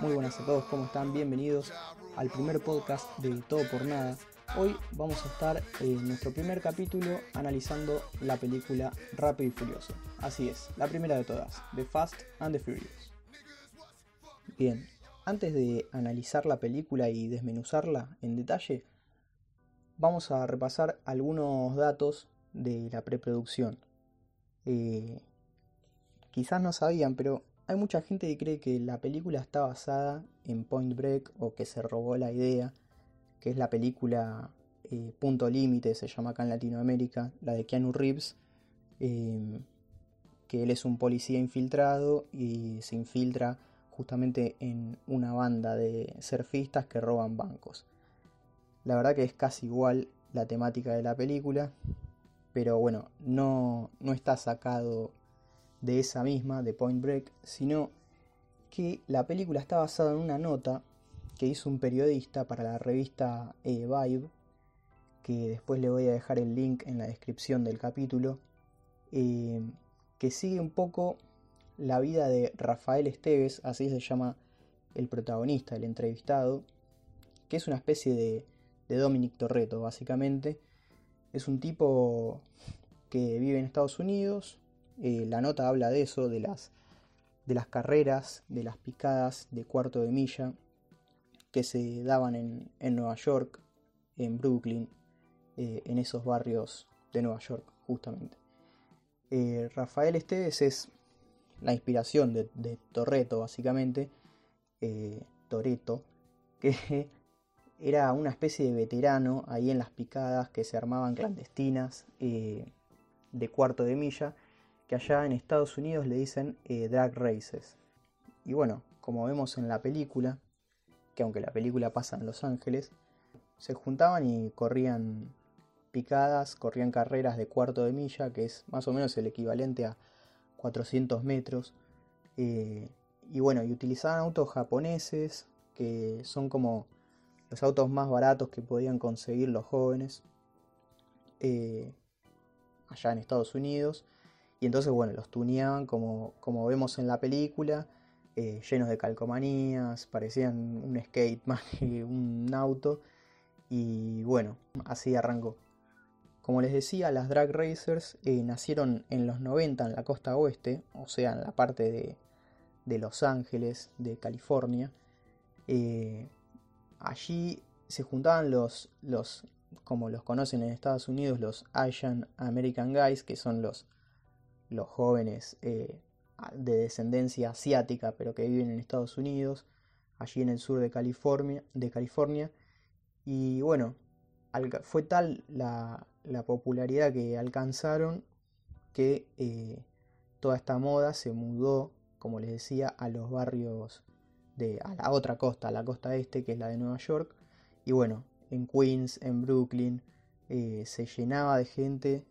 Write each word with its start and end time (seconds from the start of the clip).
Muy 0.00 0.12
buenas 0.12 0.38
a 0.40 0.44
todos, 0.46 0.64
¿cómo 0.64 0.84
están? 0.84 1.12
Bienvenidos 1.12 1.72
al 2.16 2.30
primer 2.30 2.60
podcast 2.60 3.18
de 3.18 3.40
Todo 3.42 3.62
por 3.70 3.84
Nada. 3.84 4.16
Hoy 4.56 4.76
vamos 4.92 5.24
a 5.24 5.28
estar 5.28 5.62
en 5.80 6.08
nuestro 6.08 6.32
primer 6.32 6.60
capítulo 6.60 7.18
analizando 7.32 8.02
la 8.20 8.36
película 8.36 8.92
Rápido 9.12 9.48
y 9.48 9.52
Furioso. 9.52 9.94
Así 10.18 10.48
es, 10.48 10.68
la 10.76 10.86
primera 10.88 11.16
de 11.16 11.24
todas, 11.24 11.62
The 11.74 11.84
Fast 11.84 12.14
and 12.38 12.54
the 12.54 12.60
Furious. 12.60 13.12
Bien, 14.58 14.86
antes 15.24 15.54
de 15.54 15.86
analizar 15.92 16.46
la 16.46 16.58
película 16.58 17.08
y 17.08 17.28
desmenuzarla 17.28 18.16
en 18.20 18.36
detalle, 18.36 18.84
vamos 19.96 20.30
a 20.30 20.46
repasar 20.46 21.00
algunos 21.04 21.74
datos 21.76 22.28
de 22.52 22.88
la 22.90 23.02
preproducción. 23.02 23.78
Eh, 24.66 25.22
quizás 26.30 26.60
no 26.60 26.72
sabían, 26.72 27.14
pero 27.14 27.44
hay 27.66 27.76
mucha 27.76 28.02
gente 28.02 28.26
que 28.28 28.36
cree 28.36 28.60
que 28.60 28.78
la 28.78 29.00
película 29.00 29.40
está 29.40 29.60
basada 29.60 30.22
en 30.44 30.64
Point 30.64 30.94
Break 30.94 31.32
o 31.38 31.54
que 31.54 31.64
se 31.64 31.80
robó 31.82 32.16
la 32.16 32.30
idea, 32.30 32.72
que 33.40 33.50
es 33.50 33.56
la 33.56 33.70
película 33.70 34.50
eh, 34.90 35.12
Punto 35.18 35.48
Límite, 35.48 35.94
se 35.94 36.08
llama 36.08 36.30
acá 36.30 36.42
en 36.42 36.50
Latinoamérica, 36.50 37.32
la 37.40 37.54
de 37.54 37.64
Keanu 37.64 37.92
Reeves, 37.92 38.36
em, 39.00 39.62
que 40.46 40.62
él 40.62 40.70
es 40.70 40.84
un 40.84 40.98
policía 40.98 41.38
infiltrado 41.38 42.26
y 42.32 42.78
se 42.82 42.96
infiltra 42.96 43.58
justamente 43.90 44.56
en 44.60 44.98
una 45.06 45.32
banda 45.32 45.74
de 45.74 46.14
surfistas 46.20 46.86
que 46.86 47.00
roban 47.00 47.36
bancos. 47.36 47.86
La 48.84 48.96
verdad 48.96 49.14
que 49.14 49.24
es 49.24 49.32
casi 49.32 49.66
igual 49.66 50.08
la 50.34 50.46
temática 50.46 50.92
de 50.92 51.02
la 51.02 51.14
película, 51.14 51.72
pero 52.52 52.78
bueno, 52.78 53.08
no, 53.20 53.90
no 54.00 54.12
está 54.12 54.36
sacado 54.36 55.12
de 55.84 56.00
esa 56.00 56.22
misma, 56.24 56.62
de 56.62 56.72
Point 56.72 57.02
Break, 57.02 57.30
sino 57.42 57.90
que 58.70 59.02
la 59.06 59.26
película 59.26 59.60
está 59.60 59.76
basada 59.76 60.12
en 60.12 60.18
una 60.18 60.38
nota 60.38 60.82
que 61.38 61.46
hizo 61.46 61.68
un 61.68 61.78
periodista 61.78 62.46
para 62.46 62.64
la 62.64 62.78
revista 62.78 63.54
e 63.64 63.86
Vibe, 63.86 64.30
que 65.22 65.48
después 65.48 65.80
le 65.80 65.90
voy 65.90 66.08
a 66.08 66.12
dejar 66.12 66.38
el 66.38 66.54
link 66.54 66.84
en 66.86 66.98
la 66.98 67.06
descripción 67.06 67.64
del 67.64 67.78
capítulo, 67.78 68.38
eh, 69.12 69.60
que 70.18 70.30
sigue 70.30 70.58
un 70.58 70.70
poco 70.70 71.18
la 71.76 72.00
vida 72.00 72.28
de 72.28 72.52
Rafael 72.56 73.06
Esteves, 73.06 73.60
así 73.62 73.90
se 73.90 74.00
llama 74.00 74.36
el 74.94 75.08
protagonista, 75.08 75.76
el 75.76 75.84
entrevistado, 75.84 76.62
que 77.48 77.58
es 77.58 77.66
una 77.66 77.76
especie 77.76 78.14
de, 78.14 78.46
de 78.88 78.96
Dominic 78.96 79.36
Torreto, 79.36 79.82
básicamente. 79.82 80.58
Es 81.32 81.46
un 81.46 81.60
tipo 81.60 82.40
que 83.10 83.38
vive 83.38 83.58
en 83.58 83.66
Estados 83.66 83.98
Unidos, 83.98 84.58
eh, 85.02 85.26
la 85.26 85.40
nota 85.40 85.68
habla 85.68 85.90
de 85.90 86.02
eso, 86.02 86.28
de 86.28 86.40
las, 86.40 86.70
carreras, 87.68 88.44
de 88.48 88.62
las 88.62 88.76
picadas 88.76 89.48
de 89.50 89.64
cuarto 89.64 90.00
de 90.00 90.12
milla 90.12 90.52
que 91.50 91.64
se 91.64 92.02
daban 92.04 92.34
en, 92.34 92.96
Nueva 92.96 93.14
York, 93.16 93.60
en 94.16 94.38
Brooklyn, 94.38 94.88
eh, 95.56 95.82
en 95.84 95.98
esos 95.98 96.24
barrios 96.24 96.88
de 97.12 97.22
Nueva 97.22 97.38
York, 97.40 97.64
justamente. 97.86 98.38
Eh, 99.30 99.68
Rafael 99.74 100.16
Esteves 100.16 100.62
es 100.62 100.88
la 101.60 101.72
inspiración 101.72 102.32
de, 102.32 102.48
de 102.54 102.78
básicamente, 103.36 104.10
Toreto, 105.48 106.04
que 106.60 107.08
era 107.80 108.12
una 108.12 108.30
especie 108.30 108.66
de 108.66 108.72
veterano 108.72 109.44
ahí 109.48 109.70
en 109.70 109.78
las 109.78 109.90
picadas 109.90 110.50
que 110.50 110.62
se 110.62 110.76
armaban 110.76 111.14
clandestinas 111.14 112.04
de 112.18 113.48
cuarto 113.48 113.84
de 113.84 113.96
milla 113.96 114.34
que 114.86 114.94
allá 114.94 115.24
en 115.24 115.32
Estados 115.32 115.78
Unidos 115.78 116.06
le 116.06 116.16
dicen 116.16 116.56
eh, 116.64 116.88
drag 116.88 117.14
races. 117.14 117.76
Y 118.44 118.52
bueno, 118.52 118.82
como 119.00 119.24
vemos 119.24 119.58
en 119.58 119.68
la 119.68 119.82
película, 119.82 120.38
que 121.14 121.22
aunque 121.22 121.40
la 121.40 121.52
película 121.52 121.90
pasa 121.90 122.16
en 122.16 122.26
Los 122.26 122.44
Ángeles, 122.44 122.90
se 123.58 123.74
juntaban 123.74 124.26
y 124.26 124.50
corrían 124.50 125.32
picadas, 125.90 126.56
corrían 126.56 126.90
carreras 126.90 127.36
de 127.36 127.46
cuarto 127.46 127.84
de 127.84 127.92
milla, 127.92 128.32
que 128.32 128.44
es 128.44 128.64
más 128.66 128.88
o 128.88 128.92
menos 128.92 129.16
el 129.16 129.26
equivalente 129.26 129.86
a 129.86 129.96
400 130.56 131.22
metros. 131.24 131.72
Eh, 132.36 132.90
y 133.32 133.40
bueno, 133.40 133.62
y 133.62 133.72
utilizaban 133.72 134.18
autos 134.18 134.50
japoneses, 134.50 135.46
que 135.74 136.20
son 136.24 136.48
como 136.48 136.86
los 137.50 137.62
autos 137.62 137.88
más 137.88 138.08
baratos 138.08 138.48
que 138.48 138.62
podían 138.62 138.98
conseguir 138.98 139.48
los 139.48 139.64
jóvenes 139.64 140.22
eh, 141.40 141.94
allá 142.88 143.12
en 143.12 143.18
Estados 143.18 143.54
Unidos. 143.54 144.04
Y 144.64 144.66
entonces, 144.66 144.90
bueno, 144.90 145.12
los 145.12 145.28
tuneaban 145.28 145.84
como, 145.84 146.32
como 146.40 146.64
vemos 146.64 146.98
en 146.98 147.06
la 147.06 147.20
película, 147.20 147.86
eh, 148.34 148.62
llenos 148.70 148.88
de 148.88 148.96
calcomanías, 148.96 150.06
parecían 150.06 150.56
un 150.82 150.98
skate 151.04 151.42
más 151.46 151.60
que 151.64 152.02
un 152.02 152.48
auto. 152.54 153.02
Y 153.68 154.22
bueno, 154.22 154.56
así 154.86 155.16
arrancó. 155.16 155.58
Como 156.40 156.62
les 156.62 156.72
decía, 156.72 157.10
las 157.10 157.28
drag 157.28 157.50
racers 157.52 158.16
eh, 158.24 158.42
nacieron 158.42 159.04
en 159.10 159.26
los 159.26 159.38
90 159.38 159.84
en 159.84 159.92
la 159.92 160.02
costa 160.02 160.34
oeste, 160.34 160.82
o 160.94 161.08
sea, 161.08 161.32
en 161.32 161.42
la 161.42 161.52
parte 161.52 161.92
de, 161.92 162.16
de 162.86 162.98
Los 162.98 163.22
Ángeles, 163.22 163.90
de 163.98 164.16
California. 164.16 164.90
Eh, 165.66 166.30
allí 167.00 167.62
se 167.88 168.02
juntaban 168.02 168.50
los, 168.50 168.88
los, 169.02 169.46
como 169.84 170.08
los 170.08 170.22
conocen 170.22 170.62
en 170.62 170.70
Estados 170.70 171.08
Unidos, 171.08 171.38
los 171.38 171.66
Asian 171.74 172.28
American 172.38 172.94
Guys, 172.94 173.24
que 173.24 173.36
son 173.36 173.60
los 173.60 173.84
los 174.70 174.88
jóvenes 174.88 175.56
eh, 175.62 176.00
de 176.54 176.76
descendencia 176.76 177.50
asiática, 177.50 178.12
pero 178.12 178.34
que 178.34 178.48
viven 178.48 178.70
en 178.70 178.80
Estados 178.80 179.18
Unidos, 179.18 179.66
allí 180.18 180.42
en 180.42 180.48
el 180.48 180.58
sur 180.58 180.80
de 180.80 180.90
California. 180.90 181.62
De 181.74 181.90
California. 181.90 182.50
Y 183.24 183.60
bueno, 183.62 183.94
fue 184.82 185.02
tal 185.02 185.44
la, 185.48 186.06
popularidad 186.46 187.12
que 187.12 187.38
alcanzaron 187.38 188.24
que 188.92 189.26
eh, 189.38 189.84
toda 190.40 190.56
esta 190.56 190.78
moda 190.78 191.14
se 191.14 191.32
mudó, 191.32 191.92
como 192.18 192.40
les 192.40 192.50
decía, 192.50 192.88
a 192.88 193.08
los 193.08 193.30
barrios 193.30 194.02
de 194.56 194.78
a 194.84 194.94
la 194.94 195.10
otra 195.10 195.36
costa, 195.36 195.68
a 195.68 195.70
la 195.72 195.84
costa 195.84 196.14
este, 196.14 196.44
que 196.44 196.52
es 196.52 196.58
la 196.58 196.68
de 196.68 196.76
Nueva 196.76 196.98
York. 196.98 197.34
Y 197.84 197.92
bueno, 197.92 198.24
en 198.50 198.66
Queens, 198.66 199.20
en 199.22 199.42
Brooklyn, 199.42 200.02
eh, 200.48 200.84
se 200.86 201.06
llenaba 201.06 201.58
de 201.58 201.64
gente 201.64 202.24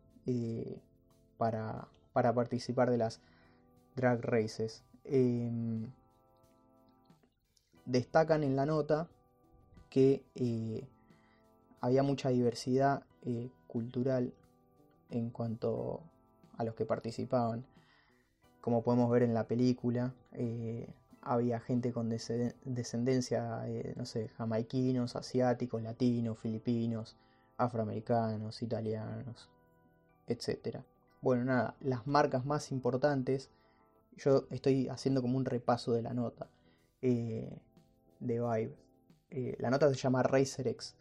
para, 1.38 1.88
para 2.14 2.34
participar 2.34 2.90
de 2.90 2.98
las 2.98 3.22
drag 3.96 4.22
races. 4.22 4.84
Em, 5.04 5.92
destacan 7.86 8.44
en 8.44 8.56
la 8.56 8.66
nota 8.66 9.10
que 9.90 10.24
eh, 10.36 10.88
había 11.82 12.04
mucha 12.04 12.30
diversidad 12.30 13.04
eh, 13.24 13.50
cultural 13.68 14.34
en 15.10 15.30
cuanto 15.30 16.02
a 16.58 16.64
los 16.64 16.76
que 16.76 16.86
participaban. 16.86 17.66
Como 18.62 18.82
podemos 18.84 19.12
ver 19.12 19.24
en 19.24 19.34
la 19.34 19.46
película, 19.48 20.14
eh, 20.32 20.88
había 21.22 21.60
gente 21.60 21.92
con 21.92 22.10
descendencia, 22.10 23.66
no 23.96 24.06
sé, 24.06 24.30
jamaiquinos, 24.30 25.16
asiáticos, 25.16 25.82
latinos, 25.82 26.40
filipinos, 26.40 27.18
afroamericanos, 27.58 28.62
italianos, 28.62 29.50
etcétera. 30.28 30.84
Bueno, 31.24 31.46
nada, 31.46 31.78
las 31.80 32.06
marcas 32.06 32.46
más 32.46 32.70
importantes. 32.74 33.50
Yo 34.18 34.46
estoy 34.52 34.90
haciendo 34.90 35.22
como 35.22 35.38
un 35.38 35.46
repaso 35.46 35.94
de 35.94 36.02
la 36.02 36.14
nota 36.14 36.50
eh, 37.02 37.62
de 38.20 38.42
Vibe. 38.42 38.76
Eh, 39.32 39.56
la 39.58 39.70
nota 39.70 39.88
se 39.88 39.96
llama 39.96 40.22
RacerX. 40.22 40.98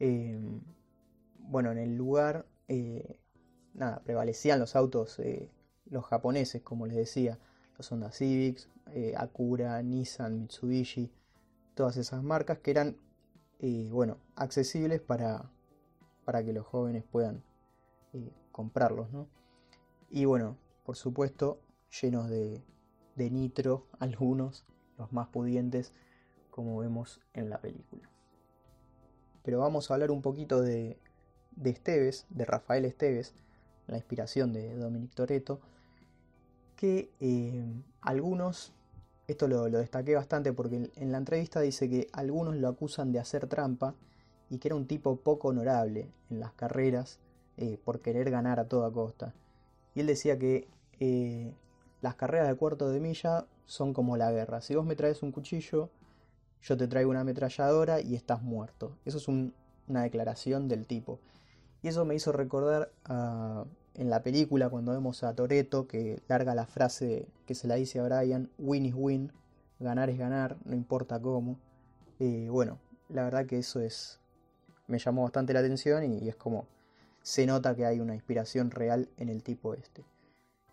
Em, 0.00 0.60
bueno, 1.38 1.72
en 1.72 1.78
el 1.78 1.96
lugar, 1.96 2.44
eh, 2.68 3.18
nada, 3.72 4.02
prevalecían 4.04 4.60
los 4.60 4.76
autos, 4.76 5.18
los 5.86 6.04
japoneses, 6.04 6.60
como 6.60 6.86
les 6.86 6.96
decía, 6.96 7.38
los 7.78 7.90
Honda 7.90 8.12
Civics, 8.12 8.68
Acura, 9.16 9.82
Nissan, 9.82 10.40
Mitsubishi, 10.42 11.10
todas 11.74 11.96
esas 11.96 12.22
marcas 12.22 12.58
que 12.58 12.70
eran, 12.72 12.98
bueno, 13.90 14.18
accesibles 14.36 15.00
para, 15.00 15.50
para 16.26 16.44
que 16.44 16.52
los 16.52 16.66
jóvenes 16.66 17.02
puedan 17.10 17.42
comprarlos, 18.58 19.12
¿no? 19.12 19.28
Y 20.10 20.24
bueno, 20.24 20.56
por 20.82 20.96
supuesto, 20.96 21.60
llenos 22.02 22.28
de, 22.28 22.60
nitro, 23.16 23.86
algunos, 24.00 24.66
los 24.96 25.12
más 25.12 25.28
pudientes, 25.28 25.92
como 26.50 26.78
vemos 26.78 27.20
en 27.34 27.50
la 27.50 27.60
película. 27.60 28.10
Pero 29.44 29.60
vamos 29.60 29.88
a 29.88 29.94
hablar 29.94 30.10
un 30.10 30.22
poquito 30.22 30.60
de, 30.60 30.98
de 31.52 31.70
Esteves, 31.70 32.26
de 32.30 32.44
Rafael 32.44 32.84
Esteves, 32.84 33.36
la 33.86 33.96
inspiración 33.96 34.52
de 34.52 34.74
Dominic 34.74 35.14
Toretto, 35.14 35.60
que 36.74 37.12
eh, 37.20 37.64
algunos, 38.00 38.74
esto 39.28 39.46
lo, 39.46 39.66
destaqué 39.70 40.16
bastante 40.16 40.52
porque 40.52 40.90
en 40.96 41.12
la 41.12 41.18
entrevista 41.18 41.60
dice 41.60 41.88
que 41.88 42.08
algunos 42.12 42.56
lo 42.56 42.66
acusan 42.66 43.12
de 43.12 43.20
hacer 43.20 43.46
trampa 43.46 43.94
y 44.50 44.58
que 44.58 44.66
era 44.66 44.74
un 44.74 44.88
tipo 44.88 45.14
poco 45.20 45.46
honorable 45.46 46.10
en 46.28 46.40
las 46.40 46.52
carreras 46.54 47.20
eh, 47.58 47.78
por 47.84 48.00
querer 48.00 48.30
ganar 48.30 48.60
a 48.60 48.68
toda 48.68 48.90
costa. 48.90 49.34
Y 49.94 50.00
él 50.00 50.06
decía 50.06 50.38
que 50.38 50.68
eh, 51.00 51.52
las 52.00 52.14
carreras 52.14 52.48
de 52.48 52.54
cuarto 52.54 52.88
de 52.88 53.00
milla 53.00 53.46
son 53.66 53.92
como 53.92 54.16
la 54.16 54.32
guerra. 54.32 54.60
Si 54.60 54.74
vos 54.74 54.86
me 54.86 54.96
traes 54.96 55.22
un 55.22 55.32
cuchillo, 55.32 55.90
yo 56.62 56.76
te 56.76 56.88
traigo 56.88 57.10
una 57.10 57.20
ametralladora 57.20 58.00
y 58.00 58.14
estás 58.14 58.42
muerto. 58.42 58.96
Eso 59.04 59.18
es 59.18 59.28
una 59.28 60.02
declaración 60.02 60.68
del 60.68 60.86
tipo. 60.86 61.20
Y 61.82 61.88
eso 61.88 62.04
me 62.04 62.14
hizo 62.14 62.32
recordar 62.32 62.90
en 63.98 64.10
la 64.10 64.22
película 64.22 64.68
cuando 64.68 64.92
vemos 64.92 65.24
a 65.24 65.34
Toreto 65.34 65.86
que 65.86 66.22
larga 66.28 66.54
la 66.54 66.66
frase 66.66 67.26
que 67.46 67.54
se 67.54 67.66
la 67.66 67.74
dice 67.74 67.98
a 67.98 68.04
Brian, 68.04 68.48
win 68.58 68.86
is 68.86 68.94
win, 68.96 69.32
ganar 69.80 70.08
es 70.08 70.18
ganar, 70.18 70.56
no 70.64 70.74
importa 70.74 71.20
cómo. 71.20 71.58
Eh, 72.20 72.48
bueno, 72.50 72.78
la 73.08 73.24
verdad 73.24 73.46
que 73.46 73.58
eso 73.58 73.80
es 73.80 74.20
me 74.86 74.98
llamó 74.98 75.22
bastante 75.22 75.52
la 75.52 75.60
atención 75.60 76.04
y, 76.04 76.28
es 76.28 76.36
como 76.36 76.66
se 77.28 77.44
nota 77.44 77.76
que 77.76 77.84
hay 77.84 78.00
una 78.00 78.14
inspiración 78.14 78.70
real 78.70 79.10
en 79.18 79.28
el 79.28 79.42
tipo 79.42 79.74
este. 79.74 80.02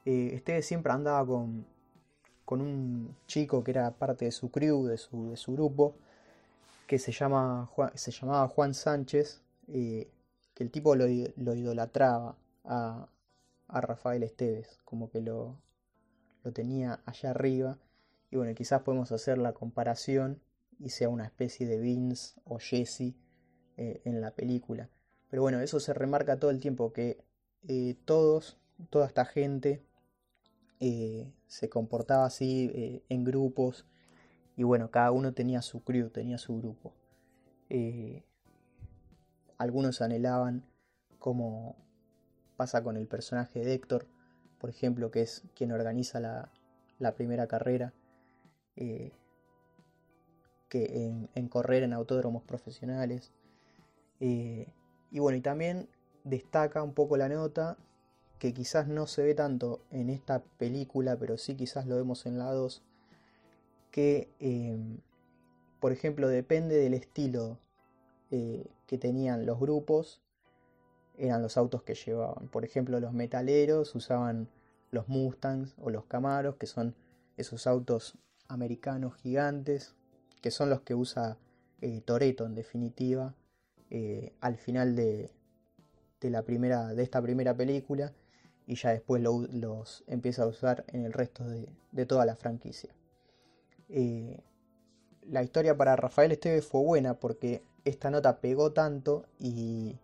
este 0.06 0.62
siempre 0.62 0.94
andaba 0.94 1.28
con, 1.28 1.66
con 2.46 2.62
un 2.62 3.14
chico 3.28 3.62
que 3.62 3.72
era 3.72 3.92
parte 3.92 4.24
de 4.24 4.32
su 4.32 4.50
crew, 4.52 4.86
de 4.86 4.98
su, 4.98 5.32
de 5.32 5.36
su 5.36 5.52
grupo, 5.52 5.98
que 6.88 6.98
se, 6.98 7.12
llama, 7.12 7.70
se 7.96 8.10
llamaba 8.12 8.48
Juan 8.48 8.74
Sánchez, 8.74 9.42
eh, 9.68 10.08
que 10.54 10.64
el 10.64 10.72
tipo 10.72 10.96
lo, 10.96 11.08
idolatraba 11.10 12.38
a, 12.64 13.10
a, 13.68 13.82
Rafael 13.82 14.24
Esteves, 14.24 14.80
como 14.86 15.10
que 15.10 15.20
lo, 15.20 15.58
lo 16.46 16.54
tenía 16.54 17.02
allá 17.06 17.32
arriba. 17.32 17.78
Y 18.32 18.38
bueno, 18.38 18.56
quizás 18.56 18.82
podemos 18.82 19.12
hacer 19.12 19.40
la 19.40 19.52
comparación 19.52 20.40
y 20.80 20.88
sea 20.92 21.10
una 21.10 21.26
especie 21.26 21.68
de 21.68 21.82
Vince 21.82 22.40
o 22.46 22.60
Jesse 22.60 23.14
eh, 23.76 24.02
en 24.06 24.22
la 24.22 24.32
película. 24.32 24.90
Pero 25.36 25.42
bueno, 25.42 25.60
eso 25.60 25.82
se 25.82 25.94
remarca 25.94 26.40
todo 26.40 26.50
el 26.50 26.62
tiempo, 26.62 26.94
que 26.94 27.22
eh, 27.68 27.98
todos, 28.06 28.58
toda 28.90 29.06
esta 29.06 29.26
gente 29.26 29.84
eh, 30.80 31.30
se 31.46 31.68
comportaba 31.68 32.24
así 32.24 33.04
en 33.10 33.26
grupos 33.26 33.86
y 34.56 34.64
bueno, 34.64 34.92
cada 34.92 35.12
uno 35.12 35.34
tenía 35.34 35.62
su 35.62 35.84
crew, 35.84 36.10
tenía 36.10 36.38
su 36.38 36.58
grupo. 36.58 36.94
algunos 39.58 40.02
anhelaban, 40.02 40.64
como 41.20 41.76
pasa 42.56 42.82
con 42.82 42.96
el 42.96 43.06
personaje 43.06 43.60
de 43.60 43.74
Héctor, 43.74 44.08
por 44.58 44.70
ejemplo, 44.70 45.12
que 45.12 45.24
es 45.24 45.44
quien 45.54 45.74
organiza 45.74 46.22
la, 46.22 46.50
primera 47.18 47.46
carrera, 47.48 47.94
que 48.78 49.12
en, 50.70 51.50
correr 51.50 51.84
en 51.84 51.92
autódromos 51.92 52.44
profesionales. 52.44 53.34
Y 55.16 55.20
bueno, 55.20 55.38
y 55.38 55.42
también 55.42 55.88
destaca 56.26 56.84
un 56.84 56.94
poco 56.94 57.16
la 57.16 57.30
nota, 57.30 57.78
que 58.38 58.54
quizás 58.54 58.90
no 58.90 59.08
se 59.08 59.24
ve 59.24 59.34
tanto 59.34 59.80
en 59.90 60.10
esta 60.10 60.44
película, 60.44 61.16
pero 61.18 61.38
sí 61.38 61.56
quizás 61.56 61.88
lo 61.88 61.96
vemos 61.96 62.26
en 62.26 62.38
la 62.38 62.52
2, 62.52 62.84
que 63.92 64.28
em, 64.42 64.98
por 65.80 65.94
ejemplo 65.94 66.28
depende 66.28 66.76
del 66.76 66.94
estilo 66.94 67.60
eh, 68.30 68.68
que 68.88 68.98
tenían 68.98 69.46
los 69.46 69.58
grupos, 69.58 70.22
eran 71.18 71.42
los 71.42 71.56
autos 71.56 71.84
que 71.84 71.96
llevaban. 71.96 72.50
Por 72.50 72.66
ejemplo, 72.66 73.00
los 73.00 73.14
metaleros 73.14 73.96
usaban 73.96 74.50
los 74.92 75.08
Mustangs 75.08 75.76
o 75.80 75.92
los 75.92 76.04
Camaros, 76.08 76.58
que 76.58 76.68
son 76.68 76.94
esos 77.38 77.68
autos 77.68 78.18
americanos 78.50 79.16
gigantes, 79.16 79.96
que 80.42 80.52
son 80.52 80.70
los 80.70 80.82
que 80.82 80.94
usa 80.94 81.38
eh, 81.80 82.02
Toreto 82.02 82.46
en 82.46 82.56
definitiva 82.56 83.34
eh, 83.98 84.34
al 84.42 84.58
final 84.58 84.94
de, 84.94 85.32
la 86.20 86.42
primera, 86.42 86.94
de 86.94 87.02
esta 87.02 87.22
primera 87.22 87.54
película 87.54 88.12
y 88.68 88.76
ya 88.76 88.90
después 88.90 89.24
los 89.24 90.04
empieza 90.08 90.44
a 90.44 90.48
usar 90.48 90.84
en 90.90 91.06
el 91.06 91.14
resto 91.14 91.46
de, 91.48 92.06
toda 92.06 92.26
la 92.26 92.36
franquicia. 92.36 92.90
Eh, 93.88 94.42
la 95.22 95.44
historia 95.44 95.78
para 95.78 95.96
Rafael 95.96 96.34
Esteves 96.34 96.66
fue 96.66 96.82
buena 96.82 97.14
porque 97.14 97.62
esta 97.86 98.12
nota 98.12 98.42
pegó 98.42 98.74
tanto 98.74 99.28
y, 99.40 99.96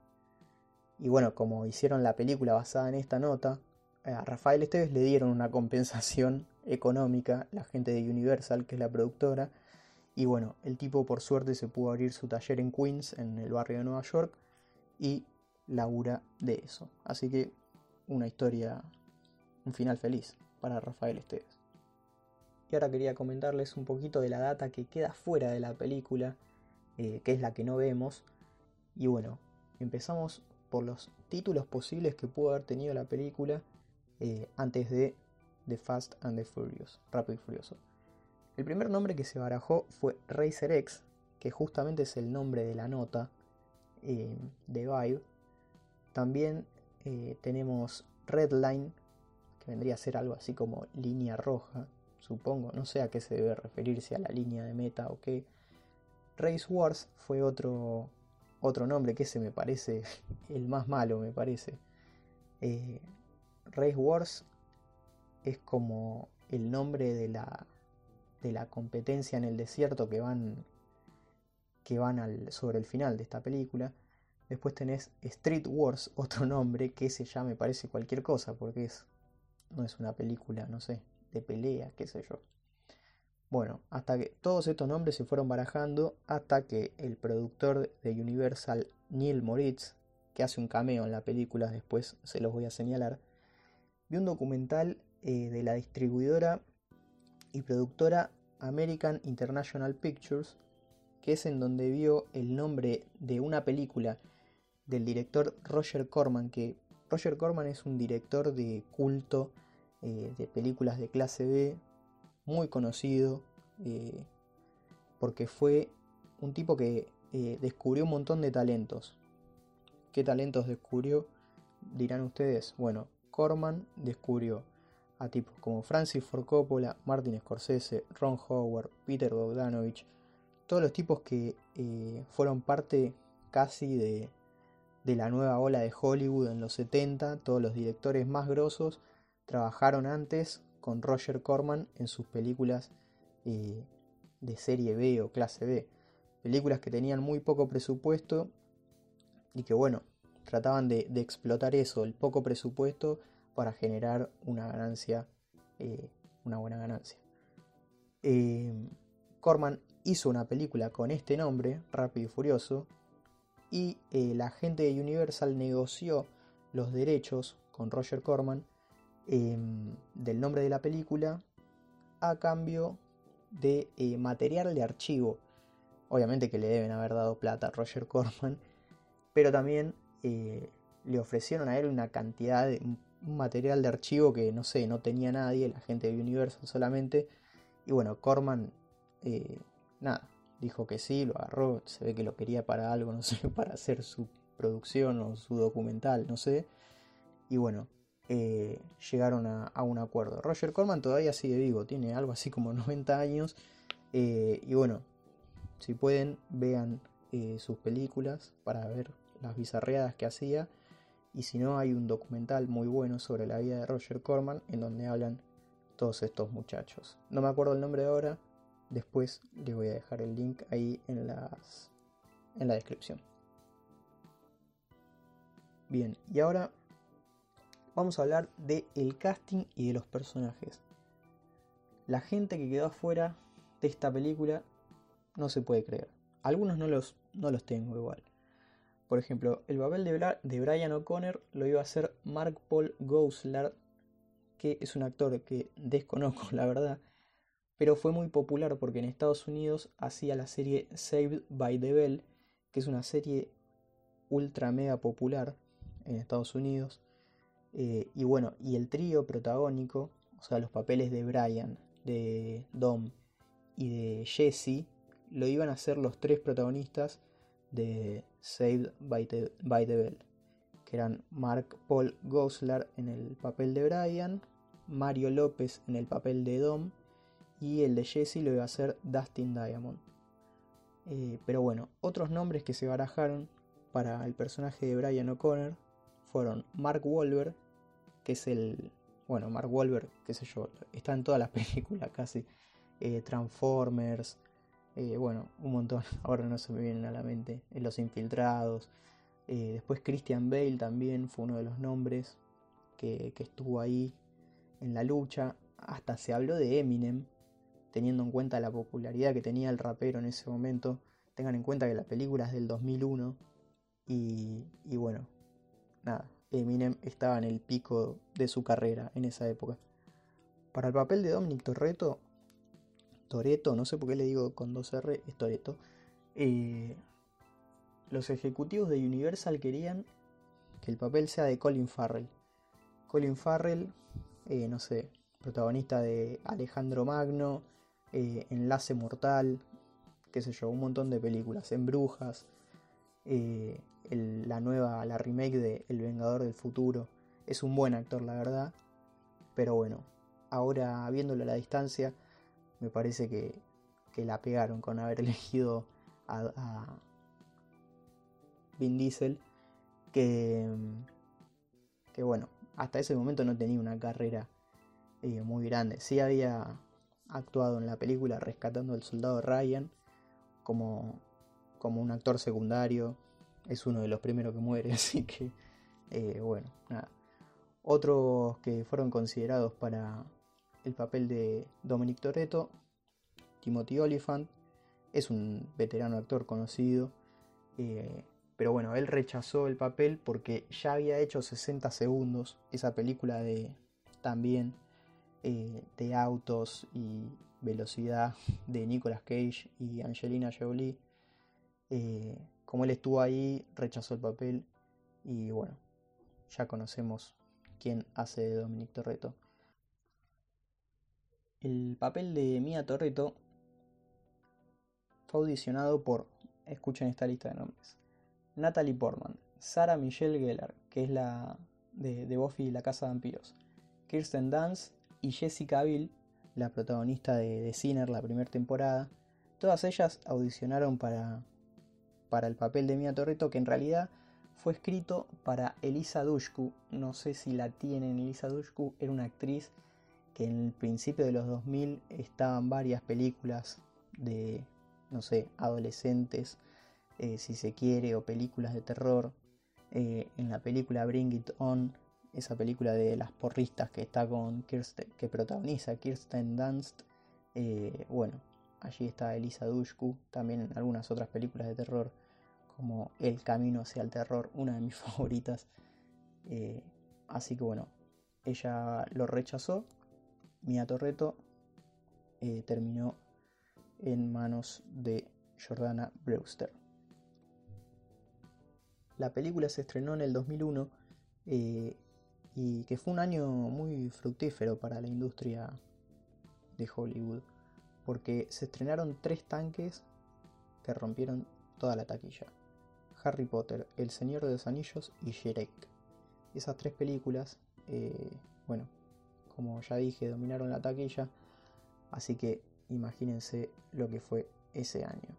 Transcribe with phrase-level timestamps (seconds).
[0.97, 3.59] y bueno, como hicieron la película basada en esta nota,
[4.05, 8.87] a Rafael Esteves le dieron una compensación económica, la gente de Universal, que es la
[8.87, 9.49] productora,
[10.15, 13.53] y bueno, el tipo por suerte se pudo abrir su taller en Queens, en el
[13.53, 14.33] barrio de Nueva York,
[14.99, 15.23] y
[15.67, 16.89] labura de eso.
[17.03, 17.51] Así que
[18.07, 18.83] una historia,
[19.65, 21.57] un final feliz para Rafael Esteves.
[22.69, 26.35] Y ahora quería comentarles un poquito de la data que queda fuera de la película,
[26.97, 28.23] eh, que es la que no vemos.
[28.95, 29.39] Y bueno,
[29.79, 33.61] empezamos por los títulos posibles que pudo haber tenido la película
[34.19, 35.15] eh, antes de
[35.67, 37.75] The Fast and the Furious, Rápido y Furioso.
[38.57, 41.03] El primer nombre que se barajó fue Racer X,
[41.39, 43.29] que justamente es el nombre de la nota
[44.03, 44.37] eh,
[44.67, 45.21] de Vibe.
[46.13, 46.65] También
[47.05, 48.93] eh, tenemos Redline,
[49.59, 51.87] que vendría a ser algo así como línea roja,
[52.19, 52.71] supongo.
[52.73, 55.45] No sé a qué se debe referirse, a la línea de meta o qué.
[56.37, 58.09] Race Wars fue otro,
[58.59, 60.03] otro nombre que ese me parece
[60.49, 61.79] el más malo, me parece.
[62.59, 62.99] Eh,
[63.65, 64.45] Race Wars
[65.43, 67.65] es como el nombre de la,
[68.41, 70.65] de la competencia en el desierto que van,
[71.83, 73.93] que van sobre el final de esta película.
[74.49, 79.05] Después tenés Street Wars, otro nombre que ese ya me parece cualquier cosa, porque es,
[79.69, 81.01] no es una película, no sé,
[81.31, 82.39] de pelea, qué sé yo.
[83.49, 88.87] Bueno, hasta que todos estos nombres se fueron barajando hasta que el productor de Universal,
[89.09, 89.93] Neil Moritz,
[90.33, 93.19] que hace un cameo en la película, después se los voy a señalar,
[94.07, 96.61] vio un documental eh, de la distribuidora
[97.53, 100.57] y productora American International Pictures,
[101.21, 104.17] que es en donde vio el nombre de una película
[104.85, 106.75] del director Roger Corman, que
[107.09, 109.51] Roger Corman es un director de culto
[110.01, 111.77] eh, de películas de clase B,
[112.45, 113.43] muy conocido,
[113.85, 114.25] eh,
[115.19, 115.89] porque fue
[116.39, 119.13] un tipo que eh, descubrió un montón de talentos.
[120.11, 121.27] ¿Qué talentos descubrió?
[121.95, 122.73] Dirán ustedes.
[122.77, 124.63] Bueno, Corman descubrió
[125.21, 130.03] a tipos como Francis Ford Coppola, Martin Scorsese, Ron Howard, Peter Bogdanovich,
[130.65, 133.13] todos los tipos que eh, fueron parte
[133.51, 134.29] casi de,
[135.05, 138.99] la nueva ola de Hollywood en los 70, todos los directores más grosos
[139.45, 142.89] trabajaron antes con Roger Corman en sus películas
[143.45, 143.85] eh,
[144.39, 145.87] de serie B o clase B,
[146.41, 148.49] películas que tenían muy poco presupuesto
[149.53, 150.01] y que bueno,
[150.45, 153.19] trataban de explotar eso, el poco presupuesto
[153.55, 155.27] para generar una ganancia,
[155.79, 156.09] eh,
[156.43, 157.17] una buena ganancia.
[158.23, 158.89] Eh,
[159.39, 162.87] Corman hizo una película con este nombre, Rápido y Furioso,
[163.71, 166.27] y eh, la gente de Universal negoció
[166.73, 168.65] los derechos con Roger Corman
[169.27, 171.41] em, del nombre de la película
[172.19, 172.97] a cambio
[173.49, 175.39] de eh, material de archivo.
[176.09, 178.57] Obviamente que le deben haber dado plata a Roger Corman,
[179.33, 182.79] pero también le ofrecieron a él una cantidad de
[183.21, 187.27] un material de archivo que no sé, no tenía nadie, la gente de Universal solamente.
[187.85, 188.71] Y bueno, Corman,
[189.23, 189.59] eh,
[189.99, 193.49] nada, dijo que sí, lo agarró, se ve que lo quería para algo, no sé,
[193.49, 196.67] para hacer su producción o su documental, no sé.
[197.49, 197.87] Y bueno,
[198.29, 198.79] eh,
[199.11, 200.41] llegaron a, un acuerdo.
[200.41, 203.55] Roger Corman todavía sigue vivo, tiene algo así como 90 años.
[204.13, 205.01] Eh, y bueno,
[205.79, 207.01] si pueden, vean
[207.59, 210.67] sus películas para ver las bizarreadas que hacía.
[211.33, 214.81] Y si no, hay un documental muy bueno sobre la vida de Roger Corman en
[214.81, 215.39] donde hablan
[215.95, 217.17] todos estos muchachos.
[217.29, 218.37] No me acuerdo el nombre ahora,
[218.89, 223.21] después les voy a dejar el link ahí en, en la descripción.
[225.89, 226.71] Bien, y ahora
[227.95, 230.79] vamos a hablar del el casting y de los personajes.
[232.07, 233.35] La gente que quedó afuera
[233.81, 234.63] de esta película
[235.35, 236.09] no se puede creer.
[236.43, 238.23] Algunos no los, no los tengo igual.
[239.11, 243.73] Por ejemplo, el papel de, de Brian O'Connor lo iba a hacer Mark Paul Gosselaar,
[244.57, 246.97] que es un actor que desconozco, la verdad,
[247.77, 252.23] pero fue muy popular porque en Estados Unidos hacía la serie Saved by the Bell,
[252.71, 253.51] que es una serie
[254.29, 255.57] ultra mega popular
[256.05, 257.01] en Estados Unidos,
[257.73, 263.11] eh, y bueno, y el trío protagónico, o sea, los papeles de Brian, de Dom
[263.75, 264.85] y de Jesse,
[265.29, 267.19] lo iban a ser los tres protagonistas
[267.71, 270.17] de Saved by the, Bell,
[270.85, 274.41] que eran Mark Paul Goslar en el papel de Brian,
[274.87, 276.91] Mario López en el papel de Dom
[277.59, 279.99] y el de Jesse lo iba a ser Dustin Diamond.
[281.05, 283.47] Eh, pero bueno, otros nombres que se barajaron
[283.91, 285.75] para el personaje de Brian O'Connor
[286.31, 287.55] fueron Mark Wahlberg,
[288.23, 288.91] que es el.
[289.27, 292.45] Bueno, Mark Wahlberg, qué sé yo, está en todas las películas casi.
[292.99, 294.37] Eh, Transformers,
[294.95, 297.61] eh, bueno, un montón, ahora no se me vienen a la mente.
[297.71, 298.89] En Los Infiltrados.
[299.47, 302.37] Eh, después Christian Bale también fue uno de los nombres
[302.97, 304.13] que, que estuvo ahí
[304.79, 305.55] en la lucha.
[305.77, 307.25] Hasta se habló de Eminem,
[307.91, 310.99] teniendo en cuenta la popularidad que tenía el rapero en ese momento.
[311.35, 313.35] Tengan en cuenta que la película es del 2001
[314.05, 315.25] y, y bueno,
[316.03, 319.77] nada, Eminem estaba en el pico de su carrera en esa época.
[320.71, 322.19] Para el papel de Dominic Torreto,
[323.31, 325.77] Toreto, no sé por qué le digo con dos R, es Toreto.
[326.35, 326.97] Eh,
[328.09, 330.05] los ejecutivos de Universal querían
[330.81, 332.27] que el papel sea de Colin Farrell.
[333.07, 333.93] Colin Farrell,
[334.47, 335.09] eh, no sé,
[335.39, 337.61] protagonista de Alejandro Magno,
[338.11, 339.61] eh, Enlace Mortal,
[340.33, 342.45] qué sé yo, un montón de películas, En Brujas,
[343.23, 347.07] la nueva, la remake de El Vengador del Futuro.
[347.47, 348.73] Es un buen actor, la verdad.
[349.55, 350.03] Pero bueno,
[350.49, 352.13] ahora viéndolo a la distancia,
[352.81, 353.53] me parece que,
[354.11, 355.85] que la pegaron con haber elegido
[356.27, 356.97] a,
[358.77, 359.39] Vin Diesel.
[360.11, 360.69] Que,
[362.11, 364.49] que bueno, hasta ese momento no tenía una carrera
[365.21, 366.01] eh, muy grande.
[366.01, 366.77] Sí había
[367.29, 369.89] actuado en la película Rescatando al Soldado Ryan
[370.63, 371.19] como,
[371.79, 373.15] como un actor secundario
[373.69, 375.51] es uno de los primeros que muere, así que
[376.09, 377.09] eh, bueno, nada.
[377.83, 380.23] Otros que fueron considerados para
[380.83, 382.69] el papel de Dominic Toretto,
[383.59, 384.49] Timothy Oliphant,
[385.13, 387.11] es un veterano actor conocido,
[387.77, 388.23] eh,
[388.57, 393.69] pero bueno, él rechazó el papel porque ya había hecho 60 segundos, esa película de
[394.21, 394.73] también
[395.43, 397.29] eh, de autos y
[397.61, 398.35] velocidad
[398.67, 400.97] de Nicolas Cage y Angelina Jolie
[402.71, 404.63] como él estuvo ahí, rechazó el papel
[405.25, 405.75] y bueno,
[406.57, 407.35] ya conocemos
[407.81, 409.33] quién hace de Dominic Torreto.
[411.61, 413.35] El papel de Mia Torreto
[415.27, 416.25] fue audicionado por,
[416.65, 417.97] escuchen esta lista de nombres,
[418.55, 421.59] Natalie Portman, Sarah Michelle Gellar, que es la
[421.93, 423.53] de, Buffy y la Casa de Vampiros,
[424.07, 424.91] Kirsten Dunst
[425.21, 426.09] y Jessica Biel,
[426.55, 429.07] la protagonista de, de Sinner la primera temporada.
[429.59, 431.43] Todas ellas audicionaron para,
[432.31, 434.09] para el papel de Mia Torreto, que en realidad
[434.55, 436.73] fue escrito para Elisa Dushku.
[436.89, 438.19] No sé si la tienen.
[438.19, 439.71] Elisa Dushku era una actriz
[440.33, 443.81] que en el principio de los 2000 estaban varias películas
[444.17, 444.65] de,
[445.09, 446.57] no sé, adolescentes,
[447.17, 449.33] eh, si se quiere, o películas de terror.
[449.91, 451.93] Eh, en la película Bring It On,
[452.33, 457.01] esa película de las porristas que está con Kirsten, que protagoniza Kirsten Dunst.
[457.55, 458.39] Eh, bueno,
[458.79, 462.11] allí está Elisa Dushku, también en algunas otras películas de terror
[462.77, 465.67] como El Camino hacia el Terror, una de mis favoritas.
[467.27, 467.87] Así que bueno,
[468.43, 469.85] ella lo rechazó
[470.63, 471.35] Mia Torreto
[472.39, 473.15] eh, terminó
[473.99, 475.27] en manos de
[475.67, 476.71] Jordana Brewster.
[479.17, 480.89] La película se estrenó en el 2001
[481.47, 481.95] eh,
[482.55, 485.71] y que fue un año muy fructífero para la industria
[486.77, 487.41] de Hollywood,
[488.05, 490.03] porque se estrenaron tres tanques
[490.83, 491.45] que rompieron
[491.77, 492.47] toda la taquilla.
[493.23, 495.69] Harry Potter, El Señor de los Anillos y Shrek.
[496.55, 498.31] Esas tres películas, eh,
[498.67, 498.87] bueno,
[499.61, 501.29] como ya dije, dominaron la taquilla,
[502.11, 505.35] así que imagínense lo que fue ese año.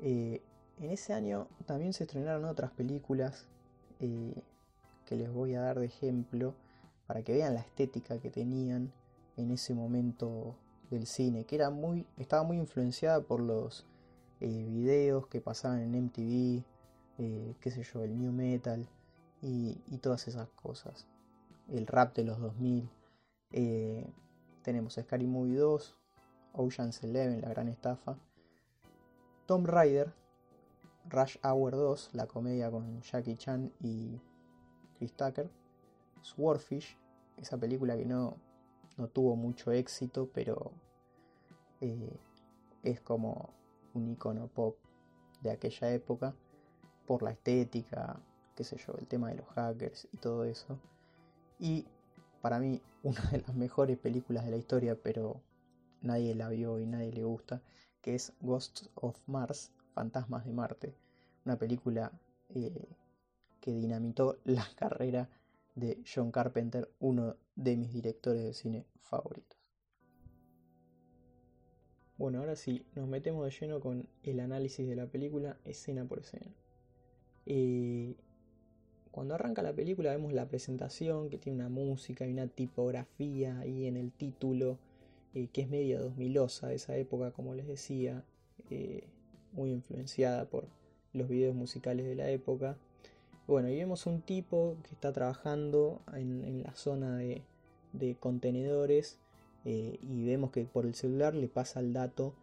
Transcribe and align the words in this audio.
Eh, 0.00 0.40
en 0.78 0.90
ese 0.90 1.12
año 1.12 1.48
también 1.66 1.92
se 1.92 2.04
estrenaron 2.04 2.44
otras 2.44 2.70
películas 2.72 3.46
eh, 4.00 4.34
que 5.06 5.16
les 5.16 5.32
voy 5.32 5.54
a 5.54 5.60
dar 5.60 5.78
de 5.78 5.86
ejemplo 5.86 6.54
para 7.06 7.22
que 7.22 7.32
vean 7.32 7.54
la 7.54 7.60
estética 7.60 8.18
que 8.18 8.30
tenían 8.30 8.92
en 9.36 9.50
ese 9.50 9.74
momento 9.74 10.56
del 10.90 11.06
cine, 11.06 11.44
que 11.44 11.56
era 11.56 11.70
muy, 11.70 12.06
estaba 12.16 12.44
muy 12.44 12.56
influenciada 12.56 13.20
por 13.20 13.40
los 13.40 13.84
eh, 14.40 14.68
videos 14.70 15.26
que 15.26 15.40
pasaban 15.40 15.80
en 15.80 16.04
MTV, 16.06 16.64
qué 17.60 17.70
sé 17.70 17.82
yo, 17.82 18.02
el 18.02 18.16
new 18.18 18.32
metal 18.32 18.86
y, 19.42 19.80
y, 19.86 19.98
todas 19.98 20.26
esas 20.28 20.48
cosas. 20.50 21.06
El 21.68 21.86
rap 21.86 22.14
de 22.16 22.24
los 22.24 22.40
2000. 22.40 22.88
Tenemos 24.62 24.94
Scary 24.94 25.26
Movie 25.26 25.56
2, 25.56 25.96
Ocean's 26.54 27.02
Eleven, 27.02 27.40
La 27.40 27.48
Gran 27.50 27.68
Estafa, 27.68 28.16
Tom 29.46 29.64
Rider, 29.64 30.12
Rush 31.08 31.36
Hour 31.44 31.72
2, 31.72 32.10
la 32.14 32.26
comedia 32.26 32.70
con 32.70 33.00
Jackie 33.02 33.36
Chan 33.36 33.70
y 33.80 34.20
Chris 34.96 35.12
Tucker, 35.12 35.50
Swordfish, 36.22 36.96
esa 37.36 37.58
película 37.58 37.96
que 37.96 38.06
no, 38.06 38.36
no 38.96 39.08
tuvo 39.08 39.36
mucho 39.36 39.70
éxito, 39.70 40.30
pero 40.32 40.72
eh, 41.80 42.18
es 42.82 43.00
como 43.00 43.50
un 43.92 44.08
icono 44.08 44.48
pop 44.48 44.76
de 45.42 45.50
aquella 45.50 45.92
época 45.92 46.34
por 47.06 47.22
la 47.22 47.32
estética, 47.32 48.18
qué 48.56 48.64
sé 48.64 48.78
yo, 48.78 48.94
el 48.98 49.06
tema 49.06 49.28
de 49.28 49.36
los 49.36 49.46
hackers 49.48 50.08
y 50.12 50.16
todo 50.16 50.44
eso. 50.44 50.78
Y 51.58 51.86
para 52.44 52.60
mí, 52.60 52.82
una 53.02 53.22
de 53.30 53.38
las 53.38 53.54
mejores 53.54 53.96
películas 53.96 54.44
de 54.44 54.50
la 54.50 54.58
historia, 54.58 54.98
pero 55.02 55.40
nadie 56.02 56.34
la 56.34 56.50
vio 56.50 56.78
y 56.78 56.84
nadie 56.84 57.10
le 57.10 57.24
gusta, 57.24 57.62
que 58.02 58.14
es 58.14 58.34
Ghosts 58.42 58.90
of 58.96 59.18
Mars, 59.26 59.72
Fantasmas 59.94 60.44
de 60.44 60.52
Marte, 60.52 60.94
una 61.46 61.58
película 61.58 62.12
eh, 62.50 62.86
que 63.62 63.72
dinamitó 63.72 64.36
la 64.44 64.62
carrera 64.76 65.30
de 65.74 66.04
John 66.04 66.30
Carpenter, 66.30 66.90
uno 67.00 67.34
de 67.56 67.78
mis 67.78 67.94
directores 67.94 68.44
de 68.44 68.52
cine 68.52 68.84
favoritos. 69.00 69.58
Bueno, 72.18 72.40
ahora 72.40 72.56
sí, 72.56 72.84
nos 72.94 73.08
metemos 73.08 73.46
de 73.46 73.52
lleno 73.58 73.80
con 73.80 74.06
el 74.22 74.40
análisis 74.40 74.86
de 74.86 74.96
la 74.96 75.06
película 75.06 75.56
escena 75.64 76.04
por 76.04 76.18
escena. 76.18 76.52
Eh, 77.46 78.16
cuando 79.14 79.36
arranca 79.36 79.62
la 79.62 79.72
película 79.72 80.10
vemos 80.10 80.32
la 80.32 80.48
presentación 80.48 81.30
que 81.30 81.38
tiene 81.38 81.60
una 81.60 81.68
música 81.68 82.26
y 82.26 82.32
una 82.32 82.48
tipografía 82.48 83.60
ahí 83.60 83.86
en 83.86 83.96
el 83.96 84.10
título 84.10 84.76
eh, 85.34 85.46
que 85.52 85.60
es 85.60 85.68
media 85.68 86.00
2000osa 86.00 86.66
de 86.66 86.74
esa 86.74 86.96
época, 86.96 87.30
como 87.30 87.54
les 87.54 87.68
decía, 87.68 88.24
eh, 88.70 89.04
muy 89.52 89.70
influenciada 89.70 90.46
por 90.46 90.66
los 91.12 91.28
videos 91.28 91.54
musicales 91.54 92.06
de 92.06 92.16
la 92.16 92.28
época. 92.28 92.76
Bueno, 93.46 93.68
y 93.68 93.76
vemos 93.76 94.04
un 94.06 94.20
tipo 94.20 94.76
que 94.82 94.90
está 94.90 95.12
trabajando 95.12 96.02
en, 96.12 96.64
la 96.64 96.74
zona 96.74 97.16
de, 97.16 98.16
contenedores 98.18 99.20
eh, 99.64 99.96
y 100.02 100.24
vemos 100.24 100.50
que 100.50 100.64
por 100.64 100.86
el 100.86 100.96
celular 100.96 101.36
le 101.36 101.46
pasa 101.46 101.78
el 101.78 101.92
dato 101.92 102.34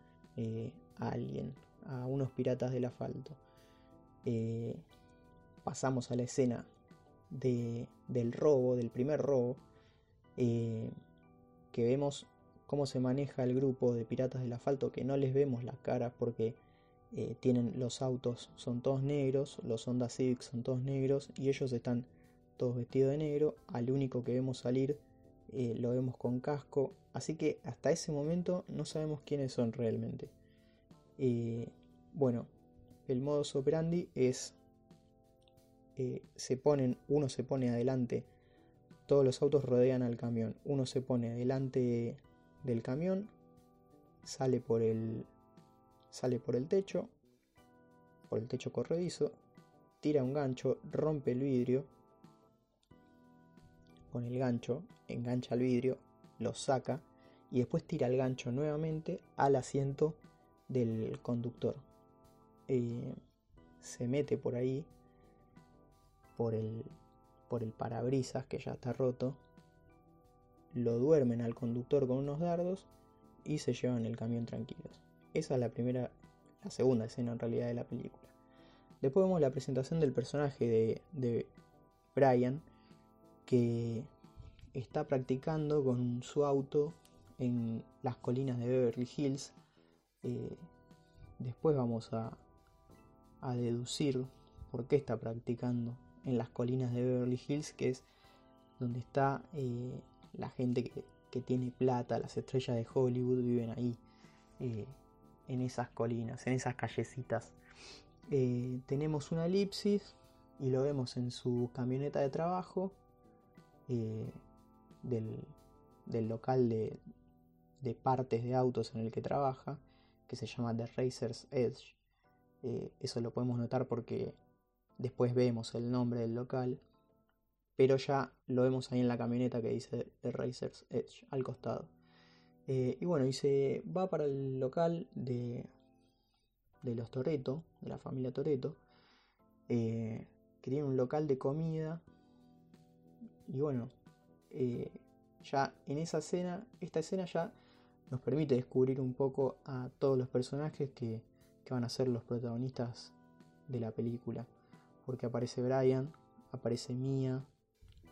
a 0.99 1.09
alguien, 1.09 1.53
a 1.85 2.05
unos 2.05 2.31
piratas 2.31 2.71
del 2.71 2.85
asfalto. 2.85 3.35
Pasamos 5.63 6.11
a 6.11 6.15
la 6.15 6.23
escena 6.23 6.65
del 7.29 8.31
robo, 8.33 8.75
del 8.75 8.89
primer 8.89 9.21
robo, 9.21 9.55
que 10.35 10.93
vemos 11.75 12.27
cómo 12.71 12.85
se 12.85 12.99
maneja 12.99 13.43
el 13.43 13.53
grupo 13.53 13.93
de 13.93 14.05
piratas 14.05 14.41
del 14.41 14.53
asfalto, 14.53 14.91
que 14.91 15.03
no 15.03 15.17
les 15.17 15.33
vemos 15.33 15.63
las 15.63 15.77
caras 15.79 16.13
porque 16.17 16.55
eh, 17.13 17.35
tienen 17.41 17.73
los 17.77 18.01
autos, 18.01 18.49
son 18.55 18.79
todos 18.79 19.03
negros, 19.03 19.57
los 19.67 19.85
Honda 19.85 20.07
Civic 20.07 20.41
son 20.41 20.63
todos 20.63 20.79
negros 20.79 21.29
y 21.35 21.49
ellos 21.49 21.73
están 21.73 22.05
todos 22.55 22.77
vestidos 22.77 23.11
de 23.11 23.17
negro. 23.17 23.55
Al 23.67 23.91
único 23.91 24.23
que 24.23 24.33
vemos 24.33 24.59
salir 24.59 24.97
eh, 25.51 25.75
lo 25.77 25.89
vemos 25.89 26.15
con 26.15 26.39
casco, 26.39 26.93
así 27.11 27.35
que 27.35 27.59
hasta 27.65 27.91
ese 27.91 28.13
momento 28.13 28.63
no 28.69 28.85
sabemos 28.85 29.19
quiénes 29.25 29.51
son 29.51 29.73
realmente. 29.73 30.29
Eh, 31.17 31.67
bueno, 32.13 32.45
el 33.09 33.19
modus 33.19 33.53
operandi 33.57 34.07
es 34.15 34.53
se 36.35 36.57
ponen, 36.57 36.97
uno 37.07 37.29
se 37.29 37.43
pone 37.43 37.69
adelante, 37.69 38.25
todos 39.07 39.25
los 39.25 39.41
autos 39.41 39.65
rodean 39.65 40.03
al 40.03 40.17
camión, 40.17 40.55
uno 40.65 40.85
se 40.85 41.01
pone 41.01 41.31
adelante 41.31 42.17
del 42.63 42.81
camión, 42.81 43.29
sale 44.23 44.61
por 44.61 44.81
el, 44.81 45.25
sale 46.09 46.39
por 46.39 46.55
el 46.55 46.67
techo, 46.67 47.09
por 48.29 48.39
el 48.39 48.47
techo 48.47 48.71
corredizo, 48.71 49.31
tira 49.99 50.23
un 50.23 50.33
gancho, 50.33 50.77
rompe 50.91 51.31
el 51.31 51.39
vidrio, 51.39 51.85
con 54.11 54.25
el 54.25 54.37
gancho, 54.37 54.83
engancha 55.07 55.55
el 55.55 55.61
vidrio, 55.61 55.97
lo 56.39 56.53
saca 56.53 57.01
y 57.49 57.59
después 57.59 57.83
tira 57.83 58.07
el 58.07 58.17
gancho 58.17 58.51
nuevamente 58.51 59.21
al 59.35 59.55
asiento 59.55 60.15
del 60.67 61.19
conductor. 61.21 61.75
Eh, 62.67 63.13
se 63.79 64.07
mete 64.07 64.37
por 64.37 64.55
ahí, 64.55 64.85
por 66.41 66.55
el, 66.55 66.83
por 67.49 67.61
el 67.61 67.71
parabrisas 67.71 68.47
que 68.47 68.57
ya 68.57 68.71
está 68.71 68.93
roto, 68.93 69.37
lo 70.73 70.97
duermen 70.97 71.39
al 71.39 71.53
conductor 71.53 72.07
con 72.07 72.17
unos 72.17 72.39
dardos 72.39 72.87
y 73.43 73.59
se 73.59 73.73
llevan 73.73 74.07
el 74.07 74.17
camión 74.17 74.47
tranquilos. 74.47 75.03
Esa 75.35 75.53
es 75.53 75.59
la 75.59 75.69
primera, 75.69 76.09
la 76.63 76.71
segunda 76.71 77.05
escena 77.05 77.33
en 77.33 77.37
realidad 77.37 77.67
de 77.67 77.75
la 77.75 77.83
película. 77.83 78.27
Después 79.03 79.23
vemos 79.23 79.39
la 79.39 79.51
presentación 79.51 79.99
del 79.99 80.13
personaje 80.13 80.67
de, 80.67 81.01
de 81.11 81.47
Brian 82.15 82.63
que 83.45 84.03
está 84.73 85.03
practicando 85.03 85.83
con 85.83 86.23
su 86.23 86.43
auto 86.43 86.95
en 87.37 87.83
las 88.01 88.15
colinas 88.15 88.57
de 88.57 88.67
Beverly 88.67 89.07
Hills. 89.15 89.53
Eh, 90.23 90.57
después 91.37 91.75
vamos 91.75 92.11
a, 92.13 92.35
a 93.41 93.53
deducir 93.53 94.25
por 94.71 94.87
qué 94.87 94.95
está 94.95 95.17
practicando 95.17 95.95
en 96.25 96.37
las 96.37 96.49
colinas 96.49 96.93
de 96.93 97.03
Beverly 97.03 97.39
Hills, 97.47 97.73
que 97.73 97.89
es 97.89 98.03
donde 98.79 98.99
está 98.99 99.41
eh, 99.53 100.01
la 100.33 100.49
gente 100.49 100.83
que, 100.83 101.03
tiene 101.45 101.71
plata, 101.71 102.19
las 102.19 102.35
estrellas 102.35 102.75
de 102.75 102.85
Hollywood 102.93 103.41
viven 103.41 103.69
ahí, 103.69 103.97
eh, 104.59 104.85
en 105.47 105.61
esas 105.61 105.89
colinas, 105.89 106.45
en 106.45 106.53
esas 106.53 106.75
callecitas. 106.75 107.53
Eh, 108.29 108.81
tenemos 108.85 109.31
una 109.31 109.45
elipsis 109.45 110.15
y 110.59 110.69
lo 110.69 110.83
vemos 110.83 111.15
en 111.15 111.31
su 111.31 111.69
camioneta 111.73 112.19
de 112.19 112.29
trabajo 112.29 112.91
eh, 113.87 114.29
del, 115.03 116.27
local 116.27 116.67
de, 116.67 116.99
de, 117.81 117.95
partes 117.95 118.43
de 118.43 118.55
autos 118.55 118.93
en 118.93 119.01
el 119.01 119.11
que 119.11 119.21
trabaja, 119.21 119.79
que 120.27 120.35
se 120.35 120.47
llama 120.47 120.75
The 120.75 120.87
Racer's 120.87 121.47
Edge. 121.51 121.95
eso 122.99 123.21
lo 123.21 123.31
podemos 123.31 123.57
notar 123.57 123.87
porque 123.87 124.33
después 125.01 125.33
vemos 125.33 125.75
el 125.75 125.91
nombre 125.91 126.21
del 126.21 126.35
local 126.35 126.79
pero 127.81 127.97
ya 127.97 128.31
lo 128.45 128.61
vemos 128.61 128.91
ahí 128.91 128.99
en 128.99 129.07
la 129.07 129.17
camioneta 129.17 129.59
que 129.59 129.69
dice 129.69 130.07
The 130.21 130.31
Racer's 130.31 130.85
Edge 130.91 131.25
al 131.31 131.43
costado. 131.43 131.87
Eh, 132.67 132.95
y 133.01 133.05
bueno, 133.05 133.25
y 133.25 133.33
se 133.33 133.83
va 133.85 134.07
para 134.07 134.25
el 134.25 134.59
local 134.59 135.07
de, 135.15 135.65
los 136.83 137.09
Toreto, 137.09 137.63
de 137.81 137.89
la 137.89 137.97
familia 137.97 138.31
Toreto, 138.31 138.77
eh, 139.67 140.27
que 140.61 140.69
tiene 140.69 140.85
un 140.85 140.95
local 140.95 141.27
de 141.27 141.39
comida. 141.39 142.03
Y 143.47 143.59
bueno, 143.59 143.89
eh, 144.51 144.91
ya 145.43 145.73
en 145.87 145.97
esa 145.97 146.19
escena, 146.19 146.63
esta 146.81 146.99
escena 146.99 147.25
ya 147.25 147.51
nos 148.11 148.21
permite 148.21 148.53
descubrir 148.53 149.01
un 149.01 149.15
poco 149.15 149.57
a 149.65 149.89
todos 149.97 150.19
los 150.19 150.27
personajes 150.27 150.91
que 150.91 151.23
van 151.67 151.83
a 151.83 151.89
ser 151.89 152.09
los 152.09 152.21
protagonistas 152.21 153.11
de 153.67 153.79
la 153.79 153.89
película. 153.89 154.45
Porque 155.11 155.25
aparece 155.25 155.61
Brian, 155.61 156.09
aparece 156.53 156.93
Mia, 156.93 157.43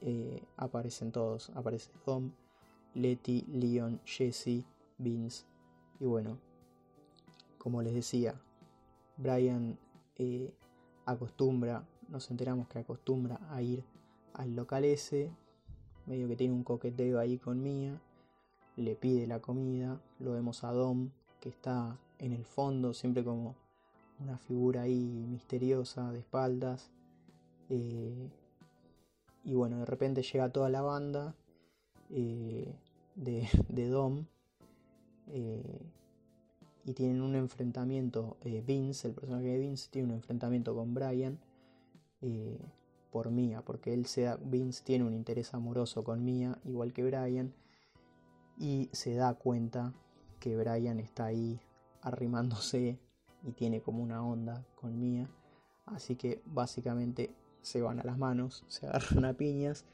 eh, 0.02 0.44
aparecen 0.58 1.14
todos. 1.14 1.50
Aparece 1.52 1.90
Dom, 2.06 2.32
Letty, 2.94 3.46
Leon, 3.54 4.02
Jesse, 4.04 4.66
Vince. 4.98 5.46
Y 6.02 6.06
bueno, 6.08 6.38
como 7.58 7.82
les 7.82 7.94
decía, 7.94 8.36
Brian 9.16 9.80
eh, 10.18 10.54
acostumbra, 11.06 11.88
nos 12.10 12.30
enteramos 12.32 12.68
que 12.68 12.80
acostumbra 12.80 13.40
a 13.50 13.62
ir 13.62 13.86
al 14.34 14.54
local 14.58 14.84
ese, 14.84 15.32
medio 16.06 16.28
que 16.28 16.36
tiene 16.36 16.54
un 16.54 16.66
coqueteo 16.66 17.18
ahí 17.18 17.38
con 17.38 17.64
Mia, 17.64 18.02
le 18.76 18.98
pide 18.98 19.26
la 19.26 19.40
comida, 19.40 20.02
lo 20.20 20.34
vemos 20.34 20.66
a 20.66 20.74
Dom, 20.74 21.12
que 21.40 21.48
está 21.48 21.98
en 22.18 22.34
el 22.34 22.44
fondo, 22.44 22.94
siempre 22.94 23.24
como 23.24 23.56
una 24.20 24.38
figura 24.38 24.84
ahí 24.84 25.26
misteriosa 25.30 26.12
de 26.12 26.20
espaldas. 26.20 26.90
Eh, 27.70 28.30
y 29.44 29.54
bueno, 29.54 29.80
de 29.80 29.86
repente 29.86 30.22
llega 30.22 30.52
toda 30.52 30.70
la 30.70 30.82
banda 30.82 31.36
eh, 32.10 32.74
de, 33.16 33.48
Dom. 33.90 34.26
Eh, 35.28 35.82
y 36.86 36.94
tienen 36.94 37.22
un 37.22 37.36
enfrentamiento. 37.36 38.38
Vince, 38.66 39.10
el 39.10 39.14
personaje 39.14 39.48
de 39.48 39.60
Vince, 39.60 39.90
tiene 39.92 40.10
un 40.10 40.16
enfrentamiento 40.16 40.74
con 40.74 40.94
Brian 40.94 41.40
por 43.12 43.32
Mia, 43.32 43.62
porque 43.62 43.94
él 43.94 44.06
se 44.06 44.36
Vince 44.42 44.84
tiene 44.84 45.06
un 45.06 45.14
interés 45.14 45.54
amoroso 45.54 46.04
con 46.04 46.24
Mia, 46.24 46.60
igual 46.66 46.94
que 46.94 47.04
Brian, 47.04 47.54
y 48.58 48.90
se 48.92 49.16
da 49.16 49.34
cuenta 49.36 49.94
que 50.40 50.58
Brian 50.58 51.00
está 51.00 51.26
ahí 51.26 51.60
arrimándose 52.02 53.00
y 53.44 53.52
tiene 53.52 53.82
como 53.82 54.04
una 54.04 54.26
onda 54.26 54.66
con 54.76 55.00
Mia. 55.00 55.30
Así 55.86 56.16
que 56.16 56.42
básicamente 56.46 57.34
se 57.62 57.82
van 57.82 58.00
a 58.00 58.04
las 58.04 58.18
manos, 58.18 58.64
se 58.68 58.88
agarran 58.88 59.26
a 59.26 59.34
piñas 59.34 59.86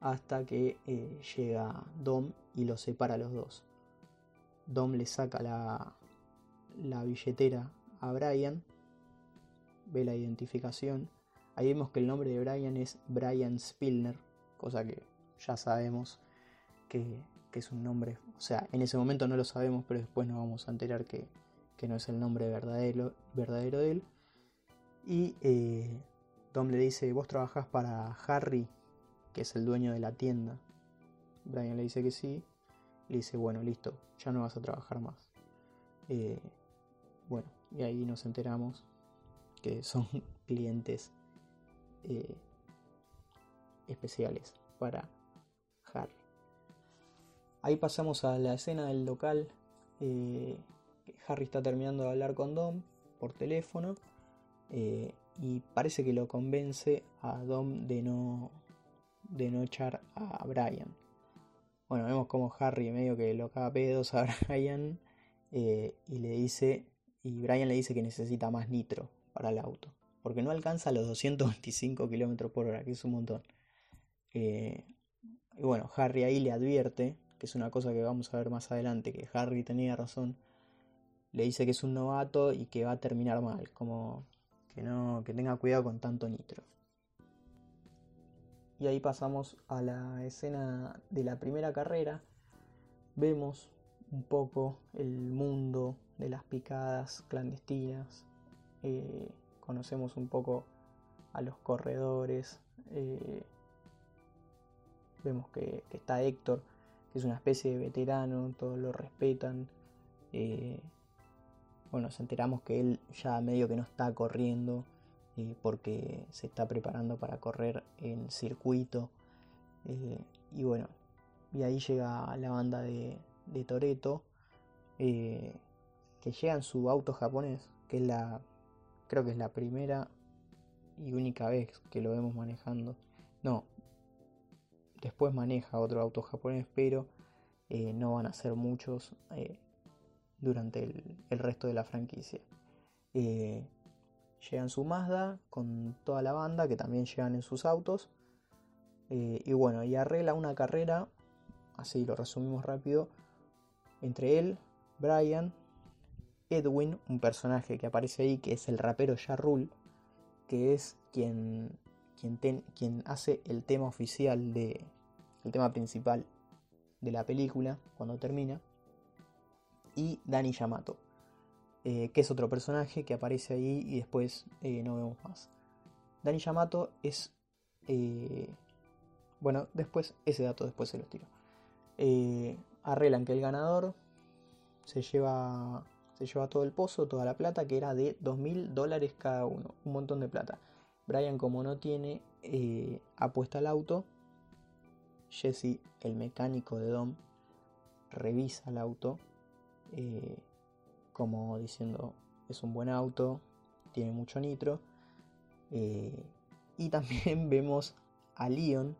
hasta 0.00 0.44
que 0.44 0.78
eh, 0.86 1.20
llega 1.36 1.84
Dom 2.02 2.32
y 2.54 2.64
los 2.64 2.80
separa 2.80 3.18
los 3.18 3.32
dos. 3.32 3.64
Dom 4.66 4.92
le 4.92 5.06
saca 5.06 5.42
la, 5.42 5.94
la 6.82 7.04
billetera 7.04 7.70
a 8.00 8.12
Brian, 8.12 8.62
ve 9.86 10.04
la 10.04 10.14
identificación. 10.14 11.10
Ahí 11.56 11.68
vemos 11.68 11.90
que 11.90 12.00
el 12.00 12.06
nombre 12.06 12.30
de 12.30 12.40
Brian 12.40 12.76
es 12.76 12.98
Brian 13.08 13.58
Spilner, 13.58 14.16
cosa 14.56 14.84
que 14.84 15.02
ya 15.38 15.56
sabemos 15.56 16.20
que, 16.88 17.22
que 17.50 17.58
es 17.58 17.70
un 17.72 17.82
nombre, 17.82 18.18
o 18.36 18.40
sea, 18.40 18.66
en 18.72 18.80
ese 18.80 18.96
momento 18.96 19.28
no 19.28 19.36
lo 19.36 19.44
sabemos, 19.44 19.84
pero 19.86 20.00
después 20.00 20.26
nos 20.26 20.38
vamos 20.38 20.66
a 20.66 20.70
enterar 20.70 21.04
que, 21.04 21.28
que 21.80 21.88
no 21.88 21.96
es 21.96 22.10
el 22.10 22.20
nombre 22.20 22.46
verdadero, 22.46 23.14
verdadero 23.32 23.78
de 23.78 23.90
él. 23.92 24.04
Y 25.06 25.34
eh, 25.40 26.04
Dom 26.52 26.68
le 26.68 26.76
dice, 26.76 27.10
vos 27.14 27.26
trabajás 27.26 27.66
para 27.68 28.12
Harry, 28.26 28.68
que 29.32 29.40
es 29.40 29.56
el 29.56 29.64
dueño 29.64 29.94
de 29.94 29.98
la 29.98 30.12
tienda. 30.12 30.60
Brian 31.46 31.78
le 31.78 31.84
dice 31.84 32.02
que 32.02 32.10
sí. 32.10 32.44
Le 33.08 33.16
dice, 33.16 33.38
bueno, 33.38 33.62
listo, 33.62 33.94
ya 34.18 34.30
no 34.30 34.42
vas 34.42 34.58
a 34.58 34.60
trabajar 34.60 35.00
más. 35.00 35.32
Eh, 36.10 36.38
bueno, 37.30 37.48
y 37.70 37.82
ahí 37.82 38.04
nos 38.04 38.26
enteramos 38.26 38.84
que 39.62 39.82
son 39.82 40.06
clientes 40.46 41.10
eh, 42.04 42.36
especiales 43.88 44.52
para 44.78 45.08
Harry. 45.94 46.12
Ahí 47.62 47.76
pasamos 47.76 48.22
a 48.26 48.38
la 48.38 48.52
escena 48.52 48.84
del 48.88 49.06
local. 49.06 49.48
Harry 51.26 51.44
está 51.44 51.62
terminando 51.62 52.04
de 52.04 52.10
hablar 52.10 52.34
con 52.34 52.54
Dom 52.54 52.82
por 53.18 53.32
teléfono 53.32 53.94
eh, 54.70 55.14
y 55.38 55.60
parece 55.74 56.04
que 56.04 56.12
lo 56.12 56.28
convence 56.28 57.02
a 57.22 57.38
Dom 57.38 57.86
de 57.86 58.02
no, 58.02 58.50
de 59.22 59.50
no 59.50 59.62
echar 59.62 60.02
a 60.14 60.44
Brian. 60.46 60.94
Bueno, 61.88 62.04
vemos 62.04 62.26
como 62.28 62.54
Harry 62.58 62.90
medio 62.90 63.16
que 63.16 63.34
lo 63.34 63.50
caga 63.50 63.72
pedos 63.72 64.14
a 64.14 64.26
Brian 64.48 65.00
eh, 65.50 65.94
y 66.06 66.18
le 66.18 66.30
dice, 66.30 66.86
y 67.22 67.42
Brian 67.42 67.68
le 67.68 67.74
dice 67.74 67.94
que 67.94 68.02
necesita 68.02 68.50
más 68.50 68.68
nitro 68.68 69.10
para 69.32 69.50
el 69.50 69.58
auto, 69.58 69.92
porque 70.22 70.42
no 70.42 70.50
alcanza 70.50 70.92
los 70.92 71.06
225 71.08 72.08
km 72.08 72.50
por 72.50 72.66
hora, 72.66 72.84
que 72.84 72.92
es 72.92 73.04
un 73.04 73.12
montón. 73.12 73.42
Eh, 74.34 74.84
y 75.56 75.62
bueno, 75.62 75.90
Harry 75.96 76.22
ahí 76.22 76.38
le 76.38 76.52
advierte, 76.52 77.16
que 77.38 77.46
es 77.46 77.54
una 77.54 77.70
cosa 77.70 77.92
que 77.92 78.02
vamos 78.02 78.32
a 78.32 78.36
ver 78.36 78.50
más 78.50 78.70
adelante, 78.70 79.12
que 79.12 79.28
Harry 79.32 79.64
tenía 79.64 79.96
razón, 79.96 80.36
le 81.32 81.44
dice 81.44 81.64
que 81.64 81.70
es 81.72 81.82
un 81.82 81.94
novato 81.94 82.52
y 82.52 82.66
que 82.66 82.84
va 82.84 82.92
a 82.92 83.00
terminar 83.00 83.40
mal, 83.40 83.70
como 83.70 84.24
que 84.74 84.82
no 84.82 85.22
que 85.24 85.34
tenga 85.34 85.56
cuidado 85.56 85.84
con 85.84 86.00
tanto 86.00 86.28
nitro. 86.28 86.62
Y 88.78 88.86
ahí 88.86 88.98
pasamos 88.98 89.58
a 89.68 89.82
la 89.82 90.24
escena 90.24 90.98
de 91.10 91.22
la 91.22 91.38
primera 91.38 91.72
carrera. 91.72 92.22
Vemos 93.14 93.68
un 94.10 94.22
poco 94.22 94.78
el 94.94 95.18
mundo 95.18 95.96
de 96.16 96.30
las 96.30 96.42
picadas 96.44 97.22
clandestinas. 97.28 98.24
Eh, 98.82 99.28
conocemos 99.60 100.16
un 100.16 100.28
poco 100.28 100.64
a 101.34 101.42
los 101.42 101.58
corredores. 101.58 102.58
Eh, 102.92 103.42
vemos 105.24 105.48
que, 105.50 105.84
está 105.90 106.22
Héctor, 106.22 106.62
que 107.12 107.18
es 107.18 107.24
una 107.26 107.34
especie 107.34 107.72
de 107.72 107.78
veterano, 107.78 108.54
todos 108.58 108.78
lo 108.78 108.92
respetan. 108.92 109.68
Eh, 110.32 110.80
bueno, 111.90 112.08
nos 112.08 112.20
enteramos 112.20 112.62
que 112.62 112.80
él 112.80 113.00
ya 113.12 113.40
medio 113.40 113.68
que 113.68 113.76
no 113.76 113.82
está 113.82 114.12
corriendo 114.14 114.84
eh, 115.36 115.56
porque 115.62 116.26
se 116.30 116.46
está 116.46 116.68
preparando 116.68 117.16
para 117.16 117.38
correr 117.38 117.82
en 117.98 118.30
circuito. 118.30 119.10
Eh, 119.86 120.20
y 120.52 120.64
bueno, 120.64 120.88
y 121.52 121.62
ahí 121.62 121.78
llega 121.80 122.36
la 122.36 122.50
banda 122.50 122.82
de, 122.82 123.18
de 123.46 123.64
Toreto, 123.64 124.22
eh, 124.98 125.56
que 126.20 126.32
llega 126.32 126.54
en 126.54 126.62
su 126.62 126.90
auto 126.90 127.12
japonés, 127.12 127.70
que 127.88 127.96
es 127.98 128.06
la, 128.06 128.40
creo 129.08 129.24
que 129.24 129.30
es 129.30 129.38
la 129.38 129.48
primera 129.48 130.08
y 130.98 131.12
única 131.12 131.48
vez 131.48 131.80
que 131.90 132.02
lo 132.02 132.10
vemos 132.10 132.34
manejando. 132.34 132.96
No, 133.42 133.64
después 135.00 135.32
maneja 135.32 135.78
otro 135.78 136.00
auto 136.00 136.22
japonés, 136.22 136.66
pero 136.74 137.06
no 137.94 138.14
van 138.14 138.26
a 138.26 138.32
ser 138.32 138.54
muchos 138.54 139.12
durante 140.40 141.04
el, 141.30 141.38
resto 141.38 141.66
de 141.66 141.74
la 141.74 141.84
franquicia. 141.84 142.40
Eh, 143.14 143.66
llegan 144.50 144.70
su 144.70 144.84
Mazda 144.84 145.38
con 145.50 145.96
toda 146.04 146.22
la 146.22 146.32
banda 146.32 146.68
que 146.68 146.76
también 146.76 147.04
llegan 147.06 147.34
en 147.34 147.42
sus 147.42 147.64
autos. 147.64 148.08
Eh, 149.10 149.42
y 149.44 149.52
bueno, 149.52 149.82
y 149.82 149.96
arregla 149.96 150.34
una 150.34 150.54
carrera, 150.54 151.08
así 151.76 152.04
lo 152.04 152.14
resumimos 152.14 152.64
rápido, 152.64 153.08
entre 154.02 154.38
él, 154.38 154.58
Brian, 154.98 155.52
Edwin, 156.48 156.98
un 157.08 157.20
personaje 157.20 157.76
que 157.76 157.86
aparece 157.86 158.22
ahí 158.22 158.38
que 158.38 158.52
es 158.52 158.68
el 158.68 158.78
rapero 158.78 159.16
Jarrul, 159.16 159.70
que 160.46 160.74
es 160.74 160.96
quien, 161.12 161.78
quien, 162.20 162.62
quien 162.74 163.02
hace 163.06 163.40
el 163.44 163.64
tema 163.64 163.86
oficial 163.86 164.52
de. 164.52 164.86
el 165.44 165.52
tema 165.52 165.72
principal 165.72 166.24
de 167.00 167.12
la 167.12 167.24
película 167.24 167.78
cuando 167.96 168.18
termina 168.18 168.60
y 170.00 170.18
Dani 170.24 170.52
Yamato, 170.52 170.96
eh, 171.84 172.10
que 172.12 172.22
es 172.22 172.30
otro 172.30 172.48
personaje 172.48 173.04
que 173.04 173.12
aparece 173.12 173.52
ahí 173.52 173.82
y 173.86 173.96
después 173.96 174.46
eh, 174.62 174.82
no 174.82 174.96
vemos 174.96 175.18
más. 175.22 175.50
Dani 176.22 176.38
Yamato 176.38 176.90
es... 177.02 177.32
Eh, 177.86 178.48
bueno, 179.40 179.68
después, 179.74 180.14
ese 180.24 180.42
dato 180.42 180.64
después 180.64 180.88
se 180.88 180.98
los 180.98 181.08
tiro. 181.08 181.26
arreglan 182.82 183.26
que 183.26 183.34
el 183.34 183.40
ganador 183.40 183.94
se 184.84 185.02
lleva, 185.02 185.84
se 186.14 186.24
lleva 186.26 186.48
todo 186.48 186.64
el 186.64 186.72
pozo, 186.72 187.06
toda 187.06 187.26
la 187.26 187.34
plata, 187.34 187.66
que 187.66 187.76
era 187.76 187.94
de 187.94 188.18
2.000 188.20 188.68
dólares 188.68 189.14
cada 189.18 189.44
uno, 189.44 189.74
un 189.84 189.92
montón 189.92 190.20
de 190.20 190.28
plata. 190.28 190.58
Brian, 191.06 191.36
como 191.36 191.62
no 191.62 191.76
tiene 191.76 192.22
apuesta 193.16 193.58
al 193.58 193.66
auto, 193.66 194.04
Jesse, 195.30 195.80
el 196.00 196.16
mecánico 196.16 196.78
de 196.78 196.88
Dom, 196.88 197.16
revisa 198.10 198.70
el 198.70 198.78
auto 198.78 199.18
eh, 199.96 200.38
como 201.12 201.58
diciendo 201.58 202.14
es 202.48 202.62
un 202.62 202.72
buen 202.72 202.88
auto, 202.88 203.40
tiene 203.92 204.12
mucho 204.12 204.40
nitro. 204.40 204.80
Eh, 205.70 206.24
y 206.76 206.88
también 206.88 207.48
vemos 207.50 207.94
a 208.34 208.48
Leon, 208.48 208.96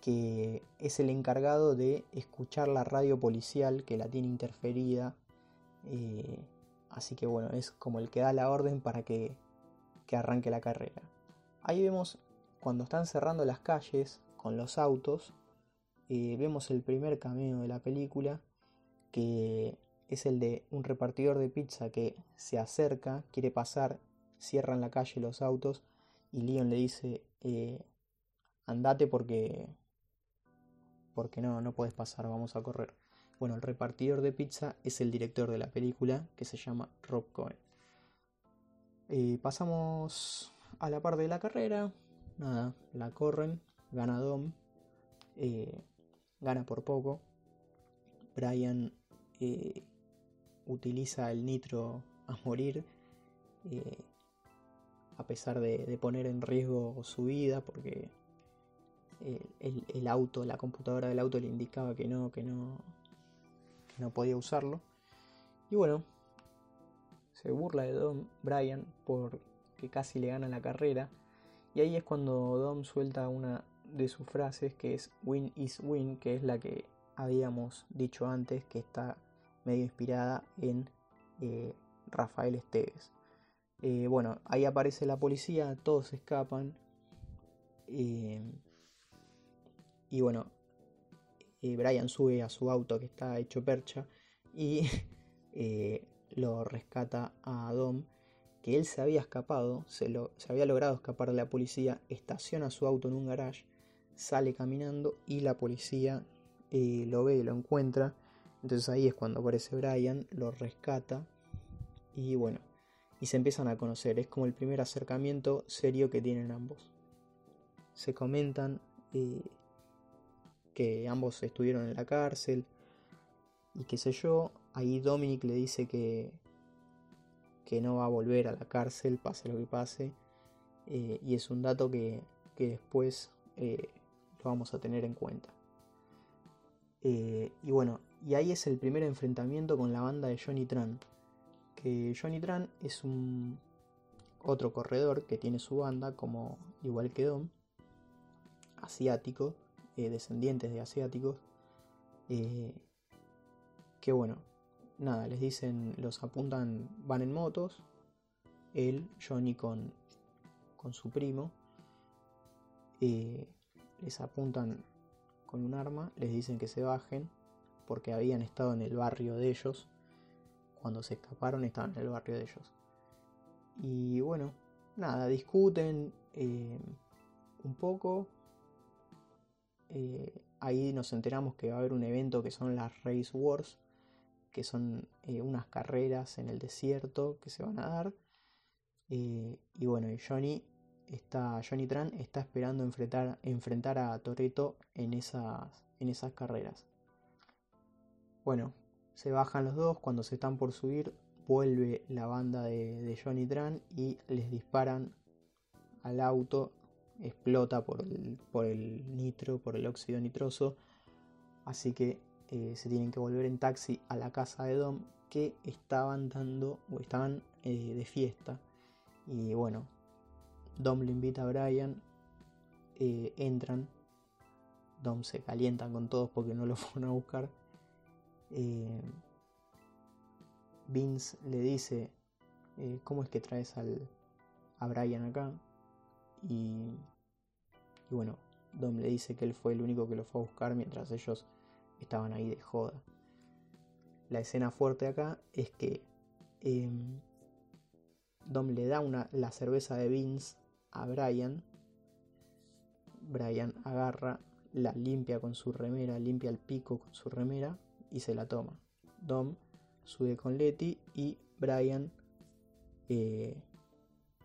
que 0.00 0.62
es 0.78 1.00
el 1.00 1.10
encargado 1.10 1.74
de 1.74 2.04
escuchar 2.12 2.68
la 2.68 2.84
radio 2.84 3.18
policial 3.18 3.84
que 3.84 3.96
la 3.96 4.08
tiene 4.08 4.28
interferida. 4.28 5.14
Eh, 5.86 6.44
así 6.90 7.14
que 7.14 7.26
bueno, 7.26 7.50
es 7.50 7.70
como 7.70 8.00
el 8.00 8.10
que 8.10 8.20
da 8.20 8.32
la 8.32 8.50
orden 8.50 8.80
para 8.80 9.02
que, 9.02 9.36
que 10.06 10.16
arranque 10.16 10.50
la 10.50 10.60
carrera. 10.60 11.02
Ahí 11.62 11.82
vemos 11.82 12.18
cuando 12.60 12.84
están 12.84 13.06
cerrando 13.06 13.44
las 13.44 13.60
calles 13.60 14.20
con 14.36 14.56
los 14.56 14.78
autos, 14.78 15.34
vemos 16.08 16.70
el 16.72 16.82
primer 16.82 17.20
cameo 17.20 17.60
de 17.60 17.68
la 17.68 17.78
película 17.78 18.40
que 19.10 19.78
es 20.10 20.26
el 20.26 20.40
de 20.40 20.64
un 20.70 20.84
repartidor 20.84 21.38
de 21.38 21.48
pizza 21.48 21.90
que 21.90 22.16
se 22.36 22.58
acerca, 22.58 23.24
quiere 23.30 23.50
pasar, 23.50 23.98
cierran 24.38 24.80
la 24.80 24.90
calle 24.90 25.20
los 25.20 25.40
autos 25.40 25.82
y 26.32 26.42
Leon 26.42 26.68
le 26.68 26.76
dice, 26.76 27.22
eh, 27.40 27.84
andate 28.66 29.06
porque, 29.06 29.68
porque 31.14 31.40
no, 31.40 31.60
no 31.60 31.72
puedes 31.72 31.94
pasar, 31.94 32.28
vamos 32.28 32.56
a 32.56 32.62
correr. 32.62 32.94
Bueno, 33.38 33.54
el 33.54 33.62
repartidor 33.62 34.20
de 34.20 34.32
pizza 34.32 34.76
es 34.84 35.00
el 35.00 35.10
director 35.10 35.50
de 35.50 35.58
la 35.58 35.70
película 35.70 36.28
que 36.36 36.44
se 36.44 36.56
llama 36.56 36.90
Rob 37.02 37.30
Cohen. 37.32 37.56
Eh, 39.08 39.38
pasamos 39.40 40.52
a 40.78 40.90
la 40.90 41.00
parte 41.00 41.22
de 41.22 41.28
la 41.28 41.38
carrera. 41.38 41.92
Nada, 42.36 42.74
la 42.92 43.10
corren, 43.10 43.60
gana 43.92 44.18
Dom, 44.20 44.52
eh, 45.36 45.82
gana 46.40 46.64
por 46.64 46.84
poco. 46.84 47.20
Brian 48.34 48.92
utiliza 50.66 51.30
el 51.32 51.44
nitro 51.44 52.02
a 52.26 52.36
morir, 52.44 52.84
a 55.16 55.24
pesar 55.24 55.60
de, 55.60 55.98
poner 56.00 56.26
en 56.26 56.42
riesgo 56.42 57.02
su 57.02 57.24
vida, 57.24 57.60
porque 57.60 58.10
el, 59.60 60.08
auto, 60.08 60.44
la 60.44 60.56
computadora 60.56 61.08
del 61.08 61.18
auto 61.18 61.40
le 61.40 61.48
indicaba 61.48 61.94
que 61.94 62.08
no, 62.08 62.30
que 62.30 62.42
no, 62.42 62.78
que 63.88 64.02
no 64.02 64.10
podía 64.10 64.36
usarlo. 64.36 64.80
Y 65.70 65.76
bueno, 65.76 66.02
se 67.32 67.50
burla 67.50 67.84
de 67.84 67.92
Dom 67.92 68.26
Brian 68.42 68.84
porque 69.04 69.88
casi 69.90 70.18
le 70.18 70.28
gana 70.28 70.48
la 70.48 70.60
carrera. 70.60 71.08
Y 71.74 71.80
ahí 71.80 71.96
es 71.96 72.02
cuando 72.02 72.56
Dom 72.56 72.84
suelta 72.84 73.28
una 73.28 73.64
de 73.84 74.08
sus 74.08 74.26
frases 74.26 74.74
que 74.74 74.94
es 74.94 75.10
win 75.22 75.52
is 75.54 75.80
win, 75.80 76.16
que 76.16 76.34
es 76.34 76.42
la 76.42 76.58
que 76.58 76.84
habíamos 77.16 77.86
dicho 77.90 78.26
antes, 78.26 78.64
que 78.64 78.78
está 78.78 79.16
medio 79.64 79.82
inspirada 79.82 80.44
en 80.58 80.88
eh, 81.40 81.74
Rafael 82.08 82.54
Esteves. 82.54 83.12
Eh, 83.82 84.06
bueno, 84.08 84.40
ahí 84.44 84.64
aparece 84.64 85.06
la 85.06 85.18
policía, 85.18 85.76
todos 85.82 86.12
escapan. 86.12 86.74
Eh, 87.88 88.42
y 90.10 90.20
bueno, 90.20 90.46
Brian 91.62 92.08
sube 92.08 92.42
a 92.42 92.48
su 92.48 92.70
auto 92.70 92.98
que 92.98 93.06
está 93.06 93.38
hecho 93.38 93.64
percha 93.64 94.06
y 94.54 94.88
lo 96.30 96.64
rescata 96.64 97.32
a 97.42 97.72
Dom, 97.72 98.04
que 98.62 98.76
él 98.76 98.84
se 98.84 99.00
había 99.00 99.20
escapado, 99.20 99.84
se, 99.86 100.08
lo, 100.08 100.32
se 100.36 100.52
había 100.52 100.66
logrado 100.66 100.94
escapar 100.94 101.28
de 101.30 101.36
la 101.36 101.48
policía, 101.48 102.00
estaciona 102.08 102.70
su 102.70 102.86
auto 102.86 103.08
en 103.08 103.14
un 103.14 103.26
garage, 103.26 103.64
sale 104.14 104.54
caminando 104.54 105.18
y 105.26 105.40
la 105.40 105.56
policía 105.56 106.24
lo 106.70 107.24
ve, 107.24 107.42
lo 107.42 107.52
encuentra. 107.52 108.14
Entonces 108.62 108.88
ahí 108.88 109.06
es 109.06 109.14
cuando 109.14 109.40
aparece 109.40 109.76
Brian, 109.76 110.26
lo 110.30 110.50
rescata 110.50 111.26
y 112.14 112.34
bueno, 112.34 112.60
y 113.20 113.26
se 113.26 113.36
empiezan 113.36 113.68
a 113.68 113.76
conocer. 113.76 114.18
Es 114.18 114.26
como 114.26 114.46
el 114.46 114.52
primer 114.52 114.80
acercamiento 114.80 115.64
serio 115.66 116.10
que 116.10 116.20
tienen 116.20 116.50
ambos. 116.50 116.90
Se 117.94 118.14
comentan 118.14 118.80
eh, 119.12 119.42
que 120.74 121.08
ambos 121.08 121.42
estuvieron 121.42 121.88
en 121.88 121.94
la 121.94 122.04
cárcel 122.04 122.66
y 123.74 123.84
qué 123.84 123.96
sé 123.96 124.12
yo. 124.12 124.52
Ahí 124.72 125.00
Dominic 125.00 125.44
le 125.44 125.54
dice 125.54 125.86
que, 125.86 126.30
que 127.64 127.80
no 127.80 127.96
va 127.96 128.04
a 128.04 128.08
volver 128.08 128.48
a 128.48 128.52
la 128.52 128.66
cárcel, 128.66 129.18
pase 129.18 129.48
lo 129.48 129.58
que 129.58 129.66
pase. 129.66 130.12
Eh, 130.86 131.20
y 131.22 131.34
es 131.34 131.50
un 131.50 131.62
dato 131.62 131.90
que, 131.90 132.22
después 132.56 133.30
eh, 133.56 133.88
lo 134.38 134.50
vamos 134.50 134.74
a 134.74 134.78
tener 134.78 135.04
en 135.04 135.14
cuenta. 135.14 135.48
Y 137.02 137.50
bueno, 137.62 138.00
y 138.26 138.34
ahí 138.34 138.52
es 138.52 138.66
el 138.66 138.78
primer 138.78 139.02
enfrentamiento 139.02 139.76
con 139.76 139.92
la 139.92 140.00
banda 140.00 140.28
de 140.28 140.38
Johnny 140.38 140.66
Tran. 140.66 140.98
Que 141.74 142.14
Johnny 142.20 142.40
Tran 142.40 142.68
es 142.82 143.04
un 143.04 143.58
otro 144.42 144.72
corredor 144.72 145.26
que 145.26 145.38
tiene 145.38 145.58
su 145.58 145.78
banda, 145.78 146.14
como 146.16 146.58
igual 146.82 147.10
que 147.12 147.24
Dom, 147.24 147.48
asiático, 148.76 149.54
descendientes 150.08 150.72
de 150.72 150.80
asiáticos. 150.80 151.36
que 154.00 154.12
bueno, 154.12 154.36
nada, 154.98 155.26
les 155.26 155.40
dicen, 155.40 155.94
los 155.98 156.22
apuntan, 156.22 156.88
van 157.04 157.22
en 157.22 157.32
motos, 157.32 157.82
él, 158.72 159.08
Johnny 159.26 159.54
con, 159.54 159.92
con 160.76 160.94
su 160.94 161.10
primo, 161.10 161.50
eh, 163.00 163.46
les 164.00 164.20
apuntan 164.20 164.82
con 165.46 165.64
un 165.64 165.74
arma, 165.74 166.12
les 166.16 166.30
dicen 166.30 166.58
que 166.58 166.68
se 166.68 166.82
bajen, 166.82 167.28
porque 167.90 168.12
habían 168.12 168.40
estado 168.40 168.72
en 168.72 168.82
el 168.82 168.94
barrio 168.94 169.34
de 169.34 169.50
ellos, 169.50 169.88
cuando 170.80 171.02
se 171.02 171.14
escaparon 171.14 171.64
estaban 171.64 171.90
en 171.90 171.98
el 171.98 172.08
barrio 172.10 172.36
de 172.36 172.42
ellos. 172.42 172.72
Y 173.82 174.20
bueno, 174.20 174.52
nada, 174.94 175.26
discuten 175.26 176.12
eh, 176.34 176.78
un 177.64 177.74
poco. 177.74 178.28
Eh, 179.88 180.40
ahí 180.60 180.92
nos 180.92 181.12
enteramos 181.12 181.56
que 181.56 181.70
va 181.70 181.78
a 181.78 181.78
haber 181.80 181.92
un 181.92 182.04
evento 182.04 182.44
que 182.44 182.52
son 182.52 182.76
las 182.76 182.92
Race 183.02 183.36
Wars, 183.36 183.76
que 184.52 184.62
son 184.62 185.08
eh, 185.24 185.40
unas 185.42 185.66
carreras 185.66 186.38
en 186.38 186.48
el 186.48 186.60
desierto 186.60 187.40
que 187.42 187.50
se 187.50 187.64
van 187.64 187.80
a 187.80 187.88
dar. 187.88 188.14
Y 189.08 189.58
bueno, 189.74 190.06
Johnny 190.28 190.62
está, 191.08 191.60
Johnny 191.68 191.88
Tran 191.88 192.14
está 192.20 192.38
esperando 192.38 192.84
enfrentar, 192.84 193.40
enfrentar 193.42 193.98
a 193.98 194.16
Toreto 194.20 194.76
en 194.94 195.12
esas, 195.12 195.84
en 195.98 196.08
esas 196.08 196.32
carreras. 196.34 196.86
Bueno, 198.50 198.72
se 199.14 199.30
bajan 199.30 199.64
los 199.64 199.76
dos, 199.76 200.00
cuando 200.00 200.24
se 200.24 200.34
están 200.34 200.56
por 200.56 200.72
subir, 200.72 201.14
vuelve 201.46 202.02
la 202.08 202.26
banda 202.26 202.64
de, 202.64 203.16
Johnny 203.22 203.46
Tran 203.46 203.80
y 203.96 204.18
les 204.26 204.50
disparan 204.50 205.12
al 206.02 206.20
auto, 206.20 206.72
explota 207.20 207.84
por 207.84 208.00
el, 208.00 208.40
por 208.50 208.66
el 208.66 209.16
nitro, 209.16 209.58
por 209.58 209.76
el 209.76 209.86
óxido 209.86 210.20
nitroso. 210.20 210.76
Así 211.64 211.92
que 211.92 212.18
eh, 212.48 212.72
se 212.74 212.88
tienen 212.88 213.12
que 213.12 213.20
volver 213.20 213.44
en 213.44 213.58
taxi 213.58 214.00
a 214.08 214.16
la 214.16 214.32
casa 214.32 214.64
de 214.64 214.74
Dom 214.74 215.04
que 215.28 215.54
estaban 215.62 216.28
dando 216.28 216.80
o 216.90 216.98
estaban 216.98 217.44
eh, 217.62 217.94
de 217.94 218.04
fiesta. 218.04 218.58
Y 219.28 219.54
bueno, 219.54 219.86
Dom 220.76 221.02
le 221.02 221.12
invita 221.12 221.44
a 221.44 221.46
Brian, 221.46 222.02
eh, 222.96 223.32
entran, 223.36 223.86
Dom 225.04 225.22
se 225.22 225.38
calienta 225.38 225.88
con 225.88 226.08
todos 226.08 226.30
porque 226.30 226.52
no 226.52 226.66
lo 226.66 226.74
fueron 226.74 227.10
a 227.10 227.12
buscar. 227.12 227.59
Vince 230.88 231.38
le 231.44 231.60
dice, 231.60 232.10
¿cómo 233.04 233.22
es 233.22 233.28
que 233.28 233.40
traes 233.40 233.76
al, 233.76 234.08
a 234.78 234.88
Brian 234.88 235.24
acá? 235.24 235.52
Y, 236.42 236.98
y 238.10 238.14
bueno, 238.14 238.38
Dom 238.72 238.98
le 238.98 239.08
dice 239.08 239.36
que 239.36 239.44
él 239.44 239.54
fue 239.54 239.72
el 239.72 239.82
único 239.82 240.08
que 240.08 240.16
lo 240.16 240.24
fue 240.24 240.40
a 240.40 240.44
buscar 240.44 240.74
mientras 240.74 241.10
ellos 241.12 241.46
estaban 242.00 242.32
ahí 242.32 242.50
de 242.50 242.60
joda. 242.60 243.00
La 244.30 244.40
escena 244.40 244.70
fuerte 244.70 245.06
acá 245.06 245.38
es 245.52 245.70
que 245.70 246.02
em, 246.60 247.20
Dom 248.46 248.70
le 248.70 248.86
da 248.86 249.00
una, 249.00 249.28
la 249.32 249.52
cerveza 249.52 249.96
de 249.96 250.08
Vince 250.08 250.56
a 250.90 251.06
Brian. 251.06 251.62
Brian 253.20 253.74
agarra, 253.84 254.40
la 254.72 254.92
limpia 254.92 255.40
con 255.40 255.54
su 255.54 255.72
remera, 255.72 256.18
limpia 256.18 256.50
el 256.50 256.58
pico 256.58 256.98
con 256.98 257.14
su 257.14 257.28
remera 257.28 257.78
y 258.10 258.20
se 258.20 258.34
la 258.34 258.46
toma. 258.46 258.72
Dom 259.20 259.54
sube 260.04 260.36
con 260.36 260.58
Letty 260.58 260.98
y 261.14 261.36
Brian 261.58 262.10
eh, 263.08 263.56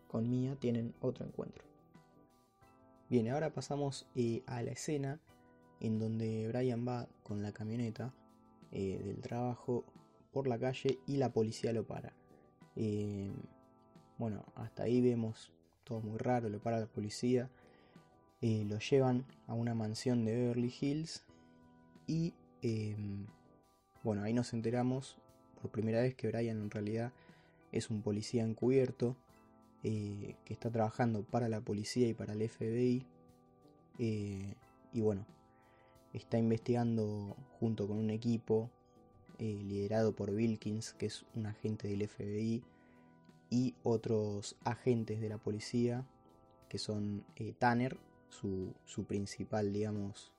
con 0.08 0.30
Mia 0.30 0.56
tienen 0.56 0.94
otro 1.02 1.26
encuentro. 1.26 1.64
Bien, 3.10 3.30
ahora 3.30 3.54
pasamos 3.54 4.08
eh, 4.16 4.44
a 4.48 4.62
la 4.62 4.72
escena 4.72 5.20
en 5.80 6.00
donde 6.00 6.48
Brian 6.48 6.88
va 6.88 7.08
con 7.24 7.42
la 7.42 7.52
camioneta 7.52 8.14
eh, 8.72 9.02
del 9.04 9.22
trabajo 9.22 9.86
por 10.32 10.48
la 10.48 10.58
calle 10.60 11.00
y 11.06 11.18
la 11.18 11.32
policía 11.32 11.74
lo 11.74 11.86
para. 11.86 12.14
Bueno, 14.18 14.46
hasta 14.56 14.84
ahí 14.84 15.02
vemos 15.02 15.52
todo 15.84 16.02
muy 16.02 16.18
raro, 16.18 16.50
lo 16.50 16.60
para 16.60 16.80
la 16.80 16.88
policía, 16.88 17.50
lo 18.42 18.80
llevan 18.80 19.26
a 19.48 19.54
una 19.54 19.76
mansión 19.76 20.26
de 20.26 20.36
Beverly 20.36 20.74
Hills 20.82 21.24
y 22.08 22.34
bueno, 24.06 24.24
ahí 24.24 24.32
nos 24.32 24.54
enteramos 24.54 25.18
por 25.62 25.72
primera 25.72 26.02
vez 26.02 26.16
que 26.16 26.28
Brian 26.28 26.62
en 26.62 26.72
realidad 26.72 27.12
es 27.74 27.90
un 27.90 28.02
policía 28.02 28.44
encubierto 28.44 29.18
que 29.84 30.36
está 30.48 30.72
trabajando 30.72 31.24
para 31.24 31.48
la 31.48 31.62
policía 31.62 32.08
y 32.08 32.14
para 32.14 32.34
el 32.34 32.50
FBI. 32.50 33.06
y 34.00 35.02
bueno, 35.02 35.28
está 36.14 36.38
investigando 36.38 37.36
junto 37.60 37.88
con 37.88 37.98
un 37.98 38.10
equipo 38.10 38.72
eh, 39.38 39.62
liderado 39.64 40.16
por 40.16 40.30
Wilkins, 40.30 40.94
que 40.94 41.08
es 41.08 41.26
un 41.36 41.46
agente 41.46 41.90
del 41.90 42.08
FBI, 42.08 42.64
y 43.50 43.76
otros 43.84 44.56
agentes 44.64 45.20
de 45.20 45.30
la 45.30 45.38
policía, 45.38 46.08
que 46.70 46.78
son 46.78 47.26
eh, 47.36 47.54
Tanner, 47.58 47.98
su, 48.30 48.74
principal, 49.08 49.74
digamos, 49.74 50.32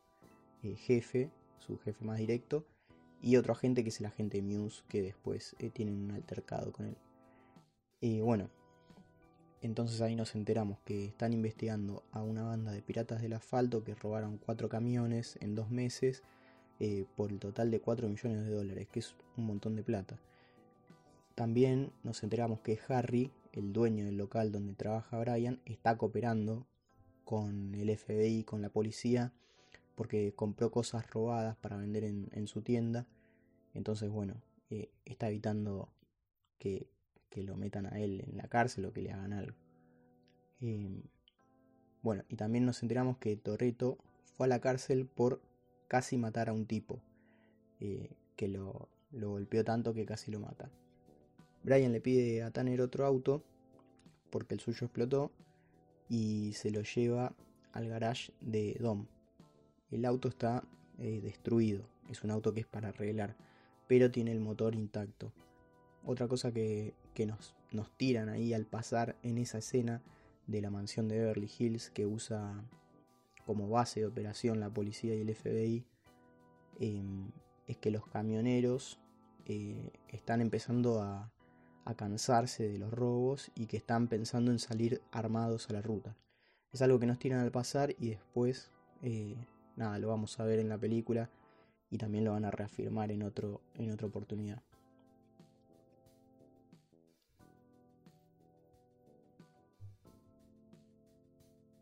eh, 0.62 0.76
jefe, 0.76 1.30
su 1.58 1.78
jefe 1.78 2.04
más 2.04 2.18
directo, 2.18 2.66
y 3.20 3.36
otro 3.36 3.52
agente 3.52 3.82
que 3.82 3.90
es 3.90 4.00
el 4.00 4.06
agente 4.06 4.42
Muse, 4.42 4.82
que 4.88 5.02
después 5.02 5.56
tiene 5.72 5.92
un 5.92 6.10
altercado 6.12 6.72
con 6.72 6.86
él. 6.86 6.96
Y 8.00 8.20
bueno, 8.20 8.50
Entonces 9.62 10.00
ahí 10.00 10.14
nos 10.14 10.34
enteramos 10.34 10.78
que 10.84 11.06
están 11.06 11.32
investigando 11.32 12.04
a 12.12 12.22
una 12.22 12.44
banda 12.44 12.72
de 12.72 12.82
piratas 12.82 13.22
del 13.22 13.32
asfalto 13.32 13.82
que 13.82 13.94
robaron 13.94 14.38
cuatro 14.38 14.68
camiones 14.68 15.38
en 15.40 15.54
dos 15.54 15.70
meses 15.70 16.22
eh, 16.78 17.06
por 17.16 17.32
el 17.32 17.38
total 17.38 17.70
de 17.70 17.80
4 17.80 18.06
millones 18.08 18.44
de 18.44 18.52
dólares, 18.52 18.88
que 18.92 19.00
es 19.00 19.14
un 19.36 19.46
montón 19.46 19.76
de 19.76 19.82
plata. 19.82 20.18
También 21.34 21.90
nos 22.02 22.22
enteramos 22.22 22.60
que 22.60 22.78
Harry, 22.88 23.32
el 23.52 23.72
dueño 23.72 24.04
del 24.04 24.18
local 24.18 24.52
donde 24.52 24.74
trabaja 24.74 25.18
Brian, 25.18 25.60
está 25.64 25.96
cooperando 25.96 26.66
con 27.24 27.74
el 27.74 27.96
FBI, 27.96 28.44
con 28.44 28.60
la 28.60 28.68
policía, 28.68 29.32
porque 29.96 30.32
compró 30.36 30.70
cosas 30.70 31.10
robadas 31.10 31.56
para 31.56 31.76
vender 31.76 32.04
en, 32.04 32.46
su 32.46 32.62
tienda. 32.62 33.08
Entonces, 33.74 34.10
bueno, 34.10 34.40
eh, 34.70 34.90
está 35.04 35.28
evitando 35.28 35.88
que, 36.58 36.88
lo 37.34 37.54
metan 37.54 37.84
a 37.84 38.00
él 38.00 38.24
en 38.26 38.38
la 38.38 38.48
cárcel 38.48 38.86
o 38.86 38.94
que 38.94 39.02
le 39.02 39.12
hagan 39.12 39.34
algo. 39.34 39.54
Em, 40.62 41.02
bueno, 42.00 42.24
y 42.30 42.36
también 42.36 42.64
nos 42.64 42.82
enteramos 42.82 43.18
que 43.18 43.36
Torreto 43.36 43.98
fue 44.24 44.46
a 44.46 44.48
la 44.48 44.60
cárcel 44.60 45.06
por 45.06 45.42
casi 45.86 46.16
matar 46.16 46.48
a 46.48 46.54
un 46.54 46.64
tipo 46.64 47.02
eh, 47.78 48.16
que 48.36 48.48
lo, 48.48 48.88
lo 49.12 49.32
golpeó 49.32 49.64
tanto 49.64 49.92
que 49.92 50.06
casi 50.06 50.30
lo 50.30 50.40
mata. 50.40 50.70
Brian 51.62 51.92
le 51.92 52.00
pide 52.00 52.42
a 52.42 52.50
Tanner 52.50 52.80
otro 52.80 53.04
auto 53.04 53.42
porque 54.30 54.54
el 54.54 54.60
suyo 54.60 54.86
explotó 54.86 55.30
y 56.08 56.52
se 56.54 56.70
lo 56.70 56.80
lleva 56.82 57.34
al 57.72 57.88
garage 57.88 58.32
de 58.40 58.76
Dom. 58.80 59.06
El 59.90 60.04
auto 60.04 60.28
está 60.28 60.64
eh, 60.98 61.20
destruido, 61.22 61.84
es 62.10 62.22
un 62.24 62.30
auto 62.30 62.52
que 62.52 62.60
es 62.60 62.66
para 62.66 62.88
arreglar, 62.88 63.36
pero 63.86 64.10
tiene 64.10 64.32
el 64.32 64.40
motor 64.40 64.74
intacto. 64.74 65.32
Otra 66.04 66.28
cosa 66.28 66.52
que, 66.52 66.94
nos, 67.26 67.54
nos 67.72 67.90
tiran 67.96 68.28
ahí 68.28 68.52
al 68.54 68.66
pasar 68.66 69.16
en 69.22 69.38
esa 69.38 69.58
escena 69.58 70.02
de 70.46 70.60
la 70.60 70.70
mansión 70.70 71.08
de 71.08 71.18
Beverly 71.18 71.50
Hills 71.58 71.90
que 71.90 72.06
usa 72.06 72.64
como 73.44 73.68
base 73.68 74.00
de 74.00 74.06
operación 74.06 74.60
la 74.60 74.70
policía 74.70 75.14
y 75.14 75.20
el 75.20 75.34
FBI 75.34 75.84
em, 76.80 77.30
es 77.66 77.76
que 77.76 77.90
los 77.90 78.06
camioneros 78.06 79.00
eh, 79.46 79.92
están 80.08 80.40
empezando 80.40 81.00
a, 81.00 81.32
a 81.86 81.94
cansarse 81.94 82.68
de 82.68 82.78
los 82.78 82.92
robos 82.92 83.52
y 83.54 83.66
que 83.66 83.76
están 83.76 84.08
pensando 84.08 84.50
en 84.50 84.58
salir 84.58 85.00
armados 85.12 85.70
a 85.70 85.72
la 85.72 85.82
ruta. 85.82 86.16
Es 86.72 86.82
algo 86.82 86.98
que 86.98 87.06
nos 87.06 87.20
tiran 87.20 87.40
al 87.40 87.52
pasar 87.52 87.94
y 87.98 88.10
después, 88.10 88.72
eh, 89.02 89.36
nada, 89.76 89.98
lo 89.98 90.08
vamos 90.08 90.38
a 90.40 90.44
ver 90.44 90.58
en 90.58 90.68
la 90.68 90.78
película 90.78 91.30
y 91.90 91.98
también 91.98 92.24
lo 92.24 92.32
van 92.32 92.44
a 92.44 92.50
reafirmar 92.50 93.12
en, 93.12 93.22
otro, 93.22 93.60
en 93.74 93.92
otra 93.92 94.06
oportunidad. 94.06 94.62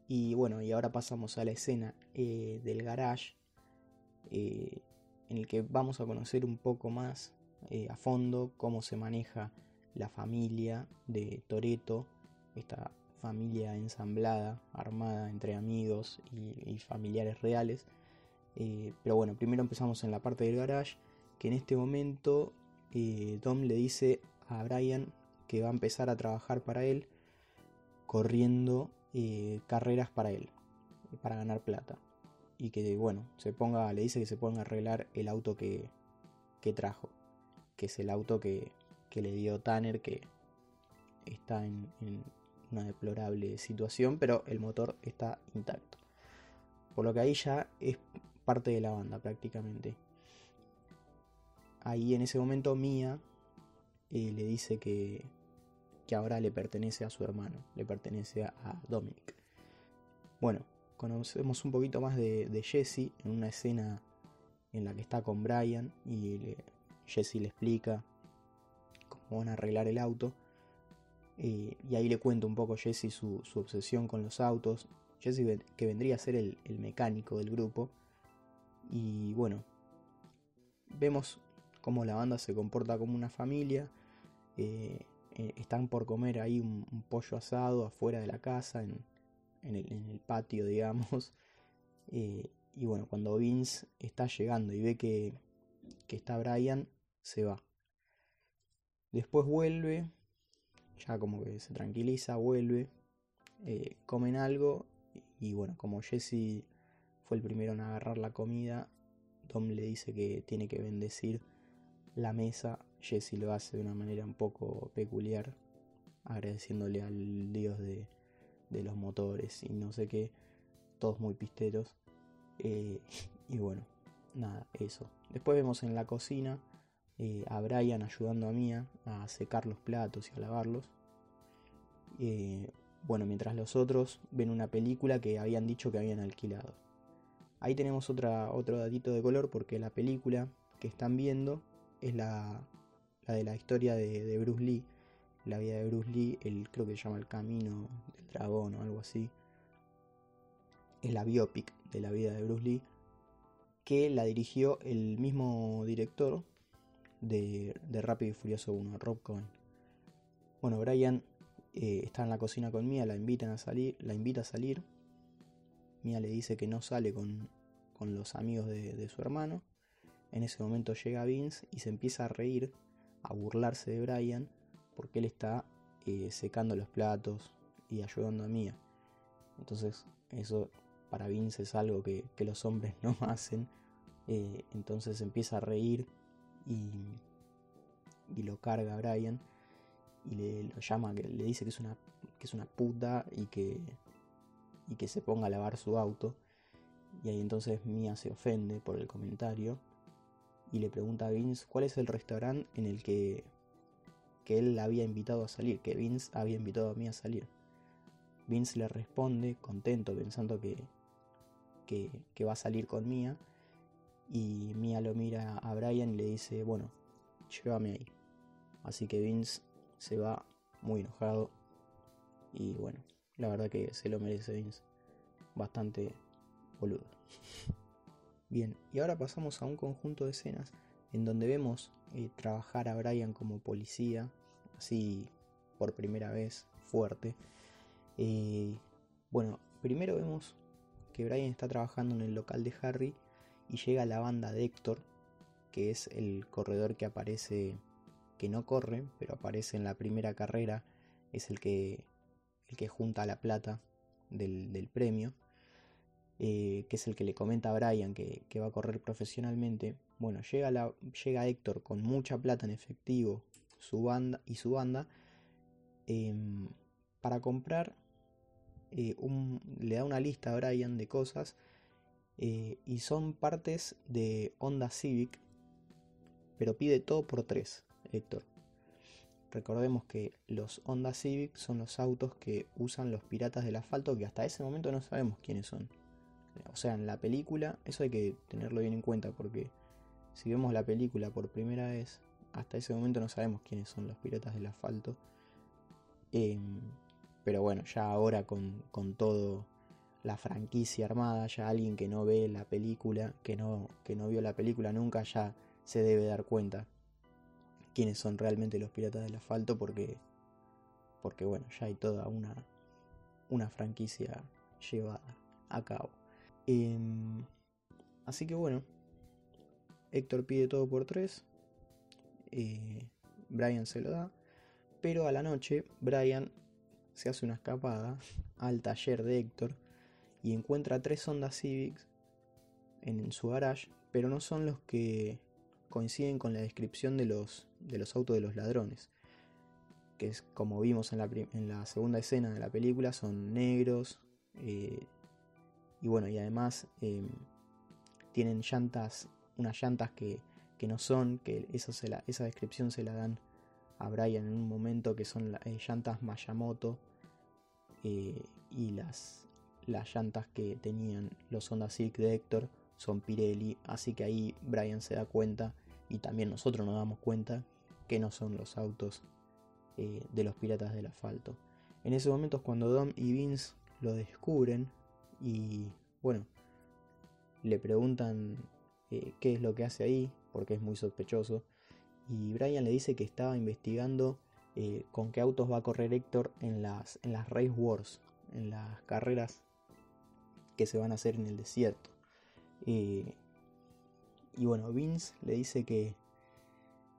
Y 0.07 0.35
bueno, 0.35 0.61
y 0.61 0.71
ahora 0.73 0.93
pasamos 0.93 1.39
a 1.39 1.45
la 1.45 1.53
escena 1.53 1.95
eh, 2.13 2.61
del 2.63 2.83
garage, 2.83 3.37
eh, 4.31 4.83
en 5.31 5.39
el 5.39 5.47
que 5.47 5.63
vamos 5.63 6.01
a 6.01 6.07
conocer 6.07 6.45
un 6.45 6.59
poco 6.59 6.91
más 6.91 7.33
a 7.89 7.97
fondo 7.97 8.53
cómo 8.59 8.83
se 8.83 8.97
maneja 8.97 9.51
la 9.95 10.09
familia 10.09 10.87
de 11.07 11.43
Toreto, 11.47 12.07
esta 12.55 12.91
familia 13.25 13.75
ensamblada, 13.75 14.61
armada 14.75 15.31
entre 15.31 15.55
amigos 15.55 16.21
y, 16.31 16.79
familiares 16.81 17.41
reales. 17.41 17.87
Eh, 18.55 18.93
pero 19.03 19.17
bueno, 19.17 19.35
primero 19.35 19.63
empezamos 19.63 20.05
en 20.05 20.11
la 20.11 20.21
parte 20.21 20.45
del 20.45 20.57
garage, 20.57 20.99
que 21.39 21.49
en 21.49 21.55
este 21.55 21.75
momento 21.75 22.53
eh, 22.93 23.39
Tom 23.43 23.63
le 23.63 23.77
dice 23.77 24.21
a 24.49 24.63
Brian 24.63 25.07
que 25.49 25.63
va 25.63 25.69
a 25.69 25.71
empezar 25.71 26.11
a 26.11 26.17
trabajar 26.17 26.61
para 26.61 26.85
él, 26.85 27.07
corriendo 28.05 28.91
eh, 29.15 29.63
carreras 29.67 30.11
para 30.11 30.31
él, 30.31 30.51
para 31.23 31.37
ganar 31.37 31.63
plata. 31.63 31.97
Y 32.59 32.71
que 32.71 32.95
bueno, 32.97 33.27
se 33.39 33.55
ponga, 33.55 33.91
le 33.95 34.03
dice 34.03 34.21
que 34.21 34.27
se 34.27 34.37
ponga 34.37 34.59
a 34.59 34.61
arreglar 34.63 35.07
el 35.15 35.29
auto 35.29 35.57
que, 35.57 35.89
que 36.61 36.75
trajo, 36.75 37.09
que 37.77 37.87
es 37.87 37.99
el 37.99 38.11
auto 38.11 38.39
que, 38.39 38.71
que 39.09 39.23
le 39.23 39.33
dio 39.33 39.61
Tanner, 39.61 40.03
que 40.03 40.21
está 41.25 41.65
en, 41.65 41.89
una 42.75 42.85
deplorable 42.85 43.59
situación, 43.59 44.19
pero 44.19 44.45
el 44.47 44.61
motor 44.61 44.97
está 45.03 45.39
intacto. 45.55 45.99
Por 46.95 47.05
lo 47.05 47.15
que 47.15 47.21
ahí 47.21 47.35
ya 47.35 47.69
es 47.81 47.99
parte 48.45 48.71
de 48.71 48.81
la 48.81 48.91
banda 48.91 49.19
prácticamente. 49.19 49.97
Ahí 51.81 52.15
en 52.15 52.23
ese 52.23 52.39
momento 52.39 52.75
Mia 52.75 53.19
eh, 54.11 54.33
le 54.33 54.45
dice 54.45 54.79
que, 54.79 55.25
que 56.07 56.15
ahora 56.15 56.41
le 56.41 56.51
pertenece 56.51 57.05
a 57.05 57.11
su 57.11 57.25
hermano, 57.25 57.65
le 57.75 57.85
pertenece 57.85 58.45
a, 58.45 58.83
Dominic. 58.89 59.35
Bueno, 60.41 60.61
conocemos 60.97 61.65
un 61.65 61.73
poquito 61.73 62.01
más 62.01 62.17
de, 62.17 62.63
Jesse 62.63 63.13
en 63.25 63.31
una 63.31 63.49
escena 63.49 64.03
en 64.73 64.85
la 64.85 64.95
que 64.95 65.01
está 65.01 65.23
con 65.23 65.43
Brian 65.43 65.93
y 66.05 66.57
Jesse 67.07 67.37
le 67.37 67.49
explica 67.49 68.05
van 69.31 69.49
a 69.49 69.53
arreglar 69.55 69.89
el 69.89 69.99
auto. 69.99 70.33
Eh, 71.39 71.77
y 71.89 71.97
ahí 71.97 72.09
le 72.09 72.19
cuento 72.19 72.47
un 72.47 72.55
poco 72.55 72.77
Jesse 72.77 73.13
su, 73.13 73.43
obsesión 73.55 74.09
con 74.09 74.23
los 74.23 74.41
autos. 74.41 74.89
Jesse 75.21 75.61
que 75.77 75.87
vendría 75.87 76.15
a 76.15 76.19
ser 76.19 76.37
el, 76.37 76.59
mecánico 76.79 77.39
del 77.39 77.51
grupo. 77.51 77.91
Y 78.91 79.33
bueno, 79.35 79.65
vemos 80.89 81.41
cómo 81.81 82.05
la 82.05 82.15
banda 82.15 82.39
se 82.39 82.55
comporta 82.55 82.99
como 82.99 83.15
una 83.15 83.31
familia. 83.31 83.91
Eh, 84.57 85.01
eh, 85.37 85.53
están 85.57 85.89
por 85.89 86.07
comer 86.07 86.41
ahí 86.41 86.61
un, 86.61 86.85
pollo 87.09 87.37
asado 87.37 87.87
afuera 87.87 88.21
de 88.21 88.27
la 88.27 88.39
casa, 88.39 88.83
en, 88.83 89.05
el, 89.63 90.21
patio, 90.27 90.67
digamos. 90.67 91.33
y 92.11 92.85
bueno, 92.85 93.07
cuando 93.07 93.37
Vince 93.37 93.87
está 93.99 94.27
llegando 94.27 94.73
y 94.73 94.83
ve 94.83 94.97
que, 94.97 95.35
que 96.07 96.17
está 96.17 96.39
Brian, 96.39 96.87
se 97.23 97.45
va. 97.45 97.63
Después 99.13 99.47
vuelve, 99.47 100.11
ya 100.99 101.19
como 101.19 101.43
que 101.43 101.61
se 101.61 101.75
tranquiliza, 101.75 102.37
vuelve, 102.37 102.89
eh, 103.65 103.97
comen 104.07 104.37
algo 104.37 104.87
y 105.41 105.53
bueno, 105.53 105.75
como 105.77 106.01
Jesse 106.03 106.65
fue 107.25 107.37
el 107.37 107.43
primero 107.43 107.73
en 107.73 107.81
agarrar 107.81 108.19
la 108.19 108.33
comida, 108.33 108.89
Tom 109.49 109.69
le 109.69 109.83
dice 109.83 110.13
que 110.13 110.43
tiene 110.47 110.69
que 110.69 110.81
bendecir 110.81 111.41
la 112.15 112.33
mesa. 112.33 112.79
Jesse 113.01 113.35
lo 113.35 113.53
hace 113.53 113.77
de 113.77 113.83
una 113.83 113.95
manera 113.95 114.25
un 114.25 114.35
poco 114.35 114.91
peculiar, 114.95 115.55
agradeciéndole 116.25 117.03
al 117.03 117.53
dios 117.53 117.79
de, 117.79 118.07
los 118.71 118.97
motores 118.97 119.63
y 119.63 119.73
no 119.73 119.93
sé 119.93 120.09
qué, 120.09 120.31
todos 120.99 121.21
muy 121.21 121.35
pisteros. 121.35 121.95
Eh, 122.59 123.01
y 123.49 123.59
bueno, 123.59 123.87
nada, 124.35 124.67
eso. 124.73 125.09
Después 125.31 125.57
vemos 125.57 125.83
en 125.83 125.95
la 125.95 126.07
cocina 126.07 126.59
eh, 127.19 127.45
a 127.49 127.61
Brian 127.61 128.03
ayudando 128.03 128.49
a 128.49 128.53
Mia 128.53 128.87
a 129.05 129.29
secar 129.29 129.67
los 129.67 129.79
platos 129.79 130.31
y 130.31 130.37
a 130.37 130.41
lavarlos. 130.41 130.91
Eh, 132.19 132.71
bueno, 133.03 133.27
mientras 133.27 133.55
los 133.55 133.77
otros 133.77 134.21
ven 134.31 134.51
una 134.51 134.67
película 134.67 135.21
que 135.21 135.39
habían 135.39 135.67
dicho 135.67 135.91
que 135.93 135.99
habían 135.99 136.21
alquilado. 136.21 136.75
Ahí 137.61 137.75
tenemos 137.75 138.11
otro 138.11 138.79
datito 138.79 139.11
de 139.11 139.23
color 139.23 139.51
porque 139.51 139.79
la 139.79 139.91
película 139.91 140.49
que 140.81 140.89
están 140.89 141.17
viendo 141.17 141.63
es 142.01 142.15
la, 142.15 142.67
la 143.27 143.35
de 143.35 143.45
la 143.45 143.55
historia 143.55 143.95
de, 143.95 144.39
Bruce 144.39 144.63
Lee, 144.63 144.85
la 145.45 145.59
vida 145.59 145.77
de 145.77 145.87
Bruce 145.87 146.11
Lee, 146.11 146.39
el, 146.43 146.69
creo 146.71 146.87
que 146.87 146.97
se 146.97 147.05
llama 147.05 147.19
El 147.19 147.27
Camino 147.27 147.89
del 148.17 148.27
Dragón 148.33 148.75
o 148.75 148.83
algo 148.83 149.01
así. 149.01 149.31
Es 151.03 151.13
la 151.13 151.25
biopic 151.25 151.73
de 151.91 152.01
la 152.01 152.11
vida 152.11 152.33
de 152.33 152.45
Bruce 152.45 152.63
Lee, 152.63 152.83
que 153.85 154.11
la 154.11 154.25
dirigió 154.25 154.79
el 154.81 155.19
mismo 155.19 155.85
director 155.87 156.43
de, 157.21 157.75
de 157.89 158.03
Rápido 158.03 158.31
y 158.31 158.35
Furioso 158.35 158.73
1, 158.73 158.99
Rob 158.99 159.23
Cohen. 159.23 159.47
Bueno, 160.61 160.81
Brian 160.81 161.23
eh, 161.75 162.03
está 162.05 162.23
en 162.23 162.31
la 162.31 162.39
cocina 162.39 162.71
con 162.71 162.89
Mia, 162.89 163.05
la 163.05 163.17
invitan 163.17 163.51
a 163.51 163.59
salir, 163.59 163.97
la 163.99 164.15
invita 164.15 164.43
a 164.43 164.45
salir. 164.45 164.83
Mia 166.03 166.21
le 166.21 166.29
dice 166.29 166.57
que 166.57 166.69
no 166.69 166.81
sale 166.81 167.13
con, 167.13 167.49
los 168.01 168.35
amigos 168.35 168.67
de, 168.69 169.09
su 169.09 169.21
hermano. 169.23 169.63
En 170.31 170.43
ese 170.43 170.63
momento 170.63 170.95
llega 170.95 171.25
Vince 171.25 171.67
y 171.71 171.81
se 171.81 171.89
empieza 171.89 172.27
a 172.27 172.29
reír, 172.29 172.73
a 173.23 173.33
burlarse 173.33 173.91
de 173.91 174.01
Brian, 174.01 174.49
porque 174.95 175.19
él 175.19 175.25
está 175.25 175.65
eh, 176.07 176.31
secando 176.31 176.77
los 176.77 176.89
platos 176.89 177.53
y 177.91 178.03
ayudando 178.03 178.45
a 178.45 178.49
Mia. 178.49 178.77
Entonces, 179.59 180.07
eso 180.31 180.71
para 181.11 181.29
Vince 181.29 181.65
es 181.65 181.75
algo 181.75 182.03
que, 182.03 182.25
los 182.39 182.65
hombres 182.65 182.95
no 183.03 183.17
hacen. 183.21 183.69
Eh, 184.29 184.65
entonces 184.73 185.21
empieza 185.21 185.57
a 185.57 185.61
reír 185.61 186.07
y, 186.67 188.43
lo 188.43 188.57
carga 188.59 188.95
a 188.95 188.97
Brian 188.97 189.41
y 190.25 190.35
le 190.35 190.73
llama, 190.81 191.13
le 191.13 191.45
dice 191.45 191.65
que 191.65 191.71
es 191.71 191.81
una, 191.81 191.97
que 192.39 192.47
es 192.47 192.55
una 192.55 192.67
puta 192.67 193.25
y 193.31 193.47
que, 193.47 193.81
y 194.89 194.97
que 194.97 195.09
se 195.09 195.21
ponga 195.21 195.47
a 195.47 195.51
lavar 195.51 195.77
su 195.77 195.99
auto. 195.99 196.35
Y 197.23 197.29
ahí 197.29 197.41
entonces 197.41 197.85
Mia 197.87 198.17
se 198.17 198.31
ofende 198.31 198.81
por 198.81 198.99
el 198.99 199.07
comentario 199.07 199.79
y 200.73 200.79
le 200.81 200.91
pregunta 200.91 201.27
a 201.27 201.31
Vince 201.31 201.67
cuál 201.69 201.85
es 201.85 201.97
el 201.99 202.07
restaurante 202.07 202.67
en 202.75 202.87
el 202.87 203.03
que, 203.03 203.45
que 204.45 204.59
él 204.59 204.75
la 204.75 204.85
había 204.85 205.05
invitado 205.05 205.45
a 205.45 205.49
salir, 205.49 205.81
que 205.81 205.95
Vince 205.95 206.31
había 206.35 206.57
invitado 206.57 206.91
a 206.91 206.95
Mia 206.95 207.11
a 207.11 207.15
salir. 207.15 207.47
Vince 208.47 208.79
le 208.79 208.89
responde 208.89 209.57
contento, 209.61 210.15
pensando 210.15 210.61
que, 210.61 210.85
que, 211.87 212.45
va 212.45 212.53
a 212.53 212.57
salir 212.57 212.87
con 212.87 213.09
Mia. 213.09 213.37
Y 214.33 214.73
Mia 214.75 215.01
lo 215.01 215.15
mira 215.15 215.59
a 215.59 215.75
Brian 215.75 216.13
y 216.13 216.17
le 216.17 216.25
dice, 216.25 216.65
bueno, 216.65 216.91
llévame 217.49 217.93
ahí. 217.93 218.07
Así 218.83 219.07
que 219.07 219.21
Vince 219.21 219.63
se 219.99 220.19
va 220.19 220.45
muy 220.83 221.01
enojado. 221.01 221.51
Y 222.53 222.73
bueno, 222.73 222.99
la 223.37 223.49
verdad 223.49 223.69
que 223.69 223.93
se 223.95 224.09
lo 224.09 224.21
merece 224.21 224.55
Vince. 224.55 224.83
Bastante 225.55 226.15
boludo. 226.81 227.05
Bien, 228.49 228.77
y 228.93 229.01
ahora 229.01 229.17
pasamos 229.17 229.61
a 229.63 229.67
un 229.67 229.77
conjunto 229.77 230.25
de 230.25 230.31
escenas 230.31 230.73
en 231.13 231.25
donde 231.25 231.47
vemos 231.47 231.93
eh, 232.15 232.31
trabajar 232.37 232.89
a 232.89 232.97
Brian 232.97 233.33
como 233.33 233.59
policía, 233.59 234.31
así 234.77 235.27
por 235.79 235.93
primera 235.93 236.31
vez, 236.31 236.67
fuerte. 236.85 237.35
Eh, 238.19 238.77
bueno, 239.31 239.59
primero 239.83 240.15
vemos 240.17 240.55
que 241.13 241.25
Brian 241.25 241.51
está 241.51 241.69
trabajando 241.69 242.15
en 242.15 242.21
el 242.21 242.35
local 242.35 242.63
de 242.63 242.75
Harry 242.83 243.15
y 243.69 243.77
llega 243.77 244.07
la 244.07 244.21
banda 244.21 244.53
de 244.53 244.65
Héctor, 244.65 244.99
que 245.73 245.91
es 245.91 246.09
el 246.09 246.47
corredor 246.51 246.97
que 246.97 247.05
aparece, 247.05 247.79
que 248.39 248.49
no 248.49 248.65
corre, 248.65 249.05
pero 249.19 249.35
aparece 249.35 249.77
en 249.77 249.85
la 249.85 249.95
primera 249.95 250.35
carrera, 250.35 250.85
es 251.33 251.51
el 251.51 251.61
que, 251.61 252.05
el 252.69 252.77
que 252.77 252.89
junta 252.89 253.27
la 253.27 253.41
plata 253.41 253.81
del, 254.31 254.89
premio, 254.93 255.33
eh, 256.39 256.87
que 256.89 256.97
es 256.97 257.07
el 257.09 257.17
que 257.17 257.25
le 257.25 257.35
comenta 257.35 257.71
a 257.71 257.73
Brian 257.73 258.15
que, 258.15 258.45
va 258.61 258.67
a 258.67 258.73
correr 258.73 259.01
profesionalmente. 259.01 259.97
Bueno, 260.19 260.41
llega, 260.43 260.71
la, 260.71 260.93
llega 261.25 261.47
Héctor 261.47 261.83
con 261.83 262.03
mucha 262.03 262.39
plata 262.39 262.67
en 262.67 262.73
efectivo 262.73 263.43
su 263.79 264.03
banda, 264.03 264.41
y 264.47 264.55
su 264.55 264.71
banda 264.71 265.07
em, 266.07 266.69
para 267.21 267.41
comprar 267.41 267.95
eh, 268.91 269.17
le 269.81 269.97
da 269.97 270.05
una 270.05 270.21
lista 270.21 270.53
a 270.53 270.57
Brian 270.57 270.97
de 270.97 271.09
cosas 271.09 271.57
eh, 272.39 272.79
y 272.85 272.99
son 272.99 273.33
partes 273.33 273.97
de 274.09 274.55
Honda 274.59 274.91
Civic, 274.91 275.39
pero 276.59 276.77
pide 276.77 277.01
todo 277.01 277.27
por 277.27 277.43
tres, 277.43 277.85
Héctor. 278.13 278.45
Recordemos 279.51 280.05
que 280.05 280.35
los 280.49 280.83
Honda 280.85 281.15
Civic 281.15 281.55
son 281.57 281.79
los 281.79 282.01
autos 282.01 282.35
que 282.35 282.67
usan 282.77 283.13
los 283.13 283.23
piratas 283.23 283.65
del 283.65 283.77
asfalto 283.77 284.17
que 284.17 284.27
hasta 284.27 284.45
ese 284.45 284.65
momento 284.65 284.91
no 284.91 285.01
sabemos 285.01 285.39
quiénes 285.39 285.67
son. 285.67 285.89
O 286.73 286.77
sea, 286.77 286.95
en 286.95 287.07
la 287.07 287.19
película, 287.19 287.79
eso 287.85 288.03
hay 288.03 288.11
que 288.11 288.37
tenerlo 288.49 288.81
bien 288.81 288.93
en 288.93 289.03
cuenta 289.03 289.31
porque 289.31 289.71
si 290.33 290.51
vemos 290.51 290.73
la 290.73 290.85
película 290.85 291.31
por 291.31 291.49
primera 291.49 291.87
vez, 291.89 292.21
hasta 292.53 292.79
ese 292.79 292.95
momento 292.95 293.21
no 293.21 293.29
sabemos 293.29 293.61
quiénes 293.63 293.89
son 293.89 294.09
los 294.09 294.17
piratas 294.17 294.55
del 294.55 294.67
asfalto. 294.67 295.17
Em, 296.33 296.81
pero 297.45 297.63
bueno, 297.63 297.85
ya 297.85 298.11
ahora 298.11 298.45
con, 298.45 298.83
con 298.91 299.15
todo 299.15 299.67
la 300.25 300.39
franquicia 300.39 301.05
armada, 301.05 301.47
ya 301.47 301.69
alguien 301.69 301.97
que 301.97 302.09
no 302.09 302.25
ve 302.25 302.49
la 302.49 302.65
película, 302.65 303.35
que 303.43 303.57
no, 303.57 303.89
que 304.03 304.17
no 304.17 304.29
vio 304.29 304.41
la 304.41 304.57
película 304.57 304.93
nunca, 304.93 305.23
ya 305.23 305.55
se 305.85 306.03
debe 306.03 306.25
dar 306.25 306.45
cuenta 306.45 306.87
quiénes 307.95 308.19
son 308.19 308.39
realmente 308.39 308.79
los 308.79 308.91
piratas 308.91 309.23
del 309.23 309.37
asfalto, 309.37 309.79
porque, 309.79 310.17
porque 311.23 311.45
bueno, 311.45 311.67
ya 311.79 311.87
hay 311.87 311.95
toda 311.95 312.27
una, 312.27 312.55
una 313.51 313.69
franquicia 313.69 314.43
llevada 314.91 315.37
a 315.69 315.85
cabo. 315.85 316.11
Em, 316.67 317.45
así 318.25 318.47
que 318.47 318.55
bueno, 318.55 318.83
Héctor 320.11 320.47
pide 320.47 320.69
todo 320.69 320.89
por 320.89 321.05
tres, 321.05 321.45
eh, 322.51 323.07
Brian 323.51 323.85
se 323.85 324.01
lo 324.01 324.11
da, 324.11 324.33
pero 325.03 325.29
a 325.29 325.33
la 325.33 325.43
noche 325.43 325.85
Brian 326.01 326.51
se 327.13 327.29
hace 327.29 327.45
una 327.45 327.57
escapada 327.57 328.19
al 328.57 328.81
taller 328.81 329.23
de 329.23 329.39
Héctor 329.39 329.84
y 330.45 330.53
encuentra 330.53 331.01
tres 331.01 331.27
Honda 331.27 331.51
Civics 331.51 332.07
en 333.01 333.33
su 333.33 333.49
garage, 333.49 333.89
pero 334.13 334.29
no 334.29 334.41
son 334.41 334.67
los 334.67 334.79
que 334.81 335.41
coinciden 335.89 336.39
con 336.39 336.53
la 336.53 336.61
descripción 336.61 337.17
de 337.17 337.25
los, 337.25 337.67
de 337.81 337.99
los 337.99 338.15
autos 338.15 338.37
de 338.37 338.43
los 338.43 338.55
ladrones. 338.55 339.11
Que 340.19 340.29
es 340.29 340.43
como 340.53 340.81
vimos 340.83 341.13
en 341.13 341.19
la, 341.19 341.25
en 341.25 341.69
la 341.69 341.87
segunda 341.87 342.19
escena 342.19 342.53
de 342.53 342.61
la 342.61 342.69
película, 342.69 343.15
son 343.15 343.55
negros. 343.55 344.21
Eh, 344.59 345.07
y 346.03 346.09
bueno, 346.09 346.29
y 346.29 346.39
además 346.39 346.89
em, 347.01 347.31
tienen 348.33 348.61
llantas, 348.61 349.31
unas 349.57 349.81
llantas 349.81 350.11
que, 350.11 350.43
que 350.77 350.87
no 350.87 350.99
son, 350.99 351.39
que 351.39 351.67
esa 351.73 352.45
descripción 352.45 352.91
se 352.91 353.03
la 353.03 353.15
dan 353.15 353.39
a 353.99 354.11
Brian 354.11 354.47
en 354.47 354.53
un 354.53 354.69
momento 354.69 355.17
que 355.17 355.25
son 355.25 355.55
eh, 355.65 355.79
llantas 355.89 356.23
Mayamoto 356.23 356.99
eh, 358.03 358.45
y 358.71 358.91
las, 358.91 359.44
las 359.87 360.15
llantas 360.15 360.47
que 360.55 360.77
tenían 360.77 361.31
los 361.51 361.71
Honda 361.71 361.91
Civic 361.91 362.17
de 362.19 362.35
Héctor 362.35 362.69
son 362.97 363.21
Pirelli, 363.21 363.77
así 363.85 364.15
que 364.15 364.25
ahí 364.25 364.55
Brian 364.63 365.03
se 365.03 365.15
da 365.15 365.25
cuenta 365.25 365.75
y 366.09 366.19
también 366.19 366.51
nosotros 366.51 366.87
nos 366.87 366.97
damos 366.97 367.19
cuenta 367.19 367.65
que 368.09 368.19
no 368.19 368.31
son 368.31 368.57
los 368.57 368.77
autos 368.79 369.23
eh, 369.97 370.27
de 370.33 370.45
los 370.45 370.55
piratas 370.55 370.95
del 370.95 371.07
asfalto. 371.07 371.57
En 372.05 372.13
ese 372.13 372.29
momento 372.29 372.59
es 372.59 372.63
cuando 372.63 372.89
Dom 372.89 373.13
y 373.17 373.33
Vince 373.33 373.75
lo 374.01 374.13
descubren 374.13 374.91
y 375.41 375.89
bueno, 376.23 376.47
le 377.63 377.79
preguntan 377.79 378.57
qué 379.11 379.55
es 379.55 379.61
lo 379.61 379.75
que 379.75 379.85
hace 379.85 380.05
ahí, 380.05 380.33
porque 380.53 380.75
es 380.75 380.83
muy 380.83 380.97
sospechoso 380.97 381.63
y 382.29 382.53
Brian 382.53 382.85
le 382.85 382.91
dice 382.91 383.15
que 383.15 383.25
estaba 383.25 383.57
investigando 383.57 384.39
eh, 384.77 385.05
con 385.13 385.31
qué 385.31 385.41
autos 385.41 385.71
va 385.71 385.79
a 385.79 385.83
correr 385.83 386.13
Héctor 386.13 386.53
en 386.61 386.83
las, 386.83 387.19
en 387.23 387.33
las 387.33 387.49
Race 387.49 387.71
Wars, 387.71 388.21
en 388.53 388.71
las 388.71 389.03
carreras 389.03 389.63
que 390.77 390.87
se 390.87 390.99
van 390.99 391.13
a 391.13 391.15
hacer 391.15 391.37
en 391.37 391.47
el 391.47 391.57
desierto. 391.57 392.11
Eh, 392.87 393.33
y 394.57 394.67
bueno, 394.67 394.93
Vince 394.93 395.35
le 395.43 395.55
dice 395.55 395.85
que, 395.85 396.15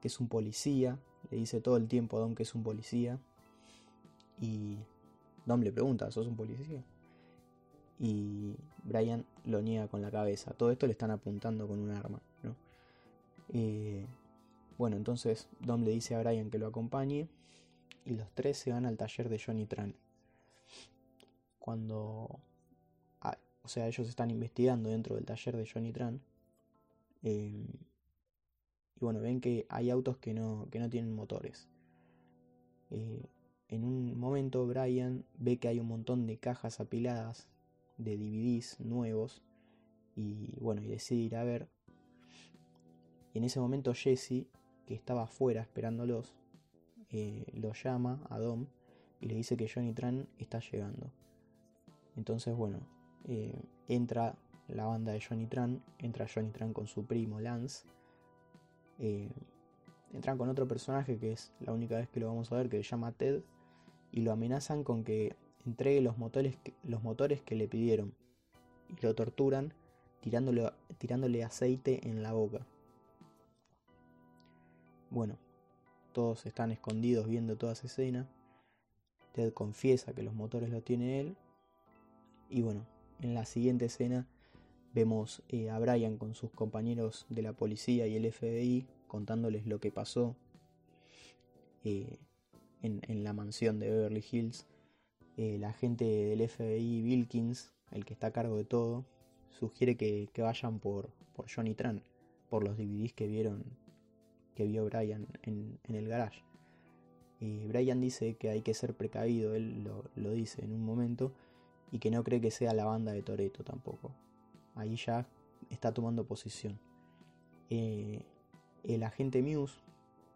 que, 0.02 0.08
es 0.08 0.20
un 0.20 0.28
policía, 0.28 0.98
le 1.32 1.38
dice 1.38 1.62
todo 1.62 1.78
el 1.78 1.88
tiempo 1.88 2.18
a 2.18 2.22
Dom 2.22 2.36
que 2.36 2.44
es 2.44 2.56
un 2.56 2.64
policía. 2.64 3.20
Y 4.40 4.78
Dom 5.46 5.62
le 5.62 5.72
pregunta, 5.72 6.12
¿sos 6.12 6.28
un 6.28 6.36
policía? 6.36 6.84
Y 8.00 8.56
Brian 8.84 9.26
lo 9.46 9.62
niega 9.62 9.88
con 9.88 10.02
la 10.02 10.12
cabeza. 10.12 10.54
Todo 10.54 10.72
esto 10.72 10.86
le 10.86 10.92
están 10.92 11.12
apuntando 11.12 11.68
con 11.68 11.80
un 11.80 11.92
arma, 11.92 12.20
¿no? 12.44 12.56
Eh, 13.54 14.06
bueno, 14.78 14.98
entonces 14.98 15.48
Dom 15.62 15.84
le 15.84 15.92
dice 15.92 16.16
a 16.16 16.20
Brian 16.20 16.50
que 16.50 16.58
lo 16.58 16.68
acompañe 16.68 17.28
y 18.06 18.12
los 18.12 18.30
tres 18.32 18.58
se 18.58 18.72
van 18.72 18.86
al 18.86 18.98
taller 18.98 19.30
de 19.30 19.40
Johnny 19.40 19.66
Tran. 19.66 19.96
Cuando... 21.60 22.40
O 23.66 23.68
sea, 23.68 23.88
ellos 23.88 24.08
están 24.08 24.30
investigando 24.30 24.90
dentro 24.90 25.16
del 25.16 25.26
taller 25.26 25.58
de 25.58 25.68
Johnny 25.68 25.92
Tran. 25.92 26.22
Em, 27.24 27.66
y 28.96 29.00
bueno, 29.00 29.20
ven 29.20 29.42
que 29.42 29.66
hay 29.70 29.90
autos 29.90 30.18
que 30.18 30.36
no, 30.36 30.68
que 30.70 30.80
no 30.80 30.88
tienen 30.88 31.16
motores. 31.16 31.68
Eh, 32.92 33.26
en 33.70 33.84
un 33.84 34.20
momento 34.20 34.68
Brian 34.68 35.26
ve 35.40 35.58
que 35.58 35.68
hay 35.68 35.80
un 35.80 35.88
montón 35.88 36.28
de 36.28 36.38
cajas 36.38 36.80
apiladas 36.80 37.48
de 37.98 38.18
DVDs 38.18 38.80
nuevos. 38.80 39.42
Y 40.16 40.60
bueno, 40.60 40.84
y 40.84 40.88
decide 40.88 41.22
ir 41.22 41.36
a 41.36 41.44
ver. 41.44 41.68
Y 43.34 43.40
en 43.40 43.46
ese 43.46 43.60
momento 43.60 43.96
Jesse 43.96 44.46
que 44.86 44.94
estaba 44.94 45.24
afuera 45.24 45.64
esperándolos, 45.64 46.36
eh, 47.10 47.48
lo 47.54 47.74
llama 47.74 48.22
a 48.30 48.38
Dom 48.38 48.68
y 49.20 49.26
le 49.26 49.34
dice 49.34 49.58
que 49.58 49.68
Johnny 49.68 49.92
Tran 49.92 50.28
está 50.38 50.60
llegando. 50.60 51.12
Entonces, 52.16 52.56
bueno, 52.56 52.95
eh, 53.28 53.60
entra 53.88 54.36
la 54.68 54.86
banda 54.86 55.12
de 55.12 55.22
Johnny 55.22 55.48
Tran, 55.48 55.82
entra 56.00 56.28
Johnny 56.34 56.52
Tran 56.52 56.74
con 56.74 56.88
su 56.88 57.06
primo 57.06 57.40
Lance. 57.40 57.86
Eh, 59.00 59.30
entran 60.14 60.38
con 60.38 60.50
otro 60.50 60.68
personaje 60.68 61.18
que 61.18 61.34
es 61.34 61.52
la 61.60 61.74
única 61.74 61.98
vez 61.98 62.10
que 62.10 62.20
lo 62.20 62.28
vamos 62.28 62.52
a 62.52 62.56
ver, 62.56 62.70
que 62.70 62.78
se 62.78 62.84
llama 62.84 63.12
Ted, 63.12 63.42
y 64.12 64.22
lo 64.22 64.32
amenazan 64.32 64.84
con 64.84 65.04
que 65.04 65.36
entregue 65.66 66.02
los 66.02 66.18
motores 66.18 66.56
que, 66.58 66.74
los 66.84 67.04
motores 67.04 67.42
que 67.42 67.56
le 67.56 67.68
pidieron. 67.68 68.14
Y 68.90 69.06
lo 69.06 69.16
torturan 69.16 69.74
tirándole, 70.22 70.72
tirándole 70.98 71.44
aceite 71.44 72.08
en 72.08 72.24
la 72.24 72.34
boca. 72.34 72.66
Bueno, 75.10 75.38
todos 76.14 76.46
están 76.46 76.72
escondidos 76.72 77.28
viendo 77.28 77.58
toda 77.58 77.74
esa 77.74 77.88
escena. 77.88 78.28
Ted 79.34 79.54
confiesa 79.54 80.14
que 80.14 80.24
los 80.24 80.34
motores 80.34 80.70
los 80.70 80.84
tiene 80.84 81.20
él. 81.20 81.36
Y 82.50 82.62
bueno, 82.62 82.86
en 83.22 83.34
la 83.34 83.46
siguiente 83.46 83.86
escena 83.86 84.28
vemos 84.94 85.44
eh, 85.50 85.70
a 85.70 85.80
Brian 85.80 86.18
con 86.18 86.36
sus 86.36 86.52
compañeros 86.52 87.26
de 87.30 87.42
la 87.42 87.54
policía 87.54 88.08
y 88.08 88.16
el 88.16 88.32
FBI 88.32 88.88
contándoles 89.08 89.66
lo 89.68 89.80
que 89.80 89.92
pasó 89.92 90.36
eh, 91.84 92.18
en, 92.82 93.24
la 93.24 93.34
mansión 93.34 93.80
de 93.80 93.90
Beverly 93.90 94.24
Hills. 94.32 94.68
Eh, 95.38 95.58
la 95.60 95.74
gente 95.74 96.06
del 96.06 96.48
FBI, 96.48 97.04
Wilkins, 97.04 97.74
el 97.92 98.06
que 98.06 98.14
está 98.14 98.28
a 98.28 98.32
cargo 98.32 98.58
de 98.58 98.66
todo, 98.66 99.06
sugiere 99.50 99.96
que, 99.96 100.30
vayan 100.38 100.80
por, 100.80 101.10
por 101.34 101.48
Johnny 101.50 101.74
Tran, 101.74 102.04
por 102.50 102.64
los 102.64 102.78
DVDs 102.78 103.14
que 103.14 103.28
vieron 103.28 103.64
que 104.56 104.66
vio 104.66 104.86
Brian 104.86 105.28
en, 105.44 105.78
el 105.90 106.08
garage. 106.08 106.44
Eh, 107.42 107.66
Brian 107.68 108.00
dice 108.00 108.36
que 108.36 108.50
hay 108.50 108.62
que 108.62 108.74
ser 108.74 108.96
precavido, 108.96 109.54
él 109.54 109.84
lo, 110.16 110.32
dice 110.32 110.64
en 110.64 110.72
un 110.72 110.84
momento, 110.84 111.34
y 111.96 112.00
que 112.00 112.12
no 112.12 112.26
cree 112.26 112.42
que 112.42 112.52
sea 112.52 112.74
la 112.74 112.84
banda 112.84 113.14
de 113.14 113.22
Toreto 113.22 113.64
tampoco. 113.64 114.12
Ahí 114.76 114.98
ya 114.98 115.26
está 115.70 115.94
tomando 115.94 116.26
posición. 116.26 116.78
Eh, 117.70 118.22
el 118.84 119.02
agente 119.04 119.42
Muse, 119.42 119.80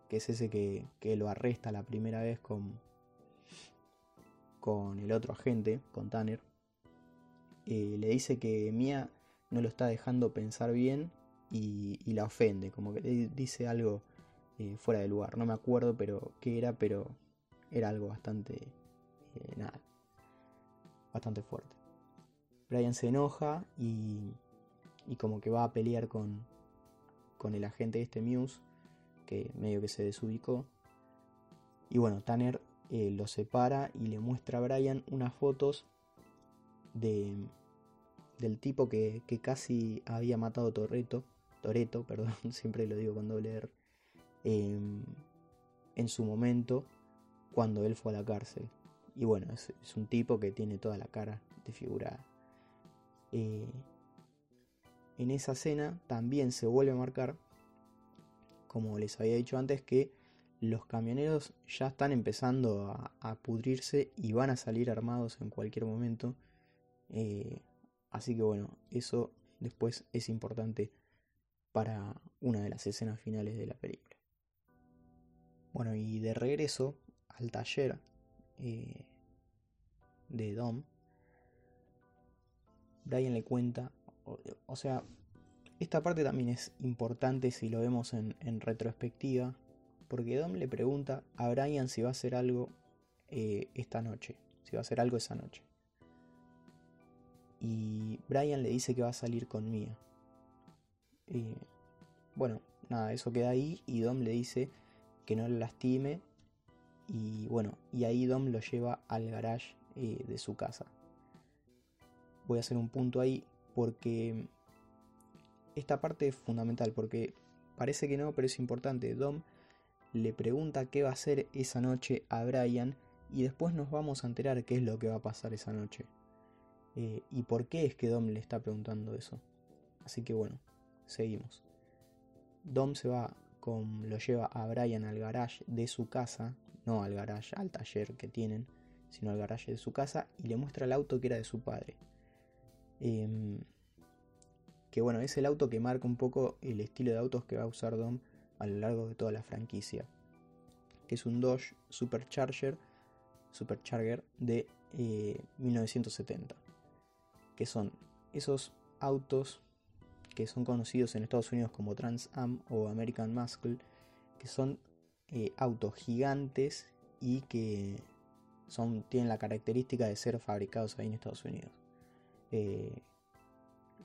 que 0.07 0.15
es 0.17 0.29
ese 0.29 0.49
que, 0.49 0.87
lo 1.17 1.27
arresta 1.27 1.73
la 1.73 1.83
primera 1.83 2.21
vez 2.21 2.39
con, 2.39 2.79
con 4.61 5.01
el 5.01 5.11
otro 5.11 5.33
agente, 5.33 5.81
con 5.91 6.09
Tanner, 6.09 6.39
eh, 7.65 7.97
le 7.99 8.07
dice 8.07 8.39
que 8.39 8.71
Mia 8.71 9.09
no 9.49 9.59
lo 9.59 9.67
está 9.67 9.87
dejando 9.87 10.31
pensar 10.31 10.71
bien 10.71 11.11
y, 11.51 11.99
la 12.05 12.23
ofende, 12.23 12.71
como 12.71 12.93
que 12.93 13.01
dice 13.01 13.67
algo 13.67 14.01
eh, 14.59 14.77
fuera 14.77 15.01
de 15.01 15.09
lugar. 15.09 15.37
No 15.37 15.45
me 15.45 15.51
acuerdo 15.51 15.97
pero 15.97 16.31
qué 16.39 16.57
era, 16.57 16.71
pero 16.71 17.05
era 17.69 17.89
algo 17.89 18.07
bastante, 18.07 18.69
nada, 19.57 19.81
bastante 21.19 21.41
fuerte. 21.41 21.75
Brian 22.69 22.93
se 22.93 23.07
enoja 23.07 23.65
y, 23.77 24.31
y 25.05 25.15
como 25.17 25.41
que 25.41 25.49
va 25.49 25.63
a 25.63 25.73
pelear 25.73 26.07
con, 26.07 26.45
con 27.37 27.55
el 27.55 27.63
agente 27.65 28.01
este 28.01 28.21
Muse, 28.21 28.61
que 29.25 29.51
medio 29.55 29.81
que 29.81 29.87
se 29.87 30.03
desubicó. 30.03 30.65
Y 31.89 31.97
bueno, 31.97 32.21
Tanner 32.21 32.61
eh, 32.89 33.11
lo 33.11 33.27
separa 33.27 33.91
y 33.93 34.07
le 34.07 34.19
muestra 34.19 34.59
a 34.59 34.61
Brian 34.61 35.03
unas 35.11 35.33
fotos 35.33 35.85
de, 36.93 37.35
del 38.37 38.57
tipo 38.59 38.87
que, 38.87 39.21
que 39.27 39.39
casi 39.39 40.01
había 40.05 40.37
matado 40.37 40.71
Torreto, 40.71 41.23
Toreto, 41.61 42.03
perdón, 42.07 42.33
siempre 42.51 42.87
lo 42.87 42.95
digo 42.95 43.13
con 43.13 43.27
doble 43.27 43.53
R, 43.55 43.69
em, 44.43 45.03
en 45.95 46.07
su 46.07 46.23
momento 46.23 46.85
cuando 47.51 47.83
él 47.83 47.95
fue 47.95 48.13
a 48.13 48.19
la 48.19 48.25
cárcel. 48.25 48.69
Y 49.19 49.25
bueno, 49.25 49.47
es, 49.53 49.97
un 49.97 50.07
tipo 50.07 50.39
que 50.39 50.53
tiene 50.53 50.77
toda 50.77 50.97
la 50.97 51.07
cara 51.07 51.41
desfigurada. 51.65 52.25
Eh, 53.33 53.69
en 55.17 55.31
esa 55.31 55.51
escena 55.51 55.99
también 56.07 56.53
se 56.53 56.67
vuelve 56.67 56.93
a 56.93 56.95
marcar, 56.95 57.35
como 58.67 58.97
les 58.97 59.19
había 59.19 59.35
dicho 59.35 59.57
antes, 59.57 59.81
que 59.81 60.13
los 60.61 60.85
camioneros 60.85 61.53
ya 61.67 61.87
están 61.87 62.13
empezando 62.13 62.93
a, 63.19 63.35
pudrirse 63.41 64.13
y 64.15 64.31
van 64.31 64.51
a 64.51 64.55
salir 64.55 64.89
armados 64.89 65.37
en 65.41 65.49
cualquier 65.49 65.83
momento. 65.83 66.33
Eh, 67.09 67.61
así 68.11 68.37
que 68.37 68.43
bueno, 68.43 68.77
eso 68.89 69.33
después 69.59 70.05
es 70.13 70.29
importante 70.29 70.93
para 71.73 72.21
una 72.39 72.61
de 72.61 72.69
las 72.69 72.87
escenas 72.87 73.19
finales 73.19 73.57
de 73.57 73.65
la 73.65 73.75
película. 73.75 74.15
Bueno, 75.73 75.93
y 75.93 76.19
de 76.19 76.33
regreso 76.33 76.97
al 77.27 77.51
taller 77.51 77.99
eh, 78.59 79.08
de 80.29 80.53
Dom, 80.53 80.83
Brian 83.05 83.33
le 83.33 83.43
cuenta, 83.43 83.91
o, 84.67 84.75
sea, 84.75 85.03
esta 85.79 86.03
parte 86.03 86.23
también 86.23 86.49
es 86.49 86.71
importante 86.81 87.51
si 87.51 87.69
lo 87.69 87.79
vemos 87.79 88.13
en, 88.13 88.61
retrospectiva, 88.61 89.55
porque 90.07 90.37
Dom 90.37 90.53
le 90.53 90.67
pregunta 90.67 91.23
a 91.35 91.49
Brian 91.49 91.89
si 91.89 92.01
va 92.01 92.09
a 92.09 92.11
hacer 92.11 92.35
algo 92.35 92.69
eh, 93.29 93.67
esta 93.73 94.01
noche, 94.01 94.35
si 94.63 94.75
va 94.75 94.79
a 94.79 94.81
hacer 94.81 94.99
algo 94.99 95.17
esa 95.17 95.35
noche. 95.35 95.63
Y 97.59 98.19
Brian 98.29 98.63
le 98.63 98.69
dice 98.69 98.95
que 98.95 99.01
va 99.01 99.09
a 99.09 99.13
salir 99.13 99.47
con 99.47 99.69
Mia. 99.69 99.97
Eh, 101.27 101.55
bueno, 102.35 102.61
nada, 102.89 103.11
eso 103.11 103.31
queda 103.31 103.49
ahí 103.49 103.81
y 103.85 104.01
Dom 104.01 104.21
le 104.21 104.31
dice 104.31 104.69
que 105.25 105.35
no 105.35 105.47
le 105.47 105.59
lastime 105.59 106.21
y 107.07 107.47
bueno, 107.47 107.77
y 107.91 108.03
ahí 108.03 108.25
Dom 108.25 108.47
lo 108.47 108.59
lleva 108.59 109.01
al 109.07 109.29
garage 109.29 109.78
eh, 110.01 110.23
de 110.25 110.37
su 110.37 110.55
casa. 110.55 110.85
Voy 112.47 112.57
a 112.57 112.61
hacer 112.61 112.77
un 112.77 112.87
punto 112.87 113.19
ahí 113.19 113.43
porque 113.75 114.47
esta 115.75 115.99
parte 115.99 116.29
es 116.29 116.35
fundamental 116.35 116.93
porque 116.93 117.33
parece 117.75 118.07
que 118.07 118.17
no, 118.17 118.31
pero 118.33 118.45
es 118.45 118.59
importante. 118.59 119.13
Dom 119.13 119.41
le 120.13 120.31
pregunta 120.33 120.85
qué 120.85 121.03
va 121.03 121.09
a 121.09 121.13
hacer 121.13 121.47
esa 121.51 121.81
noche 121.81 122.23
a 122.29 122.45
Brian 122.45 122.95
y 123.29 123.43
después 123.43 123.73
nos 123.73 123.91
vamos 123.91 124.23
a 124.23 124.27
enterar 124.27 124.63
qué 124.63 124.77
es 124.77 124.83
lo 124.83 124.97
que 124.97 125.09
va 125.09 125.15
a 125.15 125.21
pasar 125.21 125.53
esa 125.53 125.73
noche. 125.73 126.05
Eh, 126.95 127.23
y 127.29 127.43
por 127.43 127.67
qué 127.67 127.85
es 127.85 127.95
que 127.95 128.07
Dom 128.07 128.27
le 128.27 128.39
está 128.39 128.59
preguntando 128.61 129.13
eso. 129.15 129.39
Así 130.05 130.23
que 130.23 130.33
bueno, 130.33 130.59
seguimos. 131.07 131.61
Dom 132.63 132.95
se 132.95 133.09
va 133.09 133.35
con, 133.59 134.09
lo 134.09 134.17
lleva 134.17 134.45
a 134.45 134.65
Brian 134.65 135.03
al 135.03 135.19
garage 135.19 135.63
de 135.67 135.87
su 135.87 136.07
casa, 136.07 136.55
no 136.85 137.03
al 137.03 137.13
garage, 137.13 137.53
al 137.57 137.69
taller 137.69 138.15
que 138.15 138.29
tienen, 138.29 138.65
sino 139.09 139.31
al 139.31 139.37
garage 139.37 139.71
de 139.71 139.77
su 139.77 139.91
casa 139.91 140.27
y 140.37 140.47
le 140.47 140.57
muestra 140.57 140.85
el 140.85 140.91
auto 140.91 141.19
que 141.19 141.27
era 141.27 141.37
de 141.37 141.43
su 141.43 141.59
padre. 141.59 141.95
Em, 142.99 143.59
que 144.91 145.01
bueno, 145.01 145.21
es 145.21 145.37
el 145.37 145.45
auto 145.45 145.69
que 145.69 145.79
marca 145.79 146.07
un 146.07 146.15
poco 146.15 146.57
el 146.61 146.81
estilo 146.81 147.11
de 147.11 147.17
autos 147.17 147.45
que 147.45 147.57
va 147.57 147.63
a 147.63 147.67
usar 147.67 147.95
Dom 147.97 148.19
a 148.57 148.65
lo 148.65 148.79
largo 148.79 149.07
de 149.07 149.15
toda 149.15 149.31
la 149.31 149.43
franquicia. 149.43 150.05
Que 151.07 151.15
es 151.15 151.25
un 151.25 151.41
Dodge 151.41 151.75
Supercharger, 151.89 152.77
Supercharger 153.51 154.23
de 154.37 154.67
1970. 155.57 156.55
Eh, 156.55 156.57
que 157.55 157.65
son 157.65 157.91
esos 158.33 158.71
autos 158.99 159.61
que 160.35 160.47
son 160.47 160.63
conocidos 160.63 161.15
en 161.15 161.23
Estados 161.23 161.51
Unidos 161.51 161.71
como 161.71 161.95
Trans 161.95 162.29
Am 162.33 162.61
o 162.69 162.87
American 162.87 163.33
Muscle, 163.33 163.77
que 164.37 164.47
son 164.47 164.79
eh, 165.27 165.51
autos 165.57 165.95
gigantes 165.95 166.87
y 167.19 167.41
que 167.41 167.97
son, 168.69 169.03
tienen 169.03 169.29
la 169.29 169.37
característica 169.37 170.07
de 170.07 170.15
ser 170.15 170.39
fabricados 170.39 170.97
ahí 170.97 171.07
en 171.07 171.13
Estados 171.13 171.43
Unidos. 171.45 171.71
Eh, 172.51 173.01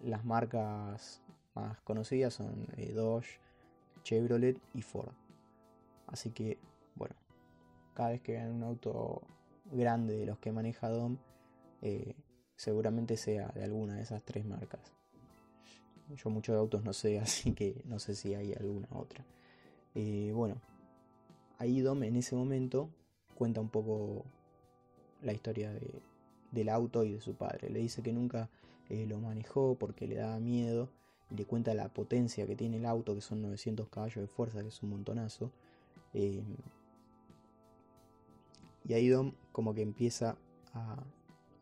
las 0.03 0.25
marcas 0.25 1.23
más 1.55 1.81
conocidas 1.83 2.35
son 2.35 2.67
eh, 2.77 2.93
Dodge, 2.93 3.41
Chevrolet 4.03 4.61
y 4.75 4.83
Ford. 4.83 5.13
Así 6.07 6.31
que, 6.31 6.59
bueno, 6.97 7.15
cada 7.95 8.11
vez 8.11 8.21
que 8.21 8.33
vean 8.33 8.53
un 8.53 8.65
auto 8.65 9.23
grande 9.67 10.17
de 10.17 10.27
los 10.27 10.39
que 10.39 10.53
maneja 10.53 10.89
Dom, 10.89 11.17
seguramente 12.57 13.17
sea 13.17 13.49
de 13.49 13.65
alguna 13.65 13.95
de 13.95 14.03
esas 14.03 14.23
tres 14.25 14.45
marcas. 14.45 14.81
Yo 16.17 16.31
muchos 16.31 16.57
autos 16.57 16.85
no 16.85 16.93
sé, 16.93 17.19
así 17.21 17.53
que 17.53 17.83
no 17.85 17.99
sé 17.99 18.15
si 18.15 18.35
hay 18.35 18.53
alguna 18.55 18.89
otra. 18.93 19.25
Eh, 19.95 20.33
bueno, 20.35 20.61
ahí 21.59 21.81
Dom 21.81 22.03
en 22.03 22.17
ese 22.17 22.35
momento 22.35 22.91
cuenta 23.35 23.61
un 23.61 23.69
poco 23.69 24.25
la 25.25 25.33
historia 25.33 25.73
del 26.51 26.69
auto 26.69 27.05
y 27.05 27.13
de 27.13 27.21
su 27.21 27.35
padre. 27.35 27.71
Le 27.71 27.81
dice 27.81 28.03
que 28.03 28.13
nunca 28.13 28.51
eh, 28.89 29.07
lo 29.07 29.19
manejó 29.19 29.77
porque 29.79 30.07
le 30.07 30.17
daba 30.17 30.39
miedo 30.39 30.91
y 31.31 31.37
le 31.37 31.45
cuenta 31.45 31.75
la 31.75 31.89
potencia 31.89 32.47
que 32.47 32.57
tiene 32.57 32.77
el 32.77 32.87
auto, 32.87 33.15
que 33.15 33.21
son 33.21 33.43
900 33.43 33.89
caballos 33.89 34.23
de 34.23 34.29
fuerza, 34.29 34.63
que 34.63 34.69
es 34.69 34.83
un 34.83 34.91
montonazo. 34.91 35.51
Eh, 36.13 36.43
y 38.87 38.93
ahí 38.93 39.09
Dom 39.09 39.33
como 39.53 39.75
que 39.75 39.83
empieza 39.83 40.37
a, 40.75 41.03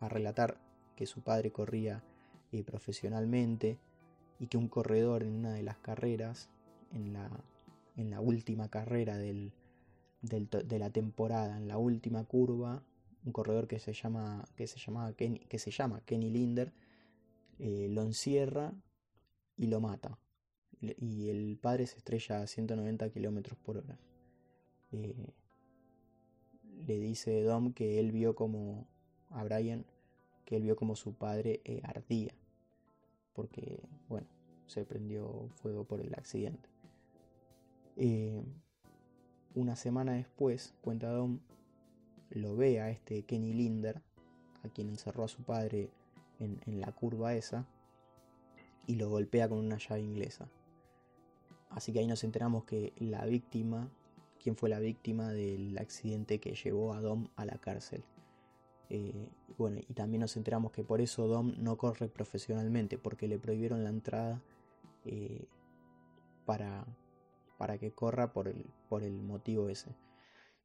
a 0.01 0.09
relatar 0.09 0.59
que 0.97 1.07
su 1.07 1.23
padre 1.23 1.53
corría 1.53 2.03
profesionalmente, 2.67 3.79
y 4.43 4.49
que 4.49 4.57
un 4.57 4.67
corredor 4.67 5.23
en 5.23 5.35
una 5.35 5.53
de 5.53 5.63
las 5.63 5.77
carreras, 5.79 6.49
en 6.93 7.13
la, 7.13 7.31
en 7.97 8.11
la 8.11 8.21
última 8.21 8.69
carrera 8.69 9.17
del, 9.17 9.53
de 10.21 10.79
la 10.81 10.91
temporada, 10.91 11.57
en 11.57 11.69
la 11.69 11.79
última 11.79 12.25
curva, 12.25 12.83
un 13.25 13.33
corredor 13.33 13.68
que 13.68 13.79
se 13.79 13.93
llama, 13.93 14.45
que 14.57 14.66
se 14.66 14.79
llamaba 14.79 15.12
Kenny, 15.12 15.41
que 15.41 15.59
se 15.59 15.70
llama 15.70 16.01
Kenny 16.05 16.31
Linder, 16.31 16.73
eh, 17.59 17.89
lo 17.91 18.03
encierra 18.03 18.73
y 19.57 19.66
lo 19.66 19.81
mata. 19.81 20.18
Y 20.81 21.29
el 21.29 21.59
padre 21.61 21.87
se 21.87 21.99
estrella 21.99 22.43
a 22.43 22.47
190 22.47 23.11
kilómetros 23.11 23.57
por 23.59 23.79
hora. 23.79 23.99
Eh, 24.91 25.33
le 26.87 26.99
dice 26.99 27.43
Dom 27.43 27.73
que 27.73 28.01
él 28.01 28.11
vio 28.11 28.35
como 28.35 28.89
a 29.31 29.45
Brian 29.45 29.87
que 30.45 30.57
él 30.57 30.64
vio 30.64 30.75
como 30.75 30.97
su 30.97 31.14
padre 31.14 31.61
eh, 31.64 31.81
ardía 31.85 32.35
porque, 33.33 33.81
bueno, 34.09 34.27
se 34.66 34.85
prendió 34.85 35.49
fuego 35.55 35.85
por 35.85 36.01
el 36.01 36.12
accidente. 36.14 36.68
Una 39.55 39.77
semana 39.77 40.14
después, 40.14 40.75
cuenta 40.81 41.11
Dom, 41.11 41.41
lo 42.35 42.57
ve 42.57 42.80
a 42.80 42.91
este 42.91 43.22
Kenny 43.22 43.53
Linder, 43.53 44.03
a 44.64 44.68
quien 44.68 44.89
encerró 44.89 45.24
a 45.24 45.28
su 45.28 45.43
padre 45.43 45.91
en, 46.39 46.61
en 46.66 46.80
la 46.80 46.93
curva 46.93 47.35
esa, 47.35 47.66
y 48.87 48.97
lo 48.97 49.09
golpea 49.09 49.49
con 49.49 49.59
una 49.59 49.78
llave 49.78 50.03
inglesa. 50.03 50.49
Así 51.70 51.93
que 51.93 52.01
ahí 52.01 52.07
nos 52.07 52.24
enteramos 52.24 52.64
que 52.64 52.93
la 52.99 53.24
víctima, 53.24 53.91
quién 54.43 54.57
fue 54.57 54.68
la 54.68 54.78
víctima 54.78 55.33
del 55.33 55.78
accidente 55.78 56.39
que 56.39 56.55
llevó 56.55 56.93
a 56.93 57.01
Dom 57.01 57.28
a 57.37 57.45
la 57.45 57.59
cárcel. 57.59 58.05
Eh, 58.91 59.30
bueno, 59.57 59.80
y 59.80 59.95
también 59.95 60.20
nos 60.20 60.37
enteramos 60.37 60.72
que 60.72 60.85
por 60.85 61.01
eso 61.01 61.26
Dom 61.26 61.55
no 61.59 61.78
corre 61.78 62.09
profesionalmente, 62.09 62.99
porque 62.99 63.28
le 63.28 63.39
prohibieron 63.39 63.85
la 63.85 63.91
entrada 63.91 64.43
eh, 65.05 65.47
para, 66.45 66.85
para 67.57 67.78
que 67.78 67.93
corra 67.93 68.33
por 68.33 68.49
el, 68.49 68.66
por 68.89 69.03
el 69.03 69.22
motivo 69.22 69.68
ese. 69.68 69.95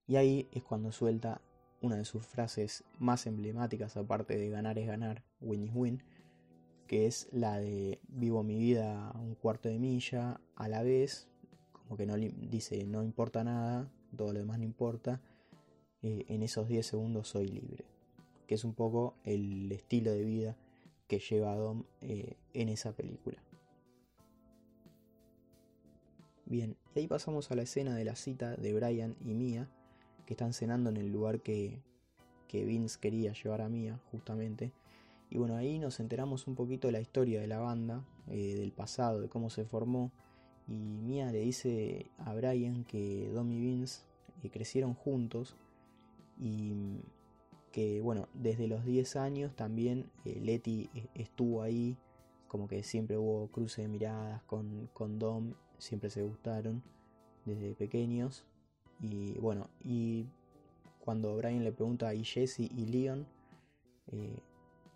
Y 0.08 0.16
ahí 0.18 0.50
es 0.52 0.64
cuando 0.64 0.92
suelta 0.92 1.42
una 1.82 1.98
de 1.98 2.06
sus 2.06 2.26
frases 2.26 2.84
más 3.00 3.28
emblemáticas, 3.28 3.98
aparte 3.98 4.38
de 4.38 4.50
ganar 4.50 4.80
es 4.80 4.88
ganar, 4.88 5.24
win 5.42 5.64
is 5.64 5.72
win, 5.74 6.04
que 6.88 7.06
es 7.06 7.28
la 7.32 7.60
de 7.60 8.00
vivo 8.08 8.44
mi 8.44 8.58
vida 8.58 9.12
un 9.16 9.36
cuarto 9.36 9.70
de 9.70 9.78
milla 9.78 10.40
a 10.56 10.68
la 10.68 10.84
vez, 10.84 11.28
como 11.72 11.98
que 11.98 12.06
no 12.06 12.16
dice 12.16 12.84
no 12.86 13.04
importa 13.04 13.44
nada, 13.44 13.92
todo 14.16 14.34
lo 14.34 14.40
demás 14.40 14.58
no 14.58 14.66
importa, 14.66 15.22
eh, 16.02 16.26
en 16.28 16.44
esos 16.44 16.68
10 16.68 16.86
segundos 16.86 17.28
soy 17.28 17.48
libre, 17.48 17.86
que 18.48 18.56
es 18.56 18.64
un 18.64 18.74
poco 18.74 19.16
el 19.24 19.72
estilo 19.72 20.12
de 20.12 20.24
vida 20.24 20.58
que 21.08 21.20
lleva 21.20 21.56
Dom 21.56 21.84
eh, 22.02 22.38
en 22.54 22.70
esa 22.70 22.94
película. 22.94 23.42
Bien, 26.46 26.78
y 26.96 27.00
ahí 27.00 27.08
pasamos 27.08 27.52
a 27.52 27.56
la 27.56 27.64
escena 27.64 27.96
de 27.96 28.06
la 28.06 28.16
cita 28.16 28.56
de 28.56 28.74
Brian 28.74 29.18
y 29.20 29.34
Mia, 29.34 29.70
que 30.28 30.34
están 30.34 30.54
cenando 30.54 30.90
en 30.90 30.98
el 30.98 31.12
lugar 31.12 31.40
que, 31.42 31.82
Vince 32.52 33.00
quería 33.00 33.34
llevar 33.34 33.62
a 33.62 33.70
Mia, 33.70 34.00
justamente. 34.12 34.72
Y 35.30 35.38
bueno, 35.38 35.56
ahí 35.56 35.80
nos 35.80 36.00
enteramos 36.00 36.48
un 36.48 36.56
poquito 36.56 36.88
de 36.88 36.92
la 36.92 37.00
historia 37.00 37.40
de 37.40 37.48
la 37.48 37.60
banda, 37.60 38.04
eh, 38.28 38.56
del 38.56 38.72
pasado, 38.72 39.22
de 39.22 39.30
cómo 39.30 39.50
se 39.50 39.66
formó. 39.66 40.12
Y 40.68 40.74
Mia 40.74 41.32
le 41.32 41.40
dice 41.40 42.12
a 42.18 42.34
Brian 42.34 42.84
que 42.84 43.30
Dom 43.34 43.52
y 43.52 43.60
Vince 43.60 44.02
eh, 44.44 44.50
crecieron 44.50 44.94
juntos 44.94 45.56
y 46.40 46.74
que 47.72 48.02
bueno, 48.02 48.28
desde 48.34 48.68
los 48.68 48.84
10 48.86 49.16
años 49.18 49.56
también 49.56 50.10
eh, 50.26 50.40
Letty 50.42 50.90
estuvo 51.16 51.62
ahí, 51.62 51.96
como 52.48 52.68
que 52.68 52.84
siempre 52.84 53.18
hubo 53.18 53.48
cruce 53.48 53.84
de 53.84 53.88
miradas 53.88 54.42
con, 54.44 54.90
con 54.94 55.20
Dom, 55.20 55.54
siempre 55.78 56.10
se 56.10 56.24
gustaron 56.24 56.82
desde 57.46 57.76
pequeños. 57.76 58.46
Y 59.00 59.38
bueno, 59.40 59.70
y 59.84 60.26
cuando 61.00 61.36
Brian 61.38 61.64
le 61.64 61.72
pregunta 61.72 62.10
a 62.10 62.16
Jesse 62.16 62.60
y 62.60 62.86
Leon, 62.86 63.28
eh, 64.12 64.40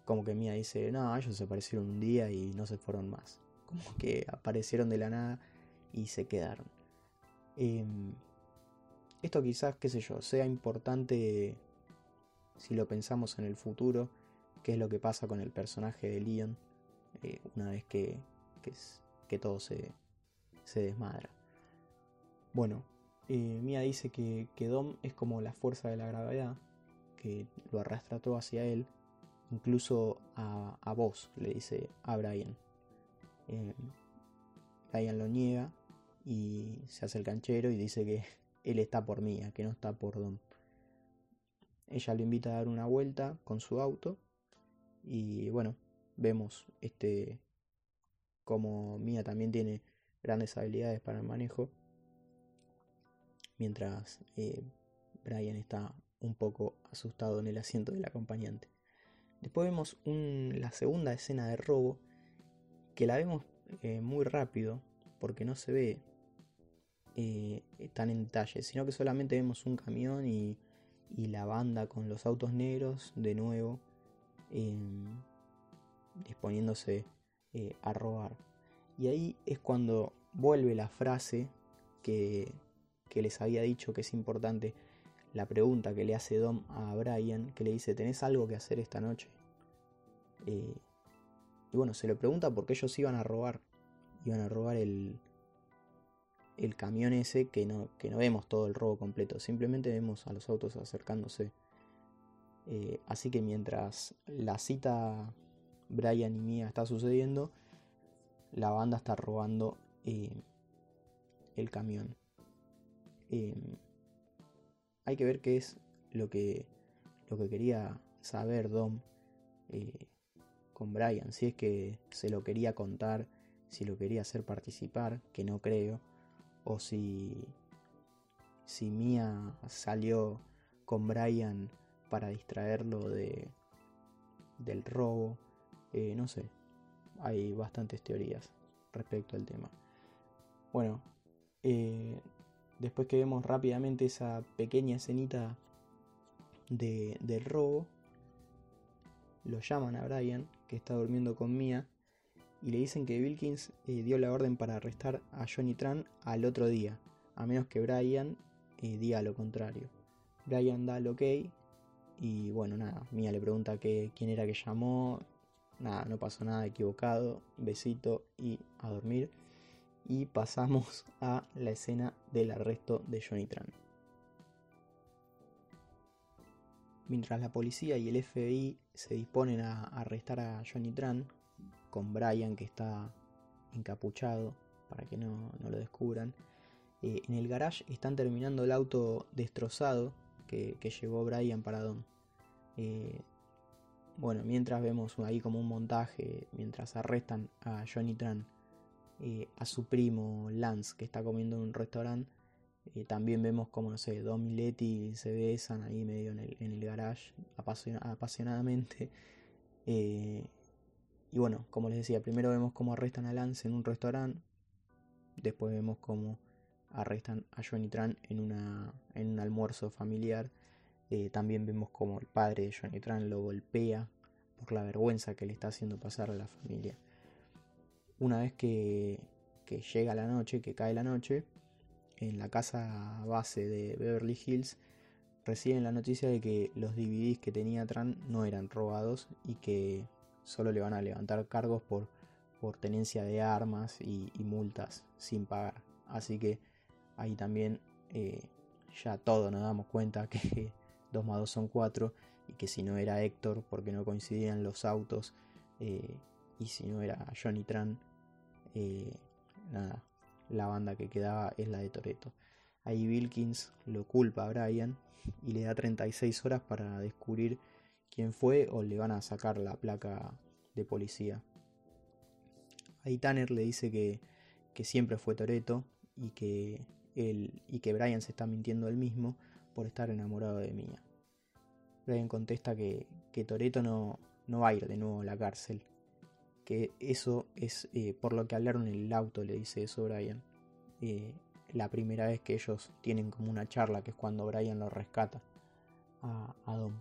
como 0.06 0.24
que 0.24 0.34
Mia 0.34 0.54
dice, 0.54 0.92
no, 0.92 1.16
ellos 1.16 1.36
se 1.36 1.44
aparecieron 1.44 1.90
un 1.90 2.00
día 2.00 2.32
y 2.32 2.54
no 2.54 2.66
se 2.66 2.78
fueron 2.78 3.10
más. 3.10 3.40
Como 3.66 3.82
que 3.98 4.26
aparecieron 4.28 4.90
de 4.90 4.98
la 4.98 5.10
nada 5.10 5.40
y 5.94 6.08
se 6.08 6.28
quedaron. 6.28 6.66
Em, 7.56 8.14
esto 9.22 9.42
quizás, 9.42 9.76
qué 9.76 9.88
sé 9.88 10.02
yo, 10.02 10.22
sea 10.22 10.46
importante 10.46 11.56
si 12.58 12.76
lo 12.76 12.88
pensamos 12.88 13.38
en 13.40 13.46
el 13.46 13.56
futuro, 13.56 14.10
qué 14.64 14.74
es 14.74 14.78
lo 14.78 14.90
que 14.90 15.00
pasa 15.00 15.28
con 15.28 15.40
el 15.40 15.52
personaje 15.52 16.10
de 16.10 16.20
Leon 16.22 16.58
eh, 17.24 17.42
una 17.56 17.72
vez 17.72 17.84
que, 17.86 18.20
que, 19.28 19.40
todo 19.40 19.60
se, 19.60 19.94
se 20.64 20.82
desmadra. 20.82 21.30
Bueno, 22.54 22.84
eh, 23.34 23.62
Mia 23.62 23.80
dice 23.80 24.10
que, 24.10 24.50
Dom 24.68 24.98
es 25.04 25.14
como 25.14 25.40
la 25.40 25.54
fuerza 25.54 25.90
de 25.90 25.96
la 25.96 26.06
gravedad, 26.06 26.58
que 27.16 27.48
lo 27.72 27.80
arrastra 27.80 28.20
todo 28.20 28.36
hacia 28.36 28.66
él, 28.66 28.86
incluso 29.52 30.20
a, 30.36 30.78
a 30.82 30.92
vos, 30.92 31.32
le 31.38 31.54
dice 31.54 31.90
a 32.04 32.18
Brian. 32.18 32.58
Eh, 33.48 33.74
Brian 34.92 35.18
lo 35.18 35.30
niega 35.30 35.72
y 36.26 36.82
se 36.88 37.06
hace 37.06 37.20
el 37.20 37.24
canchero 37.24 37.72
y 37.72 37.78
dice 37.78 38.04
que 38.04 38.22
él 38.66 38.80
está 38.80 39.06
por 39.06 39.22
Mia, 39.22 39.52
que 39.52 39.64
no 39.64 39.70
está 39.70 39.94
por 39.94 40.20
Dom. 40.20 40.40
Ella 41.88 42.14
lo 42.14 42.24
invita 42.24 42.50
a 42.50 42.56
dar 42.56 42.68
una 42.68 42.86
vuelta 42.86 43.38
con 43.46 43.62
su 43.62 43.80
auto 43.80 44.18
y 45.06 45.50
bueno, 45.52 45.78
vemos 46.18 46.66
este 46.82 47.40
como 48.44 49.00
Mia 49.00 49.24
también 49.24 49.54
tiene 49.54 49.82
grandes 50.22 50.58
habilidades 50.58 51.00
para 51.00 51.20
el 51.20 51.26
manejo 51.26 51.70
mientras 53.62 54.20
eh, 54.38 54.64
Brian 55.24 55.56
está 55.56 55.94
un 56.20 56.34
poco 56.34 56.74
asustado 56.92 57.40
en 57.40 57.46
el 57.46 57.60
asiento 57.60 57.92
del 57.92 58.04
acompañante. 58.04 58.70
Después 59.40 59.68
vemos 59.70 59.98
la 60.04 60.72
segunda 60.72 61.14
escena 61.14 61.48
de 61.48 61.58
robo, 61.58 62.00
que 62.96 63.06
la 63.06 63.18
vemos 63.18 63.44
eh, 63.84 64.02
muy 64.02 64.26
rápido, 64.26 64.82
porque 65.20 65.46
no 65.46 65.56
se 65.56 65.72
ve 65.72 66.00
eh, 67.16 67.62
tan 67.94 68.10
en 68.10 68.24
detalle, 68.24 68.64
sino 68.64 68.84
que 68.84 68.92
solamente 68.92 69.36
vemos 69.36 69.68
un 69.68 69.78
camión 69.78 70.28
y, 70.28 70.58
la 71.18 71.46
banda 71.46 71.88
con 71.88 72.10
los 72.10 72.26
autos 72.26 72.54
negros 72.54 73.12
de 73.18 73.36
nuevo 73.36 73.80
em, 74.50 75.22
disponiéndose 76.16 77.06
a 77.82 77.94
robar. 77.94 78.38
Y 78.98 79.08
ahí 79.08 79.36
es 79.46 79.60
cuando 79.60 80.14
vuelve 80.32 80.74
la 80.74 80.88
frase 80.88 81.50
que, 82.02 82.54
que 83.12 83.22
les 83.22 83.42
había 83.42 83.62
dicho 83.62 83.92
que 83.92 84.02
es 84.02 84.14
importante 84.14 84.74
la 85.34 85.46
pregunta 85.46 85.94
que 85.94 86.06
le 86.06 86.16
hace 86.16 86.38
Dom 86.38 86.64
a 86.70 86.96
Brian, 86.96 87.52
que 87.52 87.66
le 87.66 87.72
dice, 87.72 87.94
¿tenés 87.94 88.24
algo 88.24 88.48
que 88.48 88.56
hacer 88.56 88.80
esta 88.80 89.02
noche? 89.02 89.28
Eh, 90.46 90.74
y 91.74 91.78
bueno, 91.78 91.94
se 91.94 92.08
lo 92.08 92.18
pregunta 92.18 92.50
porque 92.50 92.72
ellos 92.72 92.98
iban 93.00 93.16
a 93.16 93.24
robar, 93.24 93.60
iban 94.24 94.40
a 94.40 94.48
robar 94.48 94.78
el, 94.78 95.20
el 96.56 96.76
camión 96.78 97.12
ese 97.12 97.50
que 97.50 97.66
no, 97.66 97.90
que 97.98 98.10
no 98.10 98.18
vemos 98.18 98.48
todo 98.48 98.68
el 98.68 98.74
robo 98.74 98.98
completo, 98.98 99.42
simplemente 99.42 99.92
vemos 99.92 100.26
a 100.28 100.34
los 100.34 100.48
autos 100.48 100.78
acercándose. 100.78 101.52
Eh, 102.68 103.02
así 103.08 103.30
que 103.30 103.42
mientras 103.42 104.16
la 104.26 104.58
cita 104.58 105.34
Brian 105.90 106.34
y 106.34 106.40
Mia 106.40 106.68
está 106.68 106.86
sucediendo, 106.86 107.52
la 108.54 108.70
banda 108.70 108.96
está 108.96 109.18
robando 109.18 109.78
eh, 110.06 110.44
el 111.58 111.70
camión. 111.70 112.16
Em, 113.32 113.78
hay 115.06 115.16
que 115.16 115.24
ver 115.26 115.40
qué 115.40 115.58
es 115.58 115.78
lo 116.12 116.30
que, 116.30 116.68
lo 117.30 117.38
que 117.38 117.50
quería 117.50 118.00
saber 118.20 118.70
Dom 118.70 119.00
eh, 119.70 120.08
con 120.74 120.94
Brian. 120.94 121.32
Si 121.32 121.48
es 121.48 121.56
que 121.56 121.98
se 122.10 122.30
lo 122.30 122.44
quería 122.44 122.74
contar, 122.74 123.26
si 123.70 123.86
lo 123.86 123.98
quería 123.98 124.22
hacer 124.22 124.44
participar, 124.44 125.22
que 125.32 125.44
no 125.44 125.60
creo. 125.60 126.02
O 126.64 126.78
si, 126.78 127.48
si 128.66 128.92
Mia 128.92 129.58
salió 129.68 130.40
con 130.86 131.08
Brian 131.08 131.70
para 132.10 132.28
distraerlo 132.28 133.10
de, 133.10 133.48
del 134.58 134.84
robo. 134.84 135.38
Eh, 135.94 136.14
no 136.16 136.28
sé, 136.28 136.50
hay 137.20 137.54
bastantes 137.54 138.02
teorías 138.02 138.52
respecto 138.92 139.36
al 139.36 139.46
tema. 139.46 139.70
Bueno, 140.74 141.02
eh, 141.64 142.20
Después 142.82 143.08
que 143.08 143.18
vemos 143.18 143.46
rápidamente 143.46 144.06
esa 144.06 144.44
pequeña 144.58 144.96
escenita 144.96 145.56
de, 146.68 147.16
del 147.20 147.46
robo, 147.46 147.86
lo 149.44 149.60
llaman 149.60 149.96
a 149.96 150.04
Brian, 150.06 150.48
que 150.68 150.78
está 150.78 150.96
durmiendo 150.96 151.36
con 151.36 151.56
Mia, 151.56 151.86
y 152.64 152.72
le 152.72 152.80
dicen 152.80 153.06
que 153.06 153.22
Wilkins 153.22 153.72
eh, 153.86 154.02
dio 154.02 154.18
la 154.18 154.32
orden 154.32 154.58
para 154.58 154.78
arrestar 154.78 155.22
a 155.32 155.46
Johnny 155.46 155.76
Tran 155.76 156.06
al 156.24 156.44
otro 156.44 156.68
día, 156.68 156.98
a 157.36 157.46
menos 157.46 157.68
que 157.68 157.82
Brian 157.82 158.36
eh, 158.80 158.98
diga 158.98 159.22
lo 159.22 159.36
contrario. 159.36 159.88
Brian 160.48 160.88
da 160.88 160.98
el 160.98 161.08
ok 161.08 161.22
y 162.20 162.50
bueno, 162.50 162.78
nada, 162.78 163.06
Mia 163.12 163.32
le 163.32 163.40
pregunta 163.40 163.78
que, 163.78 164.12
quién 164.16 164.32
era 164.32 164.48
que 164.48 164.56
llamó, 164.56 165.20
nada, 165.78 166.06
no 166.06 166.18
pasó 166.18 166.46
nada 166.46 166.66
equivocado, 166.66 167.44
besito 167.58 168.24
y 168.40 168.60
a 168.80 168.90
dormir 168.90 169.30
y 170.06 170.26
pasamos 170.26 171.06
a 171.20 171.44
la 171.56 171.72
escena 171.72 172.14
del 172.32 172.52
arresto 172.52 173.04
de 173.08 173.22
Johnny 173.22 173.46
Tran. 173.46 173.68
Mientras 177.08 177.40
la 177.42 177.52
policía 177.52 177.98
y 177.98 178.08
el 178.08 178.24
FBI 178.24 178.78
se 178.94 179.16
disponen 179.16 179.62
a 179.62 179.84
arrestar 179.84 180.40
a 180.40 180.64
Johnny 180.72 180.92
Tran, 180.92 181.28
con 181.90 182.14
Brian 182.14 182.56
que 182.56 182.64
está 182.64 183.14
encapuchado 183.74 184.56
para 184.90 185.06
que 185.08 185.18
no, 185.18 185.52
lo 185.62 185.78
descubran, 185.78 186.34
eh, 187.02 187.22
en 187.28 187.36
el 187.36 187.48
garage 187.48 187.84
están 187.88 188.16
terminando 188.16 188.64
el 188.64 188.72
auto 188.72 189.28
destrozado 189.32 190.14
que, 190.48 190.78
llevó 191.02 191.26
Brian 191.26 191.64
para 191.64 191.82
Don. 191.82 192.06
Eh, 192.78 193.22
bueno, 194.18 194.44
mientras 194.44 194.82
vemos 194.82 195.18
ahí 195.20 195.40
como 195.40 195.60
un 195.60 195.68
montaje, 195.68 196.48
mientras 196.52 196.96
arrestan 196.96 197.50
a 197.62 197.86
Johnny 197.92 198.14
Tran 198.14 198.46
eh, 199.24 199.50
a 199.58 199.66
su 199.66 199.86
primo 199.86 200.50
Lance 200.50 200.96
que 200.98 201.06
está 201.06 201.24
comiendo 201.24 201.56
en 201.56 201.62
un 201.62 201.74
restaurante. 201.76 202.32
Eh, 202.96 203.06
también 203.06 203.44
vemos 203.44 203.70
como, 203.70 203.92
no 203.92 203.98
sé, 204.00 204.20
Dom 204.24 204.48
y 204.48 204.56
Letty 204.56 205.14
se 205.14 205.32
besan 205.32 205.84
ahí 205.84 206.04
medio 206.04 206.32
en 206.32 206.40
el, 206.40 206.58
en 206.60 206.74
el 206.74 206.84
garage 206.84 207.34
apasionadamente. 207.58 209.12
Eh, 209.88 210.46
y 211.32 211.40
bueno, 211.40 211.66
como 211.72 211.90
les 211.90 211.98
decía, 211.98 212.22
primero 212.22 212.52
vemos 212.52 212.72
cómo 212.72 212.94
arrestan 212.94 213.26
a 213.26 213.34
Lance 213.34 213.68
en 213.68 213.74
un 213.74 213.84
restaurante. 213.84 214.40
Después 215.38 215.74
vemos 215.74 215.98
cómo 215.98 216.38
arrestan 216.92 217.46
a 217.52 217.64
Johnny 217.68 217.90
Tran 217.90 218.16
en, 218.30 218.40
una, 218.40 218.94
en 219.16 219.32
un 219.32 219.40
almuerzo 219.40 219.90
familiar. 219.90 220.52
también 221.32 221.66
vemos 221.66 221.90
como 221.90 222.20
el 222.20 222.28
padre 222.28 222.66
de 222.66 222.74
Johnny 222.80 223.00
Tran 223.00 223.28
lo 223.28 223.42
golpea 223.42 224.08
por 224.56 224.72
la 224.72 224.84
vergüenza 224.84 225.34
que 225.34 225.48
le 225.48 225.54
está 225.54 225.70
haciendo 225.70 225.98
pasar 226.00 226.30
a 226.30 226.36
la 226.36 226.46
familia. 226.46 226.96
Una 228.22 228.38
vez 228.38 228.54
que, 228.54 229.20
llega 229.68 230.14
la 230.14 230.28
noche, 230.28 230.62
que 230.62 230.76
cae 230.76 230.94
la 230.94 231.02
noche, 231.02 231.44
en 232.18 232.38
la 232.38 232.50
casa 232.50 233.24
base 233.26 233.68
de 233.68 233.96
Beverly 233.98 234.38
Hills, 234.46 234.78
reciben 235.44 235.84
la 235.84 235.92
noticia 235.92 236.30
de 236.30 236.40
que 236.40 236.72
los 236.76 236.96
DVDs 236.96 237.40
que 237.40 237.52
tenía 237.52 237.84
Tran 237.88 238.16
no 238.28 238.46
eran 238.46 238.70
robados 238.70 239.28
y 239.44 239.56
que 239.56 240.08
solo 240.44 240.72
le 240.72 240.82
van 240.82 240.94
a 240.94 241.02
levantar 241.02 241.48
cargos 241.48 241.82
por, 241.82 242.10
por 242.60 242.78
tenencia 242.78 243.24
de 243.24 243.42
armas 243.42 244.00
y, 244.00 244.32
multas 244.38 245.04
sin 245.18 245.48
pagar. 245.48 245.82
Así 246.06 246.38
que 246.38 246.60
ahí 247.18 247.34
también 247.34 247.80
eh, 248.12 248.44
ya 249.04 249.18
todos 249.18 249.52
nos 249.52 249.64
damos 249.64 249.88
cuenta 249.88 250.28
que 250.28 250.72
2 251.12 251.26
más 251.26 251.40
2 251.40 251.50
son 251.50 251.68
4 251.70 252.14
y 252.48 252.54
que 252.54 252.68
si 252.68 252.84
no 252.84 252.98
era 252.98 253.24
Héctor 253.24 253.64
porque 253.68 253.92
no 253.92 254.06
coincidían 254.06 254.62
los 254.62 254.86
autos 254.86 255.34
eh, 255.80 256.20
y 256.60 256.68
si 256.68 256.86
no 256.86 257.02
era 257.02 257.26
Johnny 257.42 257.64
Tran, 257.64 257.98
eh, 258.76 259.12
nada, 259.72 260.04
la 260.50 260.68
banda 260.68 260.96
que 260.96 261.10
quedaba 261.10 261.54
es 261.58 261.68
la 261.68 261.80
de 261.80 261.90
Toreto. 261.90 262.32
Ahí 262.84 263.08
Wilkins 263.08 263.72
lo 263.86 264.04
culpa 264.06 264.46
a 264.46 264.50
Brian 264.50 264.98
y 265.44 265.52
le 265.52 265.62
da 265.64 265.76
36 265.76 266.46
horas 266.46 266.62
para 266.62 267.00
descubrir 267.00 267.60
quién 268.14 268.34
fue 268.34 268.68
o 268.72 268.82
le 268.82 268.98
van 268.98 269.12
a 269.12 269.22
sacar 269.22 269.58
la 269.58 269.76
placa 269.76 270.34
de 270.76 270.84
policía. 270.84 271.42
Ahí 273.04 273.18
Tanner 273.18 273.52
le 273.52 273.62
dice 273.62 273.92
que, 273.92 274.20
siempre 274.84 275.18
fue 275.18 275.36
Toreto 275.36 275.84
y 276.18 276.32
que 276.32 276.82
él 277.16 277.62
y 277.68 277.82
que 277.82 277.94
Brian 277.94 278.22
se 278.24 278.32
está 278.32 278.48
mintiendo 278.48 278.88
él 278.88 278.96
mismo 278.96 279.38
por 279.76 279.86
estar 279.86 280.10
enamorado 280.10 280.58
de 280.58 280.72
Mia. 280.72 281.00
Brian 282.08 282.28
contesta 282.28 282.76
que, 282.76 283.06
que 283.32 283.46
Toreto 283.46 283.84
no, 283.84 284.18
no 284.48 284.62
va 284.62 284.70
a 284.70 284.74
ir 284.74 284.88
de 284.88 284.98
nuevo 284.98 285.22
a 285.22 285.24
la 285.24 285.38
cárcel. 285.38 285.84
Que 286.72 286.90
eso 287.02 287.48
es 287.58 287.90
eh, 287.94 288.14
por 288.14 288.32
lo 288.32 288.48
que 288.48 288.56
hablaron 288.56 288.88
en 288.88 288.96
el 288.96 289.12
auto, 289.12 289.44
le 289.44 289.56
dice 289.56 289.84
eso 289.84 290.06
Brian. 290.06 290.42
Eh, 291.02 291.34
la 291.74 291.90
primera 291.90 292.28
vez 292.28 292.40
que 292.40 292.54
ellos 292.54 292.92
tienen 293.02 293.30
como 293.30 293.52
una 293.52 293.68
charla, 293.68 294.02
que 294.04 294.12
es 294.12 294.16
cuando 294.16 294.46
Brian 294.46 294.80
lo 294.80 294.90
rescata 294.90 295.42
a, 296.22 296.56
Dom. 296.66 296.94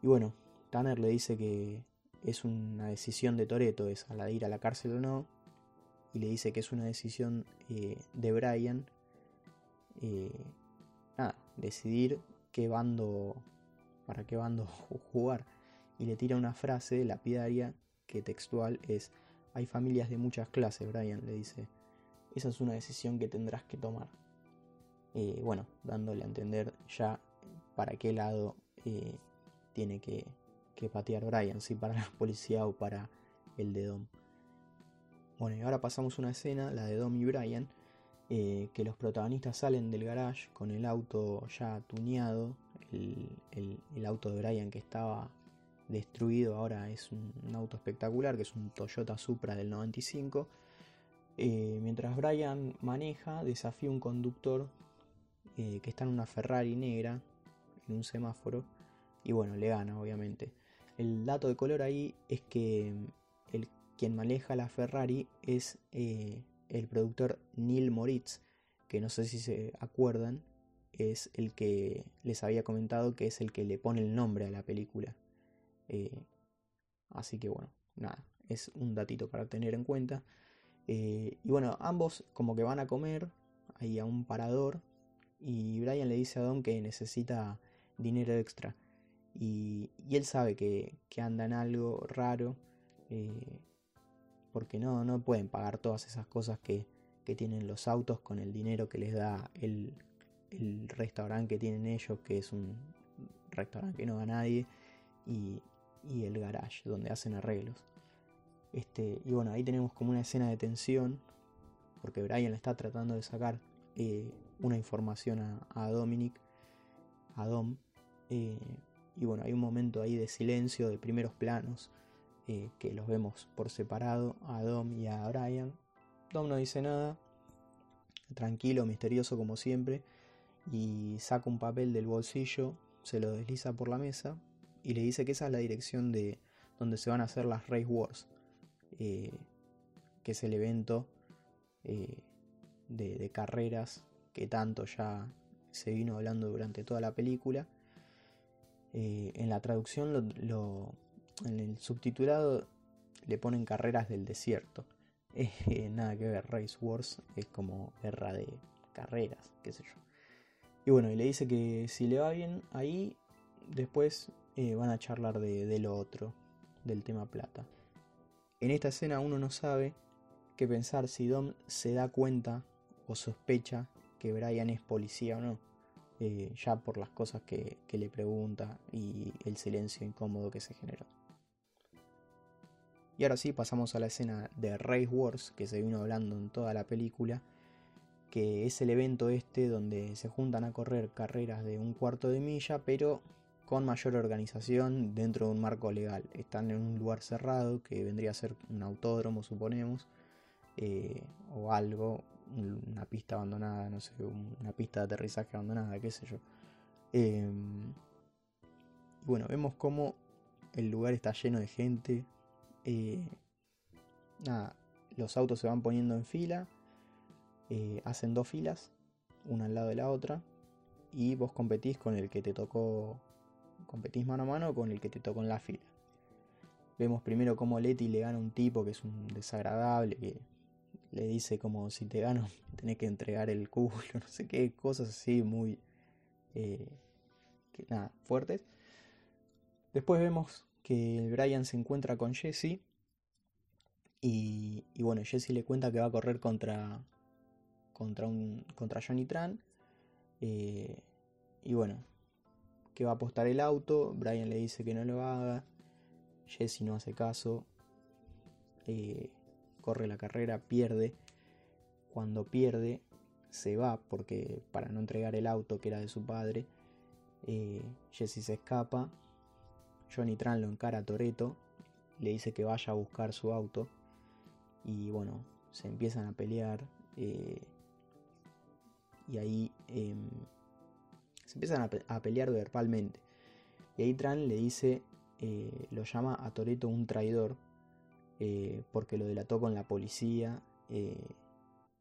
Y 0.00 0.06
bueno, 0.06 0.32
Tanner 0.70 1.00
le 1.00 1.08
dice 1.08 1.36
que 1.36 1.82
es 2.22 2.44
una 2.44 2.86
decisión 2.86 3.36
de 3.36 3.46
Toreto, 3.46 3.88
esa, 3.88 4.14
la 4.14 4.26
de 4.26 4.34
ir 4.34 4.44
a 4.44 4.48
la 4.48 4.60
cárcel 4.60 4.92
o 4.92 5.00
no. 5.00 5.26
Y 6.14 6.20
le 6.20 6.28
dice 6.28 6.52
que 6.52 6.60
es 6.60 6.70
una 6.70 6.84
decisión 6.84 7.44
eh, 7.68 7.98
de 8.12 8.30
Brian. 8.30 8.86
nada, 11.18 11.34
decidir 11.56 12.20
qué 12.52 12.68
bando, 12.68 13.42
para 14.06 14.24
qué 14.24 14.36
bando 14.36 14.66
jugar 15.12 15.46
y 15.98 16.06
le 16.06 16.14
tira 16.14 16.36
una 16.36 16.54
frase 16.54 17.04
lapidaria 17.04 17.74
que 18.12 18.20
textual 18.20 18.78
es, 18.82 19.10
hay 19.54 19.64
familias 19.64 20.10
de 20.10 20.18
muchas 20.18 20.46
clases, 20.50 20.86
Brian, 20.92 21.24
le 21.24 21.32
dice, 21.32 21.66
esa 22.34 22.50
es 22.50 22.60
una 22.60 22.74
decisión 22.74 23.18
que 23.18 23.26
tendrás 23.26 23.64
que 23.64 23.78
tomar. 23.78 24.06
Eh, 25.14 25.40
bueno, 25.42 25.66
dándole 25.82 26.22
a 26.22 26.26
entender 26.26 26.74
ya 26.90 27.18
para 27.74 27.96
qué 27.96 28.12
lado 28.12 28.54
eh, 28.84 29.16
tiene 29.72 29.98
que, 29.98 30.26
patear 30.92 31.24
Brian, 31.24 31.60
si 31.60 31.76
para 31.76 31.94
la 31.94 32.10
policía 32.18 32.66
o 32.66 32.72
para 32.72 33.08
el 33.56 33.72
de 33.72 33.86
Dom. 33.86 34.06
Bueno, 35.38 35.56
y 35.56 35.62
ahora 35.62 35.80
pasamos 35.80 36.18
una 36.18 36.32
escena, 36.32 36.70
la 36.70 36.84
de 36.84 36.96
Dom 36.96 37.16
y 37.16 37.24
Brian, 37.24 37.68
eh, 38.28 38.68
que 38.74 38.84
los 38.84 38.96
protagonistas 38.96 39.56
salen 39.56 39.90
del 39.90 40.04
garage 40.04 40.50
con 40.52 40.70
el 40.70 40.84
auto 40.84 41.46
ya 41.46 41.80
tuneado, 41.86 42.56
el 42.90 44.04
auto 44.04 44.28
de 44.28 44.42
Brian 44.42 44.70
que 44.70 44.78
estaba 44.78 45.30
destruido 45.92 46.56
ahora 46.56 46.90
es 46.90 47.12
un, 47.12 47.32
auto 47.54 47.76
espectacular 47.76 48.36
que 48.36 48.42
es 48.42 48.54
un 48.54 48.70
Toyota 48.70 49.16
Supra 49.18 49.54
del 49.54 49.70
95. 49.70 50.48
Eh, 51.36 51.78
mientras 51.82 52.16
Brian 52.16 52.74
maneja, 52.80 53.44
desafía 53.44 53.90
un 53.90 54.00
conductor 54.00 54.68
eh, 55.56 55.80
que 55.82 55.90
está 55.90 56.04
en 56.04 56.10
una 56.10 56.26
Ferrari 56.26 56.74
negra 56.76 57.20
en 57.88 57.96
un 57.96 58.04
semáforo 58.04 58.64
y 59.24 59.32
bueno, 59.32 59.56
le 59.56 59.68
gana 59.68 60.00
obviamente. 60.00 60.52
El 60.98 61.24
dato 61.24 61.48
de 61.48 61.56
color 61.56 61.82
ahí 61.82 62.14
es 62.28 62.40
que 62.42 62.92
mm, 62.92 63.54
el, 63.54 63.68
quien 63.96 64.16
maneja 64.16 64.56
la 64.56 64.68
Ferrari 64.68 65.28
es 65.42 65.78
eh, 65.92 66.42
el 66.68 66.86
productor 66.86 67.38
Neil 67.54 67.90
Moritz, 67.90 68.40
que 68.88 69.00
no 69.00 69.08
sé 69.08 69.24
si 69.24 69.38
se 69.38 69.72
acuerdan, 69.78 70.42
es 70.92 71.30
el 71.34 71.52
que 71.52 72.04
les 72.22 72.44
había 72.44 72.62
comentado 72.62 73.16
que 73.16 73.26
es 73.26 73.40
el 73.40 73.52
que 73.52 73.64
le 73.64 73.78
pone 73.78 74.00
el 74.00 74.14
nombre 74.14 74.46
a 74.46 74.50
la 74.50 74.62
película. 74.62 75.14
Eh, 75.88 76.24
así 77.10 77.38
que 77.38 77.48
bueno, 77.48 77.70
nada, 77.96 78.24
es 78.48 78.70
un 78.74 78.94
datito 78.94 79.28
para 79.28 79.46
tener 79.46 79.74
en 79.74 79.84
cuenta. 79.84 80.22
Eh, 80.86 81.38
y 81.42 81.50
bueno, 81.50 81.76
ambos 81.80 82.24
como 82.32 82.56
que 82.56 82.62
van 82.62 82.78
a 82.78 82.86
comer 82.86 83.30
ahí 83.76 83.98
a 83.98 84.04
un 84.04 84.24
parador 84.24 84.80
y 85.40 85.80
Brian 85.80 86.08
le 86.08 86.16
dice 86.16 86.38
a 86.38 86.42
Don 86.42 86.62
que 86.62 86.80
necesita 86.80 87.58
dinero 87.98 88.32
extra. 88.34 88.76
Y, 89.34 89.90
él 90.10 90.24
sabe 90.24 90.56
que, 90.56 90.98
anda 91.18 91.44
en 91.44 91.52
algo 91.52 92.06
raro 92.08 92.56
eh, 93.10 93.58
porque 94.52 94.78
no, 94.78 95.04
no 95.04 95.20
pueden 95.20 95.48
pagar 95.48 95.78
todas 95.78 96.06
esas 96.06 96.26
cosas 96.26 96.58
que, 96.60 96.86
que, 97.24 97.34
tienen 97.34 97.66
los 97.66 97.88
autos 97.88 98.20
con 98.20 98.38
el 98.38 98.52
dinero 98.52 98.88
que 98.88 98.98
les 98.98 99.14
da 99.14 99.50
el, 99.54 99.92
restaurante 100.88 101.54
que 101.54 101.58
tienen 101.58 101.86
ellos, 101.86 102.18
que 102.24 102.36
es 102.38 102.52
un 102.52 102.76
restaurante 103.50 103.96
que 103.96 104.06
no 104.06 104.18
da 104.18 104.26
nadie. 104.26 104.66
Y, 105.26 105.62
y 106.02 106.24
el 106.24 106.38
garage, 106.38 106.88
donde 106.88 107.10
hacen 107.10 107.34
arreglos. 107.34 107.84
Este, 108.72 109.20
y 109.24 109.32
bueno, 109.32 109.52
ahí 109.52 109.62
tenemos 109.62 109.92
como 109.92 110.10
una 110.10 110.20
escena 110.20 110.48
de 110.48 110.56
tensión, 110.56 111.20
porque 112.00 112.22
Brian 112.22 112.50
le 112.50 112.56
está 112.56 112.74
tratando 112.74 113.14
de 113.14 113.22
sacar 113.22 113.60
eh, 113.96 114.32
una 114.60 114.76
información 114.76 115.60
a, 115.74 115.90
Dominic, 115.90 116.40
a 117.36 117.46
Dom. 117.46 117.76
Eh, 118.30 118.58
y 119.16 119.24
bueno, 119.24 119.44
hay 119.44 119.52
un 119.52 119.60
momento 119.60 120.00
ahí 120.00 120.16
de 120.16 120.26
silencio, 120.26 120.88
de 120.88 120.98
primeros 120.98 121.32
planos, 121.34 121.90
eh, 122.48 122.70
que 122.78 122.92
los 122.92 123.06
vemos 123.06 123.48
por 123.54 123.70
separado, 123.70 124.36
a 124.42 124.62
Dom 124.62 124.92
y 124.94 125.06
a 125.06 125.28
Brian. 125.28 125.72
Dom 126.32 126.48
no 126.48 126.56
dice 126.56 126.80
nada, 126.80 127.18
tranquilo, 128.34 128.86
misterioso 128.86 129.36
como 129.36 129.56
siempre, 129.56 130.02
y 130.72 131.16
saca 131.18 131.50
un 131.50 131.58
papel 131.58 131.92
del 131.92 132.06
bolsillo, 132.06 132.74
se 133.02 133.20
lo 133.20 133.32
desliza 133.32 133.72
por 133.74 133.88
la 133.88 133.98
mesa 133.98 134.38
y 134.84 134.94
le 134.94 135.02
dice 135.02 135.24
que 135.24 135.32
esa 135.32 135.46
es 135.46 135.52
la 135.52 135.58
dirección 135.58 136.12
de 136.12 136.38
donde 136.78 136.96
se 136.96 137.10
van 137.10 137.20
a 137.20 137.24
hacer 137.24 137.44
las 137.44 137.66
Race 137.68 137.86
Wars, 137.86 138.26
eh, 138.98 139.30
que 140.22 140.32
es 140.32 140.42
el 140.42 140.52
evento 140.52 141.06
eh, 141.84 142.18
de, 142.88 143.30
carreras 143.30 144.04
que 144.32 144.46
tanto 144.46 144.84
ya 144.84 145.28
se 145.70 145.92
vino 145.92 146.16
hablando 146.16 146.48
durante 146.48 146.84
toda 146.84 147.00
la 147.00 147.12
película. 147.12 147.66
Eh, 148.94 149.32
en 149.36 149.48
la 149.48 149.60
traducción, 149.60 150.32
en 151.44 151.60
el 151.60 151.78
subtitulado, 151.78 152.66
le 153.26 153.38
ponen 153.38 153.64
carreras 153.64 154.08
del 154.08 154.24
desierto. 154.24 154.84
nada 155.90 156.16
que 156.16 156.26
ver, 156.26 156.44
Race 156.50 156.76
Wars 156.80 157.22
es 157.36 157.46
como 157.46 157.92
guerra 158.02 158.32
de 158.32 158.58
carreras, 158.92 159.52
qué 159.62 159.72
sé 159.72 159.84
yo. 159.84 159.94
Y 160.84 160.90
bueno, 160.90 161.10
y 161.10 161.16
le 161.16 161.24
dice 161.24 161.46
que 161.46 161.86
si 161.88 162.08
le 162.08 162.18
va 162.18 162.30
bien 162.32 162.62
ahí, 162.72 163.16
después 163.68 164.32
eh, 164.56 164.74
van 164.74 164.90
a 164.90 164.98
charlar 164.98 165.38
de, 165.38 165.78
lo 165.78 165.96
otro, 165.96 166.34
del 166.84 167.02
tema 167.02 167.26
plata. 167.26 167.64
En 168.60 168.70
esta 168.70 168.88
escena 168.88 169.20
uno 169.20 169.38
no 169.38 169.50
sabe 169.50 169.94
qué 170.56 170.68
pensar 170.68 171.08
si 171.08 171.26
Dom 171.26 171.54
se 171.66 171.92
da 171.92 172.08
cuenta 172.08 172.64
o 173.08 173.14
sospecha 173.14 173.88
que 174.18 174.32
Brian 174.32 174.70
es 174.70 174.80
policía 174.80 175.38
o 175.38 175.40
no, 175.40 175.58
eh, 176.20 176.52
ya 176.54 176.76
por 176.76 176.98
las 176.98 177.08
cosas 177.08 177.42
que, 177.42 177.78
que 177.88 177.98
le 177.98 178.08
pregunta 178.08 178.78
y 178.92 179.32
el 179.44 179.56
silencio 179.56 180.06
incómodo 180.06 180.50
que 180.50 180.60
se 180.60 180.74
generó. 180.74 181.06
Y 183.18 183.24
ahora 183.24 183.36
sí 183.36 183.52
pasamos 183.52 183.94
a 183.94 184.00
la 184.00 184.06
escena 184.06 184.50
de 184.56 184.76
Race 184.78 185.08
Wars 185.08 185.52
que 185.56 185.66
se 185.66 185.82
vino 185.82 186.00
hablando 186.00 186.36
en 186.36 186.50
toda 186.50 186.74
la 186.74 186.84
película, 186.84 187.42
que 188.30 188.64
es 188.66 188.80
el 188.80 188.90
evento 188.90 189.28
este 189.28 189.68
donde 189.68 190.16
se 190.16 190.28
juntan 190.28 190.64
a 190.64 190.72
correr 190.72 191.10
carreras 191.10 191.64
de 191.64 191.78
un 191.78 191.92
cuarto 191.92 192.30
de 192.30 192.40
milla, 192.40 192.78
pero 192.78 193.20
con 193.64 193.84
mayor 193.84 194.16
organización 194.16 195.14
dentro 195.14 195.46
de 195.46 195.52
un 195.52 195.60
marco 195.60 195.90
legal. 195.92 196.24
Están 196.32 196.70
en 196.70 196.78
un 196.78 196.98
lugar 196.98 197.22
cerrado 197.22 197.82
que 197.82 198.04
vendría 198.04 198.30
a 198.30 198.34
ser 198.34 198.54
un 198.68 198.82
autódromo, 198.82 199.42
suponemos, 199.42 200.06
eh, 200.76 201.22
o 201.54 201.72
algo, 201.72 202.24
una 202.56 203.04
pista 203.06 203.36
abandonada, 203.36 203.88
no 203.88 204.00
sé, 204.00 204.12
una 204.60 204.72
pista 204.72 205.00
de 205.00 205.06
aterrizaje 205.06 205.56
abandonada, 205.56 205.98
qué 206.00 206.10
sé 206.10 206.26
yo. 206.26 206.38
Em, 207.12 207.94
bueno, 209.24 209.46
vemos 209.48 209.74
cómo 209.74 210.14
el 210.74 210.90
lugar 210.90 211.14
está 211.14 211.32
lleno 211.32 211.60
de 211.60 211.66
gente. 211.66 212.24
Eh, 212.84 213.26
nada, 214.44 214.76
los 215.16 215.36
autos 215.36 215.60
se 215.60 215.66
van 215.66 215.82
poniendo 215.82 216.14
en 216.14 216.24
fila, 216.24 216.66
eh, 217.70 218.02
hacen 218.04 218.34
dos 218.34 218.48
filas, 218.48 218.92
una 219.44 219.66
al 219.66 219.74
lado 219.74 219.88
de 219.88 219.94
la 219.94 220.10
otra, 220.10 220.42
y 221.12 221.34
vos 221.36 221.52
competís 221.52 221.98
con 221.98 222.16
el 222.16 222.30
que 222.30 222.42
te 222.42 222.54
tocó 222.54 223.20
competís 223.92 224.26
mano 224.26 224.44
a 224.44 224.46
mano 224.46 224.74
con 224.74 224.90
el 224.90 225.00
que 225.00 225.10
te 225.10 225.20
tocó 225.20 225.42
en 225.42 225.48
la 225.50 225.60
fila. 225.60 225.78
Vemos 226.98 227.22
primero 227.22 227.56
cómo 227.56 227.78
Leti 227.78 228.08
le 228.08 228.20
gana 228.20 228.38
un 228.38 228.50
tipo 228.50 228.84
que 228.84 228.92
es 228.92 229.04
un 229.04 229.28
desagradable, 229.28 230.16
que 230.16 230.40
le 231.12 231.26
dice 231.28 231.58
como 231.58 231.90
si 231.90 232.06
te 232.06 232.20
gano 232.20 232.48
tenés 232.76 232.96
que 232.96 233.06
entregar 233.06 233.50
el 233.50 233.68
culo, 233.68 233.94
no 234.14 234.26
sé 234.26 234.48
qué, 234.48 234.72
cosas 234.72 235.10
así 235.10 235.42
muy, 235.42 235.78
eh, 236.54 236.88
que 237.72 237.84
nada, 237.90 238.10
fuertes. 238.24 238.64
Después 239.92 240.22
vemos 240.22 240.64
que 240.82 241.28
Brian 241.30 241.66
se 241.66 241.76
encuentra 241.76 242.16
con 242.16 242.34
Jesse. 242.34 242.80
Y, 244.22 244.84
y 244.94 245.02
bueno, 245.02 245.22
Jesse 245.22 245.50
le 245.50 245.64
cuenta 245.64 245.92
que 245.92 246.00
va 246.00 246.06
a 246.06 246.10
correr 246.10 246.40
contra, 246.40 247.04
contra, 247.92 248.26
un, 248.26 248.64
contra 248.74 249.02
Johnny 249.06 249.26
Tran. 249.26 249.60
Eh, 250.40 250.96
y 251.62 251.74
bueno, 251.74 252.02
que 252.94 253.04
va 253.04 253.12
a 253.12 253.14
apostar 253.14 253.46
el 253.46 253.60
auto. 253.60 254.14
Brian 254.14 254.50
le 254.50 254.56
dice 254.56 254.84
que 254.84 254.94
no 254.94 255.04
lo 255.04 255.22
haga. 255.22 255.64
Jesse 256.46 256.82
no 256.82 256.94
hace 256.94 257.14
caso. 257.14 257.64
Eh, 258.86 259.30
corre 259.80 260.06
la 260.06 260.18
carrera, 260.18 260.58
pierde. 260.58 261.14
Cuando 262.12 262.44
pierde, 262.44 263.00
se 263.50 263.76
va 263.76 264.00
porque 264.08 264.62
para 264.70 264.88
no 264.88 265.00
entregar 265.00 265.34
el 265.34 265.46
auto 265.46 265.80
que 265.80 265.88
era 265.88 266.00
de 266.00 266.08
su 266.08 266.24
padre. 266.24 266.66
Eh, 267.46 267.82
Jesse 268.10 268.42
se 268.44 268.54
escapa. 268.54 269.10
Johnny 270.14 270.36
Tran 270.36 270.60
lo 270.60 270.68
encara 270.68 270.98
a 270.98 271.04
Toreto. 271.04 271.56
Le 272.18 272.30
dice 272.30 272.52
que 272.52 272.64
vaya 272.64 272.92
a 272.92 272.96
buscar 272.96 273.32
su 273.32 273.52
auto. 273.52 273.88
Y 274.84 275.10
bueno, 275.10 275.44
se 275.70 275.88
empiezan 275.88 276.26
a 276.26 276.32
pelear. 276.32 276.84
Eh, 277.16 277.62
y 279.28 279.38
ahí 279.38 279.72
em, 279.88 280.28
se 281.52 281.58
empiezan 281.58 281.82
a, 282.08 282.22
pelear 282.22 282.50
verbalmente. 282.50 283.20
Y 283.98 284.02
ahí 284.02 284.14
Tran 284.14 284.48
le 284.48 284.56
dice, 284.56 285.02
eh, 285.38 285.86
lo 285.90 286.04
llama 286.04 286.38
a 286.40 286.50
Toreto 286.50 286.88
un 286.88 287.06
traidor, 287.06 287.56
eh, 288.40 288.84
porque 288.90 289.18
lo 289.18 289.26
delató 289.26 289.60
con 289.60 289.74
la 289.74 289.86
policía, 289.86 290.62
eh, 290.88 291.36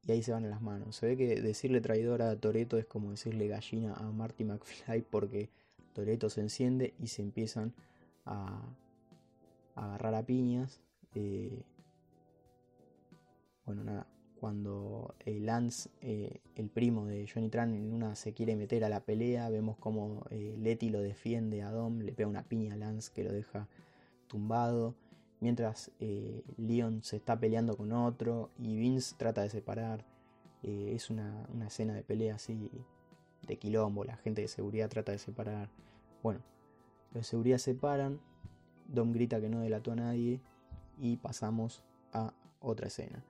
y 0.04 0.12
ahí 0.14 0.24
se 0.24 0.32
van 0.32 0.45
a 0.45 0.47
las 0.47 0.62
manos. 0.62 0.95
Se 0.95 1.06
ve 1.06 1.18
que 1.18 1.41
decirle 1.41 1.82
traidor 1.82 2.22
a 2.22 2.34
Toreto 2.38 2.78
es 2.78 2.86
como 2.86 3.12
decirle 3.12 3.49
gallina 3.49 3.93
a 3.93 4.10
Marty 4.10 4.45
McFly, 4.45 5.02
porque 5.02 5.49
Toreto 5.93 6.30
se 6.30 6.39
enciende 6.39 6.93
y 6.97 7.08
se 7.08 7.22
empiezan 7.22 7.74
a, 8.26 8.74
a 9.76 9.86
agarrar 9.86 10.16
a 10.16 10.26
piñas. 10.26 10.80
bueno, 13.66 13.84
nada, 13.84 14.08
cuando 14.42 15.14
eh, 15.20 15.39
Lance, 15.39 15.92
eh, 16.02 16.42
el 16.56 16.68
primo 16.68 17.06
de 17.06 17.30
Johnny 17.32 17.50
Tran, 17.50 17.76
en 17.76 17.94
una 17.94 18.16
se 18.16 18.34
quiere 18.34 18.56
meter 18.56 18.84
a 18.84 18.89
la 18.89 19.02
pelea, 19.02 19.48
vemos 19.50 19.78
como 19.78 20.26
eh, 20.32 20.56
Letty 20.58 20.89
lo 20.89 21.00
defiende 21.00 21.62
a 21.62 21.70
Dom, 21.70 22.00
le 22.00 22.12
pega 22.12 22.28
una 22.28 22.42
piña 22.42 22.74
a 22.74 22.78
Lance 22.78 23.12
que 23.14 23.24
lo 23.24 23.32
deja 23.32 23.68
tumbado, 24.26 24.96
mientras 25.42 25.92
Leon 26.58 27.04
se 27.04 27.18
está 27.18 27.39
peleando 27.39 27.78
con 27.78 27.92
otro 27.92 28.50
y 28.58 28.78
Vince 28.78 29.14
trata 29.16 29.44
de 29.44 29.52
separar. 29.52 30.06
es 30.64 31.12
una, 31.12 31.48
una, 31.54 31.68
escena 31.68 31.94
de 31.94 32.02
pelea 32.02 32.36
así 32.36 32.72
de 33.46 33.58
quilombo, 33.58 34.06
la 34.06 34.18
gente 34.18 34.42
de 34.42 34.48
seguridad 34.48 34.89
trata 34.89 35.12
de 35.12 35.20
separar. 35.20 35.70
Bueno, 36.24 36.42
los 37.14 37.26
de 37.26 37.30
seguridad 37.30 37.60
separan, 37.60 38.20
Dom 38.88 39.12
grita 39.12 39.39
que 39.39 39.50
no 39.50 39.60
delató 39.60 39.92
a 39.92 39.98
nadie 39.98 40.42
y 40.98 41.18
pasamos 41.18 41.84
a 42.12 42.34
otra 42.60 42.88
escena. 42.88 43.24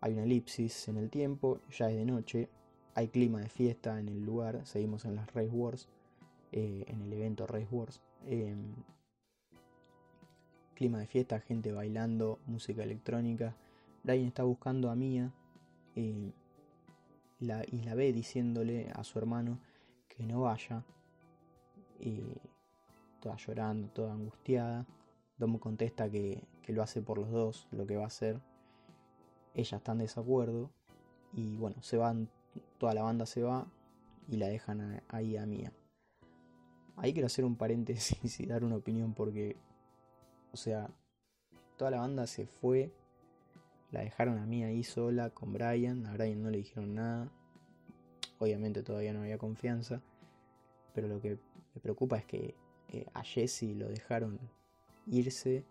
Hay 0.00 0.12
una 0.12 0.24
elipsis 0.24 0.88
en 0.88 0.96
el 0.96 1.10
tiempo, 1.10 1.60
ya 1.70 1.90
es 1.90 1.96
de 1.96 2.04
noche, 2.04 2.48
hay 2.94 3.08
clima 3.08 3.40
de 3.40 3.48
fiesta 3.48 3.98
en 3.98 4.08
el 4.08 4.24
lugar, 4.24 4.64
seguimos 4.64 5.04
en 5.04 5.16
las 5.16 5.32
Race 5.34 5.50
Wars, 5.50 5.88
eh, 6.52 6.84
en 6.86 7.02
el 7.02 7.12
evento 7.12 7.46
Race 7.46 7.68
Wars. 7.70 8.00
Em, 8.26 8.74
clima 10.74 11.00
de 11.00 11.06
fiesta, 11.06 11.40
gente 11.40 11.72
bailando, 11.72 12.38
música 12.46 12.84
electrónica. 12.84 13.56
Brian 14.04 14.26
está 14.26 14.44
buscando 14.44 14.90
a 14.90 14.94
Mia 14.94 15.32
eh, 15.96 16.32
y 17.40 17.80
la 17.82 17.94
ve 17.94 18.12
diciéndole 18.12 18.90
a 18.94 19.02
su 19.02 19.18
hermano 19.18 19.58
que 20.08 20.24
no 20.24 20.42
vaya. 20.42 20.84
toda 23.20 23.36
llorando, 23.36 23.88
toda 23.88 24.12
angustiada. 24.12 24.86
Domo 25.36 25.58
contesta 25.58 26.08
que, 26.08 26.44
que 26.62 26.72
lo 26.72 26.82
hace 26.82 27.02
por 27.02 27.18
los 27.18 27.30
dos, 27.30 27.68
lo 27.72 27.86
que 27.86 27.96
va 27.96 28.04
a 28.04 28.08
hacer 28.08 28.40
ella 29.54 29.78
está 29.78 29.92
en 29.92 29.98
desacuerdo 29.98 30.70
y 31.32 31.56
bueno, 31.56 31.76
se 31.82 31.96
van, 31.96 32.30
toda 32.78 32.94
la 32.94 33.02
banda 33.02 33.26
se 33.26 33.42
va 33.42 33.66
y 34.28 34.36
la 34.36 34.48
dejan 34.48 35.02
ahí 35.08 35.36
a 35.36 35.46
Mía. 35.46 35.72
Ahí 36.96 37.12
quiero 37.12 37.26
hacer 37.26 37.44
un 37.44 37.56
paréntesis 37.56 38.40
y 38.40 38.46
dar 38.46 38.64
una 38.64 38.76
opinión 38.76 39.14
porque, 39.14 39.56
o 40.52 40.56
sea, 40.56 40.90
toda 41.76 41.90
la 41.90 42.00
banda 42.00 42.26
se 42.26 42.46
fue, 42.46 42.92
la 43.90 44.00
dejaron 44.00 44.38
a 44.38 44.46
Mía 44.46 44.66
ahí 44.66 44.84
sola 44.84 45.30
con 45.30 45.52
Brian, 45.52 46.06
a 46.06 46.12
Brian 46.12 46.42
no 46.42 46.50
le 46.50 46.58
dijeron 46.58 46.94
nada, 46.94 47.30
obviamente 48.38 48.82
todavía 48.82 49.12
no 49.12 49.20
había 49.20 49.38
confianza, 49.38 50.02
pero 50.94 51.08
lo 51.08 51.20
que 51.20 51.38
me 51.74 51.80
preocupa 51.80 52.18
es 52.18 52.24
que 52.24 52.54
eh, 52.88 53.06
a 53.14 53.22
Jesse 53.22 53.74
lo 53.76 53.88
dejaron 53.88 54.38
irse 55.06 55.64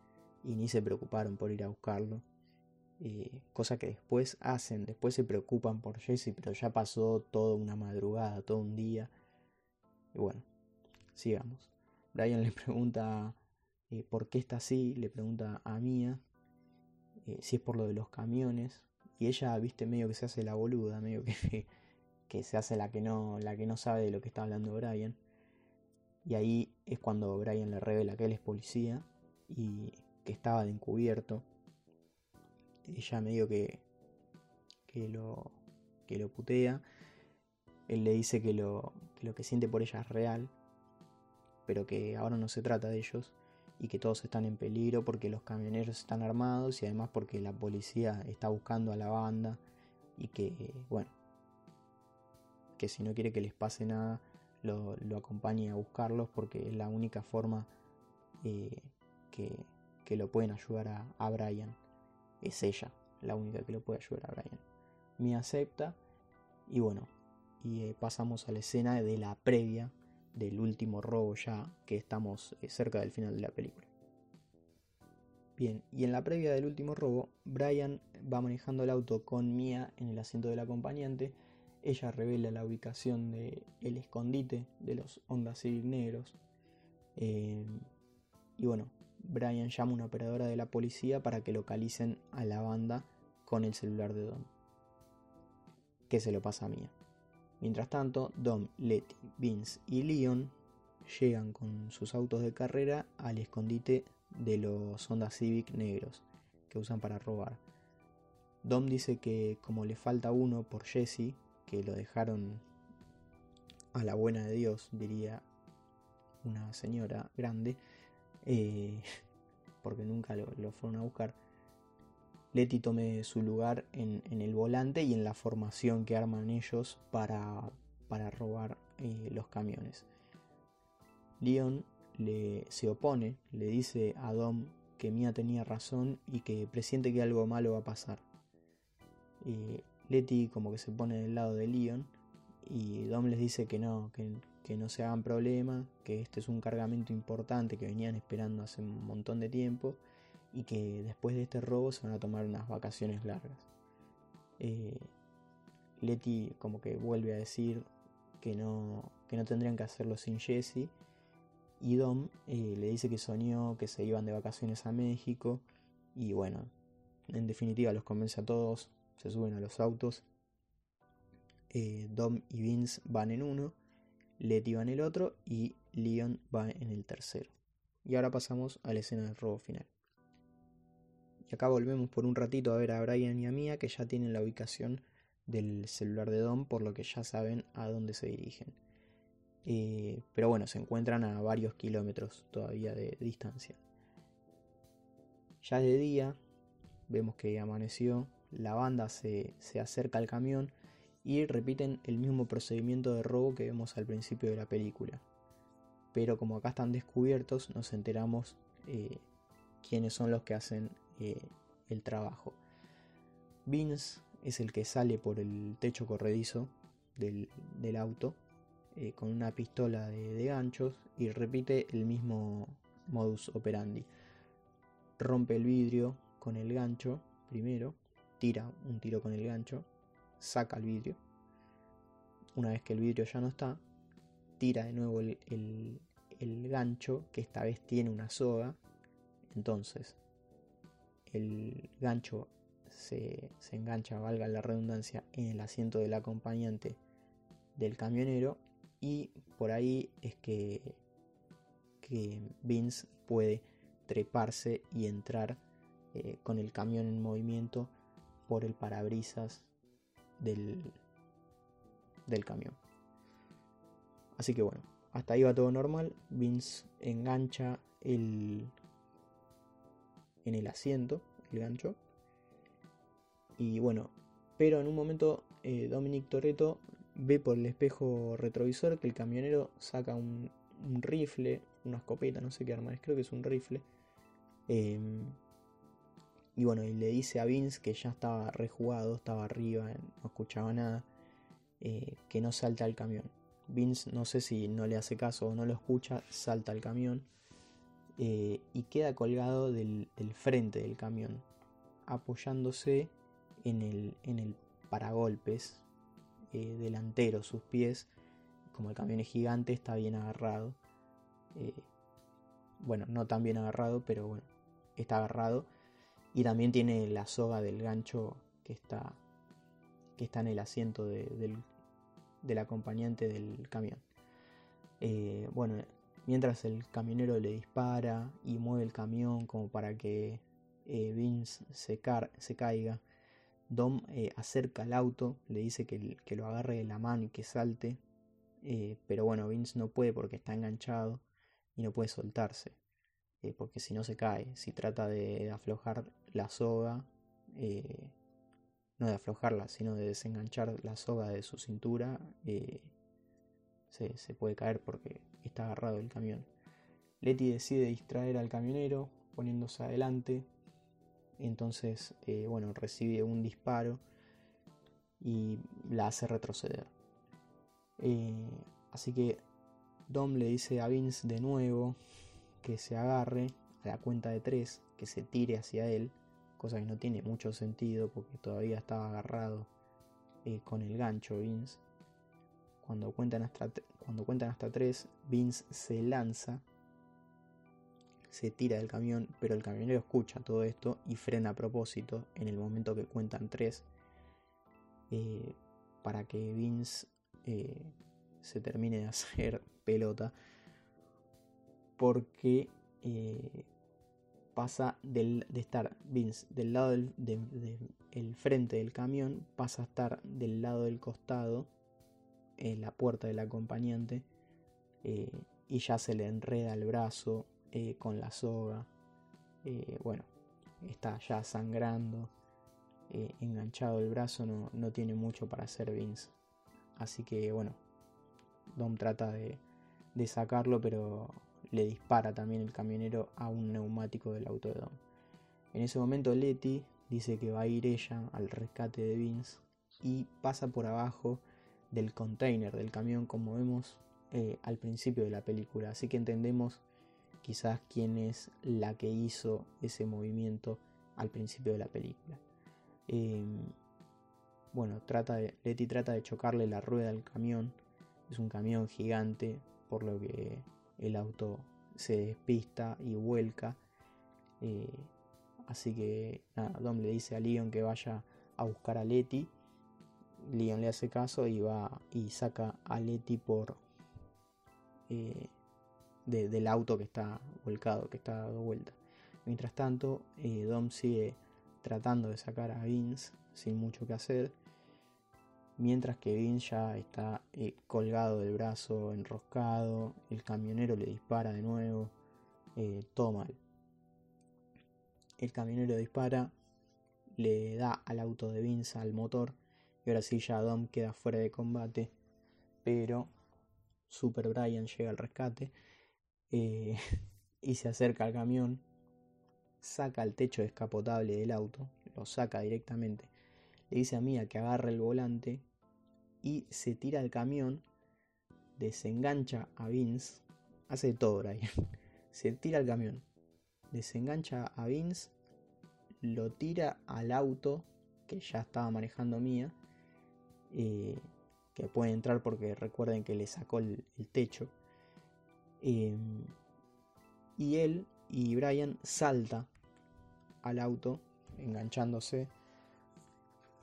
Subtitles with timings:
[0.43, 2.21] y ni se preocuparon por ir a buscarlo.
[2.99, 7.75] Eh, cosa que después hacen, después se preocupan por Jesse, pero ya pasó toda una
[7.75, 9.09] madrugada, todo un día.
[10.15, 10.41] Y bueno,
[11.13, 11.69] sigamos.
[12.13, 13.35] Brian le pregunta
[13.91, 16.19] eh, por qué está así, le pregunta a Mia
[17.27, 18.81] eh, si es por lo de los camiones.
[19.19, 21.65] Y ella, viste, medio que se hace la boluda, medio que,
[22.27, 24.73] que se hace la que, no, la que no sabe de lo que está hablando
[24.73, 25.15] Brian.
[26.25, 29.01] Y ahí es cuando Brian le revela que él es policía
[29.47, 29.93] y
[30.25, 31.43] que estaba de encubierto
[32.95, 33.79] ella medio que,
[34.85, 35.51] que, lo,
[36.05, 36.81] que lo putea.
[37.87, 40.49] Él le dice que lo, que lo que siente por ella es real,
[41.65, 43.33] pero que ahora no se trata de ellos
[43.79, 47.53] y que todos están en peligro porque los camioneros están armados y además porque la
[47.53, 49.57] policía está buscando a la banda
[50.17, 51.09] y que, bueno,
[52.77, 54.19] que si no quiere que les pase nada,
[54.63, 57.67] lo, acompañe a buscarlos porque es la única forma
[58.43, 58.81] eh,
[59.31, 59.65] que,
[60.15, 61.75] lo pueden ayudar a, a Brian
[62.41, 64.59] es ella la única que lo puede ayudar a Brian.
[65.17, 65.95] Me acepta
[66.67, 67.07] y bueno,
[67.63, 69.91] y eh, pasamos a la escena de la previa
[70.33, 73.87] del último robo ya que estamos eh, cerca del final de la película.
[75.57, 77.99] Bien, y en la previa del último robo, Brian
[78.31, 81.33] va manejando el auto con Mia en el asiento del acompañante.
[81.81, 86.35] Ella revela la ubicación del el escondite de los Honda Civic negros.
[87.15, 87.65] Eh,
[88.59, 88.87] y bueno,
[89.27, 93.03] Brian llama a una operadora de la policía para que localicen a la banda
[93.45, 94.43] con el celular de Dom,
[96.09, 96.89] que se lo pasa a Mia.
[97.59, 100.51] Mientras tanto, Dom, Letty, Vince y Leon
[101.19, 106.21] llegan con sus autos de carrera al escondite de los Honda Civic negros
[106.69, 107.57] que usan para robar.
[108.63, 111.33] Dom dice que como le falta uno por Jesse,
[111.65, 112.59] que lo dejaron
[113.93, 115.41] a la buena de Dios, diría
[116.43, 117.77] una señora grande,
[118.47, 119.01] eh,
[119.83, 121.35] porque nunca lo, fueron a buscar,
[122.53, 127.69] Letty tome su lugar en, el volante y en la formación que arman ellos para,
[128.07, 130.05] para robar eh, los camiones.
[131.39, 131.85] Leon
[132.17, 134.65] le, se opone, le dice a Dom
[134.97, 138.19] que Mia tenía razón y que presiente que algo malo va a pasar.
[139.45, 142.07] Eh, Letty como que se pone del lado de Leon
[142.65, 144.27] y Dom les dice que no, que,
[144.75, 149.05] no se hagan problema, que este es un cargamento importante que venían esperando hace un
[149.05, 149.95] montón de tiempo
[150.51, 153.57] y que después de este robo se van a tomar unas vacaciones largas.
[154.59, 154.97] Eh,
[156.01, 157.83] Letty como que vuelve a decir
[158.41, 160.89] que no, que no tendrían que hacerlo sin Jesse
[161.79, 165.59] y Dom eh, le dice que soñó que se iban de vacaciones a México
[166.15, 166.65] y bueno,
[167.27, 170.23] en definitiva los convence a todos, se suben a los autos
[171.69, 173.73] eh, Dom y Vince van en uno,
[174.39, 177.49] Letty va en el otro y Leon va en el tercero.
[178.03, 179.85] Y ahora pasamos a la escena del robo final.
[181.49, 184.05] Y acá volvemos por un ratito a ver a Brian y a Mia que ya
[184.05, 185.01] tienen la ubicación
[185.45, 188.73] del celular de Dom, por lo que ya saben a dónde se dirigen.
[189.65, 193.75] Eh, pero bueno, se encuentran a varios kilómetros todavía de distancia.
[195.63, 196.35] Ya de día,
[197.09, 200.71] vemos que amaneció, la banda se, se acerca al camión
[201.27, 205.19] y repiten el mismo procedimiento de robo que vemos al principio de la película.
[206.13, 208.55] Pero como acá están descubiertos, nos enteramos
[208.87, 209.17] eh,
[209.87, 211.49] quiénes son los que hacen eh,
[211.89, 212.53] el trabajo.
[213.65, 216.69] Vince es el que sale por el techo corredizo
[217.17, 217.49] del,
[217.97, 218.33] auto
[218.95, 222.69] eh, con una pistola de, de ganchos y repite el mismo
[223.07, 224.05] modus operandi.
[225.19, 227.19] Rompe el vidrio con el gancho
[227.49, 227.95] primero,
[228.39, 229.83] tira un tiro con el gancho,
[230.39, 231.15] saca el vidrio.
[232.55, 233.77] Una vez que el vidrio ya no está,
[234.57, 235.99] tira de nuevo el,
[236.69, 238.75] gancho, que esta vez tiene una soga.
[239.55, 240.15] Entonces,
[241.33, 242.47] el gancho
[242.89, 246.97] se, engancha, valga la redundancia, en el asiento del acompañante
[247.75, 248.57] del camionero
[248.99, 250.81] y por ahí es que,
[252.01, 253.61] que Vince puede
[254.07, 255.57] treparse y entrar
[256.15, 257.87] eh, con el camión en movimiento
[258.47, 259.66] por el parabrisas
[260.39, 260.81] del,
[262.25, 262.73] del camión.
[264.37, 264.81] Así que bueno,
[265.13, 266.13] hasta ahí va todo normal.
[266.29, 268.69] Vince engancha el
[270.45, 271.21] en el asiento,
[271.51, 271.95] el gancho.
[273.57, 274.09] Y bueno,
[274.57, 276.79] pero en un momento eh, Dominic Toretto
[277.15, 280.51] ve por el espejo retrovisor que el camionero saca un,
[281.01, 283.81] rifle, una escopeta, no sé qué arma es, creo que es un rifle.
[284.67, 285.23] Em,
[286.57, 290.73] y bueno, y le dice a Vince que ya estaba rejugado, estaba arriba, no escuchaba
[290.73, 291.03] nada,
[291.81, 293.25] eh, que no salta al camión.
[293.67, 297.21] Vince no sé si no le hace caso o no lo escucha, salta al camión
[298.17, 301.43] eh, y queda colgado del, frente del camión,
[302.07, 303.07] apoyándose
[303.63, 304.55] en el, en el
[304.89, 305.79] paragolpes
[306.53, 308.07] eh, delantero, sus pies,
[308.71, 310.73] como el camión es gigante, está bien agarrado.
[312.79, 314.43] bueno, no tan bien agarrado, pero bueno,
[314.95, 315.76] está agarrado
[316.37, 319.15] y también tiene la soga del gancho que está,
[320.15, 321.63] que está en el asiento del,
[322.59, 323.97] acompañante del camión.
[325.01, 325.83] Eh, bueno,
[326.27, 330.39] mientras el camionero le dispara y mueve el camión como para que
[330.85, 331.99] eh, Vince se,
[332.37, 333.01] se, caiga,
[333.67, 337.29] Dom eh, acerca el auto, le dice que, que, lo agarre de la mano y
[337.29, 337.97] que salte,
[339.07, 341.19] pero bueno, Vince no puede porque está enganchado
[341.75, 342.75] y no puede soltarse.
[343.55, 347.05] Porque si no se cae, si trata de, aflojar la soga,
[347.57, 348.09] eh,
[348.99, 352.81] no de aflojarla, sino de desenganchar la soga de su cintura, eh,
[353.89, 356.45] se, puede caer porque está agarrado el camión.
[357.21, 360.45] Letty decide distraer al camionero poniéndose adelante,
[361.39, 362.15] entonces,
[362.47, 363.99] bueno, recibe un disparo
[365.19, 365.59] y
[365.89, 366.85] la hace retroceder.
[368.91, 369.37] así que
[370.07, 371.95] Dom le dice a Vince de nuevo
[372.61, 373.47] que se agarre
[373.83, 376.11] a la cuenta de tres, que se tire hacia él,
[376.57, 379.67] cosa que no tiene mucho sentido porque todavía estaba agarrado
[380.43, 381.79] eh, con el gancho Vince.
[382.81, 383.69] Cuando cuentan, hasta,
[383.99, 386.61] cuando cuentan hasta tres, Vince se lanza,
[388.29, 392.47] se tira del camión, pero el camionero escucha todo esto y frena a propósito en
[392.47, 393.83] el momento que cuentan tres,
[395.11, 395.55] eh,
[396.01, 397.07] para que Vince
[397.45, 397.91] eh,
[398.41, 400.33] se termine de hacer pelota
[401.97, 402.69] porque
[404.57, 410.61] eh, pasa de estar Vince del lado del frente del camión, pasa a estar del
[410.61, 411.67] lado del costado,
[412.57, 414.23] en la puerta del acompañante,
[415.03, 418.87] eh, y ya se le enreda el brazo eh, con la soga.
[420.03, 420.23] bueno,
[420.87, 422.29] está ya sangrando,
[423.39, 426.29] enganchado el brazo, no, no, tiene mucho para hacer Vince.
[426.97, 427.75] Así que bueno,
[428.75, 429.59] Dom trata de,
[430.15, 434.93] de sacarlo, pero le dispara también el camionero a un neumático del auto de Dom.
[435.73, 439.59] En ese momento Letty dice que va a ir ella al rescate de Vince
[440.01, 441.39] y pasa por abajo
[441.91, 443.97] del container del camión como vemos
[444.31, 445.91] eh, al principio de la película.
[445.91, 446.81] Así que entendemos
[447.41, 450.79] quizás quién es la que hizo ese movimiento
[451.15, 452.37] al principio de la película.
[453.07, 453.59] Em,
[454.73, 457.73] bueno, trata Letty trata de chocarle la rueda al camión.
[458.29, 460.61] Es un camión gigante, por lo que
[460.97, 461.59] el auto
[461.95, 463.75] se despista y vuelca.
[464.61, 464.93] Eh,
[465.67, 466.41] así que
[466.79, 468.23] Dom le dice a Leon que vaya
[468.55, 469.47] a buscar a Letty.
[470.51, 473.75] Leon le hace caso y va y saca a Letty por
[475.09, 475.49] eh,
[476.25, 478.91] del auto que está volcado, que está dado vuelta.
[479.45, 481.35] Mientras tanto, eh, Dom sigue
[481.81, 484.53] tratando de sacar a Vince sin mucho que hacer.
[485.77, 491.61] Mientras que Vince ya está eh, colgado del brazo, enroscado, el camionero le dispara de
[491.61, 492.09] nuevo,
[492.75, 493.53] eh, todo mal.
[495.37, 496.51] El camionero dispara,
[497.35, 499.53] le da al auto de Vince al motor
[500.03, 502.09] y ahora sí ya Dom queda fuera de combate,
[502.83, 503.27] pero
[504.07, 505.71] Super Brian llega al rescate
[506.51, 506.97] eh,
[507.61, 508.81] y se acerca al camión,
[509.79, 513.29] saca el techo descapotable del auto, lo saca directamente,
[513.89, 515.61] le dice a Mia que agarre el volante
[516.43, 517.81] y se tira al camión,
[518.79, 520.41] desengancha a Vince,
[520.87, 521.59] hace todo Brian,
[522.31, 523.21] se tira al camión,
[523.91, 525.29] desengancha a Vince,
[526.21, 527.83] lo tira al auto
[528.27, 529.71] que ya estaba manejando Mia,
[530.73, 531.17] eh,
[531.73, 534.67] que puede entrar porque recuerden que le sacó el, techo.
[535.81, 536.43] Em,
[537.55, 539.67] y él y Brian salta
[540.63, 541.19] al auto,
[541.59, 542.47] enganchándose,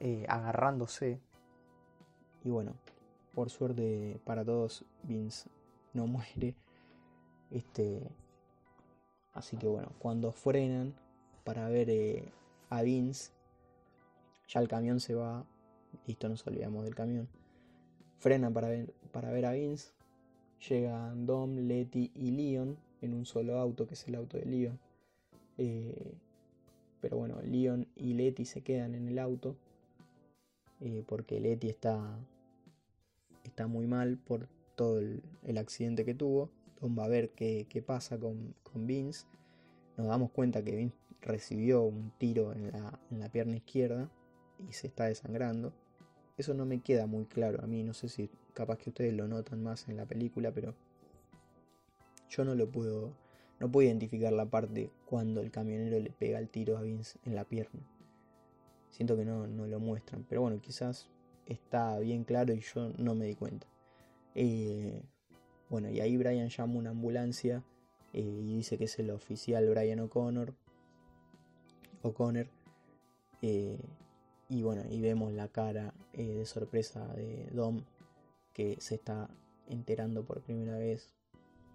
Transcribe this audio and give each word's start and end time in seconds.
eh, 0.05 0.27
agarrándose 0.29 1.19
y 2.45 2.51
bueno, 2.51 2.75
por 3.35 3.49
suerte 3.49 4.21
para 4.25 4.45
todos, 4.45 4.85
Vince 5.03 5.49
no 5.95 6.07
muere. 6.07 6.55
Este. 7.51 8.03
Así 9.33 9.57
que 9.57 9.67
bueno, 9.67 9.93
cuando 9.99 10.31
frenan 10.31 10.95
para 11.43 11.69
ver 11.69 11.89
eh, 11.91 12.33
a 12.69 12.83
Vince, 12.83 13.33
ya 14.47 14.61
el 14.61 14.69
camión 14.69 15.01
se 15.01 15.15
va. 15.15 15.45
Listo, 16.07 16.29
nos 16.29 16.47
olvidamos 16.47 16.85
del 16.85 16.95
camión. 16.95 17.29
Frenan 18.19 18.53
para 18.53 18.69
ver, 18.69 18.93
para 19.11 19.31
ver 19.31 19.47
a 19.47 19.53
Vince. 19.53 19.93
Llegan 20.69 21.27
Dom, 21.27 21.57
Letty 21.57 22.13
y 22.15 22.31
Leon 22.31 22.77
en 23.01 23.15
un 23.15 23.25
solo 23.25 23.59
auto, 23.59 23.87
que 23.87 23.95
es 23.95 24.07
el 24.07 24.15
auto 24.15 24.37
de 24.37 24.45
Leon. 24.45 24.79
Eh, 25.57 26.15
pero 27.01 27.17
bueno, 27.17 27.41
Leon 27.43 27.87
y 27.97 28.15
Letty 28.15 28.45
se 28.45 28.63
quedan 28.63 28.95
en 28.95 29.09
el 29.09 29.19
auto. 29.19 29.57
Eh, 30.81 31.05
porque 31.07 31.41
Letty 31.41 31.69
está 31.69 32.19
está 33.45 33.67
muy 33.67 33.87
mal 33.87 34.17
por 34.19 34.49
todo 34.75 34.99
el, 34.99 35.23
accidente 35.59 36.05
que 36.05 36.15
tuvo. 36.15 36.51
Tom 36.81 36.99
va 36.99 37.05
a 37.05 37.09
ver 37.09 37.31
qué, 37.31 37.85
pasa 37.87 38.19
con, 38.19 38.55
Vince. 38.75 39.27
Nos 39.97 40.09
damos 40.09 40.31
cuenta 40.33 40.65
que 40.65 40.75
Vince 40.75 40.97
recibió 41.21 41.83
un 41.83 42.11
tiro 42.19 42.53
en 42.53 42.73
la, 42.73 43.29
pierna 43.31 43.57
izquierda 43.57 44.11
y 44.69 44.73
se 44.73 44.89
está 44.89 45.05
desangrando. 45.05 45.73
Eso 46.37 46.53
no 46.53 46.67
me 46.67 46.81
queda 46.81 47.07
muy 47.07 47.27
claro 47.27 47.63
a 47.63 47.67
mí, 47.67 47.85
no 47.85 47.95
sé 47.95 48.09
si 48.09 48.29
capaz 48.55 48.79
que 48.79 48.91
ustedes 48.91 49.15
lo 49.15 49.29
notan 49.29 49.63
más 49.63 49.89
en 49.89 49.97
la 49.97 50.05
película, 50.05 50.51
pero 50.53 50.75
yo 52.29 52.45
no 52.45 52.57
lo 52.57 52.69
puedo, 52.69 53.13
no 53.61 53.71
puedo 53.71 53.87
identificar 53.87 54.33
la 54.33 54.47
parte 54.47 54.91
cuando 55.07 55.41
el 55.41 55.53
camionero 55.53 56.01
le 56.01 56.11
pega 56.11 56.41
el 56.41 56.49
tiro 56.49 56.77
a 56.77 56.83
Vince 56.83 57.21
en 57.25 57.37
la 57.37 57.45
pierna. 57.45 57.81
Siento 58.95 59.17
que 59.17 59.25
no, 59.25 59.49
no 59.49 59.67
lo 59.67 59.81
muestran, 59.81 60.25
pero 60.29 60.43
bueno, 60.43 60.61
quizás 60.61 61.09
está 61.47 61.99
bien 61.99 62.23
claro 62.23 62.55
y 62.55 62.61
yo 62.61 62.91
no 62.97 63.17
me 63.17 63.27
di 63.27 63.35
cuenta. 63.35 63.67
Eh, 64.37 65.03
bueno, 65.69 65.91
y 65.91 65.99
ahí 65.99 66.17
Brian 66.17 66.49
llama 66.49 66.75
una 66.75 66.91
ambulancia 66.91 67.65
eh, 68.13 68.21
y 68.21 68.55
dice 68.55 68.79
que 68.79 68.85
es 68.85 68.97
el 69.01 69.11
oficial 69.11 69.69
Brian 69.69 69.99
O'Connor. 69.99 70.55
O'Connor. 72.03 72.47
Eh, 73.43 73.81
y 74.49 74.63
bueno, 74.63 74.85
y 74.89 75.01
vemos 75.01 75.33
la 75.33 75.49
cara 75.49 75.93
de 76.13 76.47
sorpresa 76.47 77.05
de 77.15 77.49
Dom 77.51 77.83
que 78.53 78.77
se 78.79 78.95
está 78.95 79.29
enterando 79.67 80.25
por 80.25 80.41
primera 80.41 80.79
vez 80.79 81.17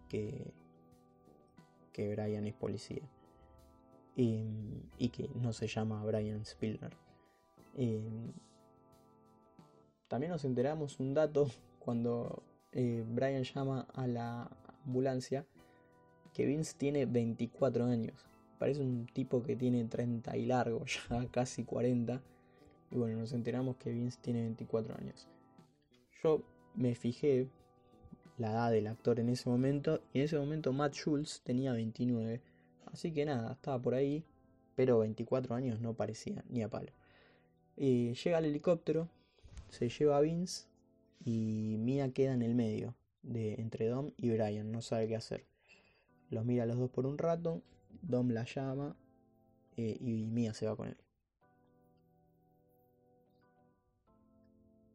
que, 0.07 0.53
que 1.91 2.15
Brian 2.15 2.47
es 2.47 2.53
policía. 2.53 3.03
y 4.15 5.09
que 5.09 5.29
no 5.35 5.51
se 5.51 5.67
llama 5.67 6.01
Brian 6.05 6.45
Spillner. 6.45 7.08
También 10.07 10.31
nos 10.31 10.43
enteramos 10.43 10.99
un 10.99 11.13
dato 11.13 11.49
cuando 11.79 12.43
eh, 12.71 13.05
Brian 13.07 13.43
llama 13.43 13.87
a 13.93 14.05
la 14.07 14.49
ambulancia 14.85 15.45
que 16.33 16.45
Vince 16.45 16.75
tiene 16.77 17.05
24 17.05 17.85
años. 17.85 18.27
Parece 18.57 18.81
un 18.81 19.05
tipo 19.05 19.41
que 19.41 19.55
tiene 19.55 19.85
30 19.85 20.35
y 20.35 20.45
largo, 20.45 20.83
ya 21.09 21.25
casi 21.31 21.63
40. 21.63 22.21
Y 22.91 22.97
bueno, 22.97 23.19
nos 23.19 23.33
enteramos 23.33 23.77
que 23.77 23.91
Vince 23.91 24.19
tiene 24.21 24.41
24 24.41 24.97
años. 24.97 25.27
Yo 26.21 26.41
me 26.75 26.95
fijé 26.95 27.47
la 28.37 28.51
edad 28.51 28.71
del 28.71 28.87
actor 28.87 29.19
en 29.19 29.29
ese 29.29 29.49
momento 29.49 30.01
y 30.11 30.19
en 30.19 30.25
ese 30.25 30.37
momento 30.37 30.73
Matt 30.73 30.93
Schultz 30.93 31.41
tenía 31.43 31.71
29. 31.73 32.41
Así 32.87 33.13
que 33.13 33.25
nada, 33.25 33.53
estaba 33.53 33.79
por 33.79 33.93
ahí, 33.93 34.25
pero 34.75 34.99
24 34.99 35.55
años 35.55 35.79
no 35.79 35.93
parecía 35.93 36.43
ni 36.49 36.63
a 36.63 36.69
palo. 36.69 36.91
Eh, 37.81 38.13
llega 38.13 38.39
el 38.39 38.45
helicóptero, 38.45 39.07
se 39.69 39.87
lleva 39.87 40.17
a 40.17 40.19
Vince 40.19 40.67
y 41.23 41.77
Mia 41.79 42.11
queda 42.11 42.33
en 42.33 42.41
el 42.41 42.53
medio 42.53 42.93
de 43.23 43.53
entre 43.53 43.87
Dom 43.87 44.11
y 44.17 44.31
Brian, 44.31 44.69
no 44.69 44.81
sabe 44.81 45.07
qué 45.07 45.15
hacer. 45.15 45.45
Los 46.29 46.43
mira 46.43 46.63
a 46.63 46.65
los 46.65 46.77
dos 46.77 46.89
por 46.89 47.05
un 47.05 47.17
rato, 47.17 47.63
Dom 48.01 48.31
la 48.31 48.43
llama 48.43 48.97
eh, 49.77 49.97
y 49.97 50.25
Mia 50.25 50.53
se 50.53 50.65
va 50.65 50.75
con 50.75 50.89
él. 50.89 50.97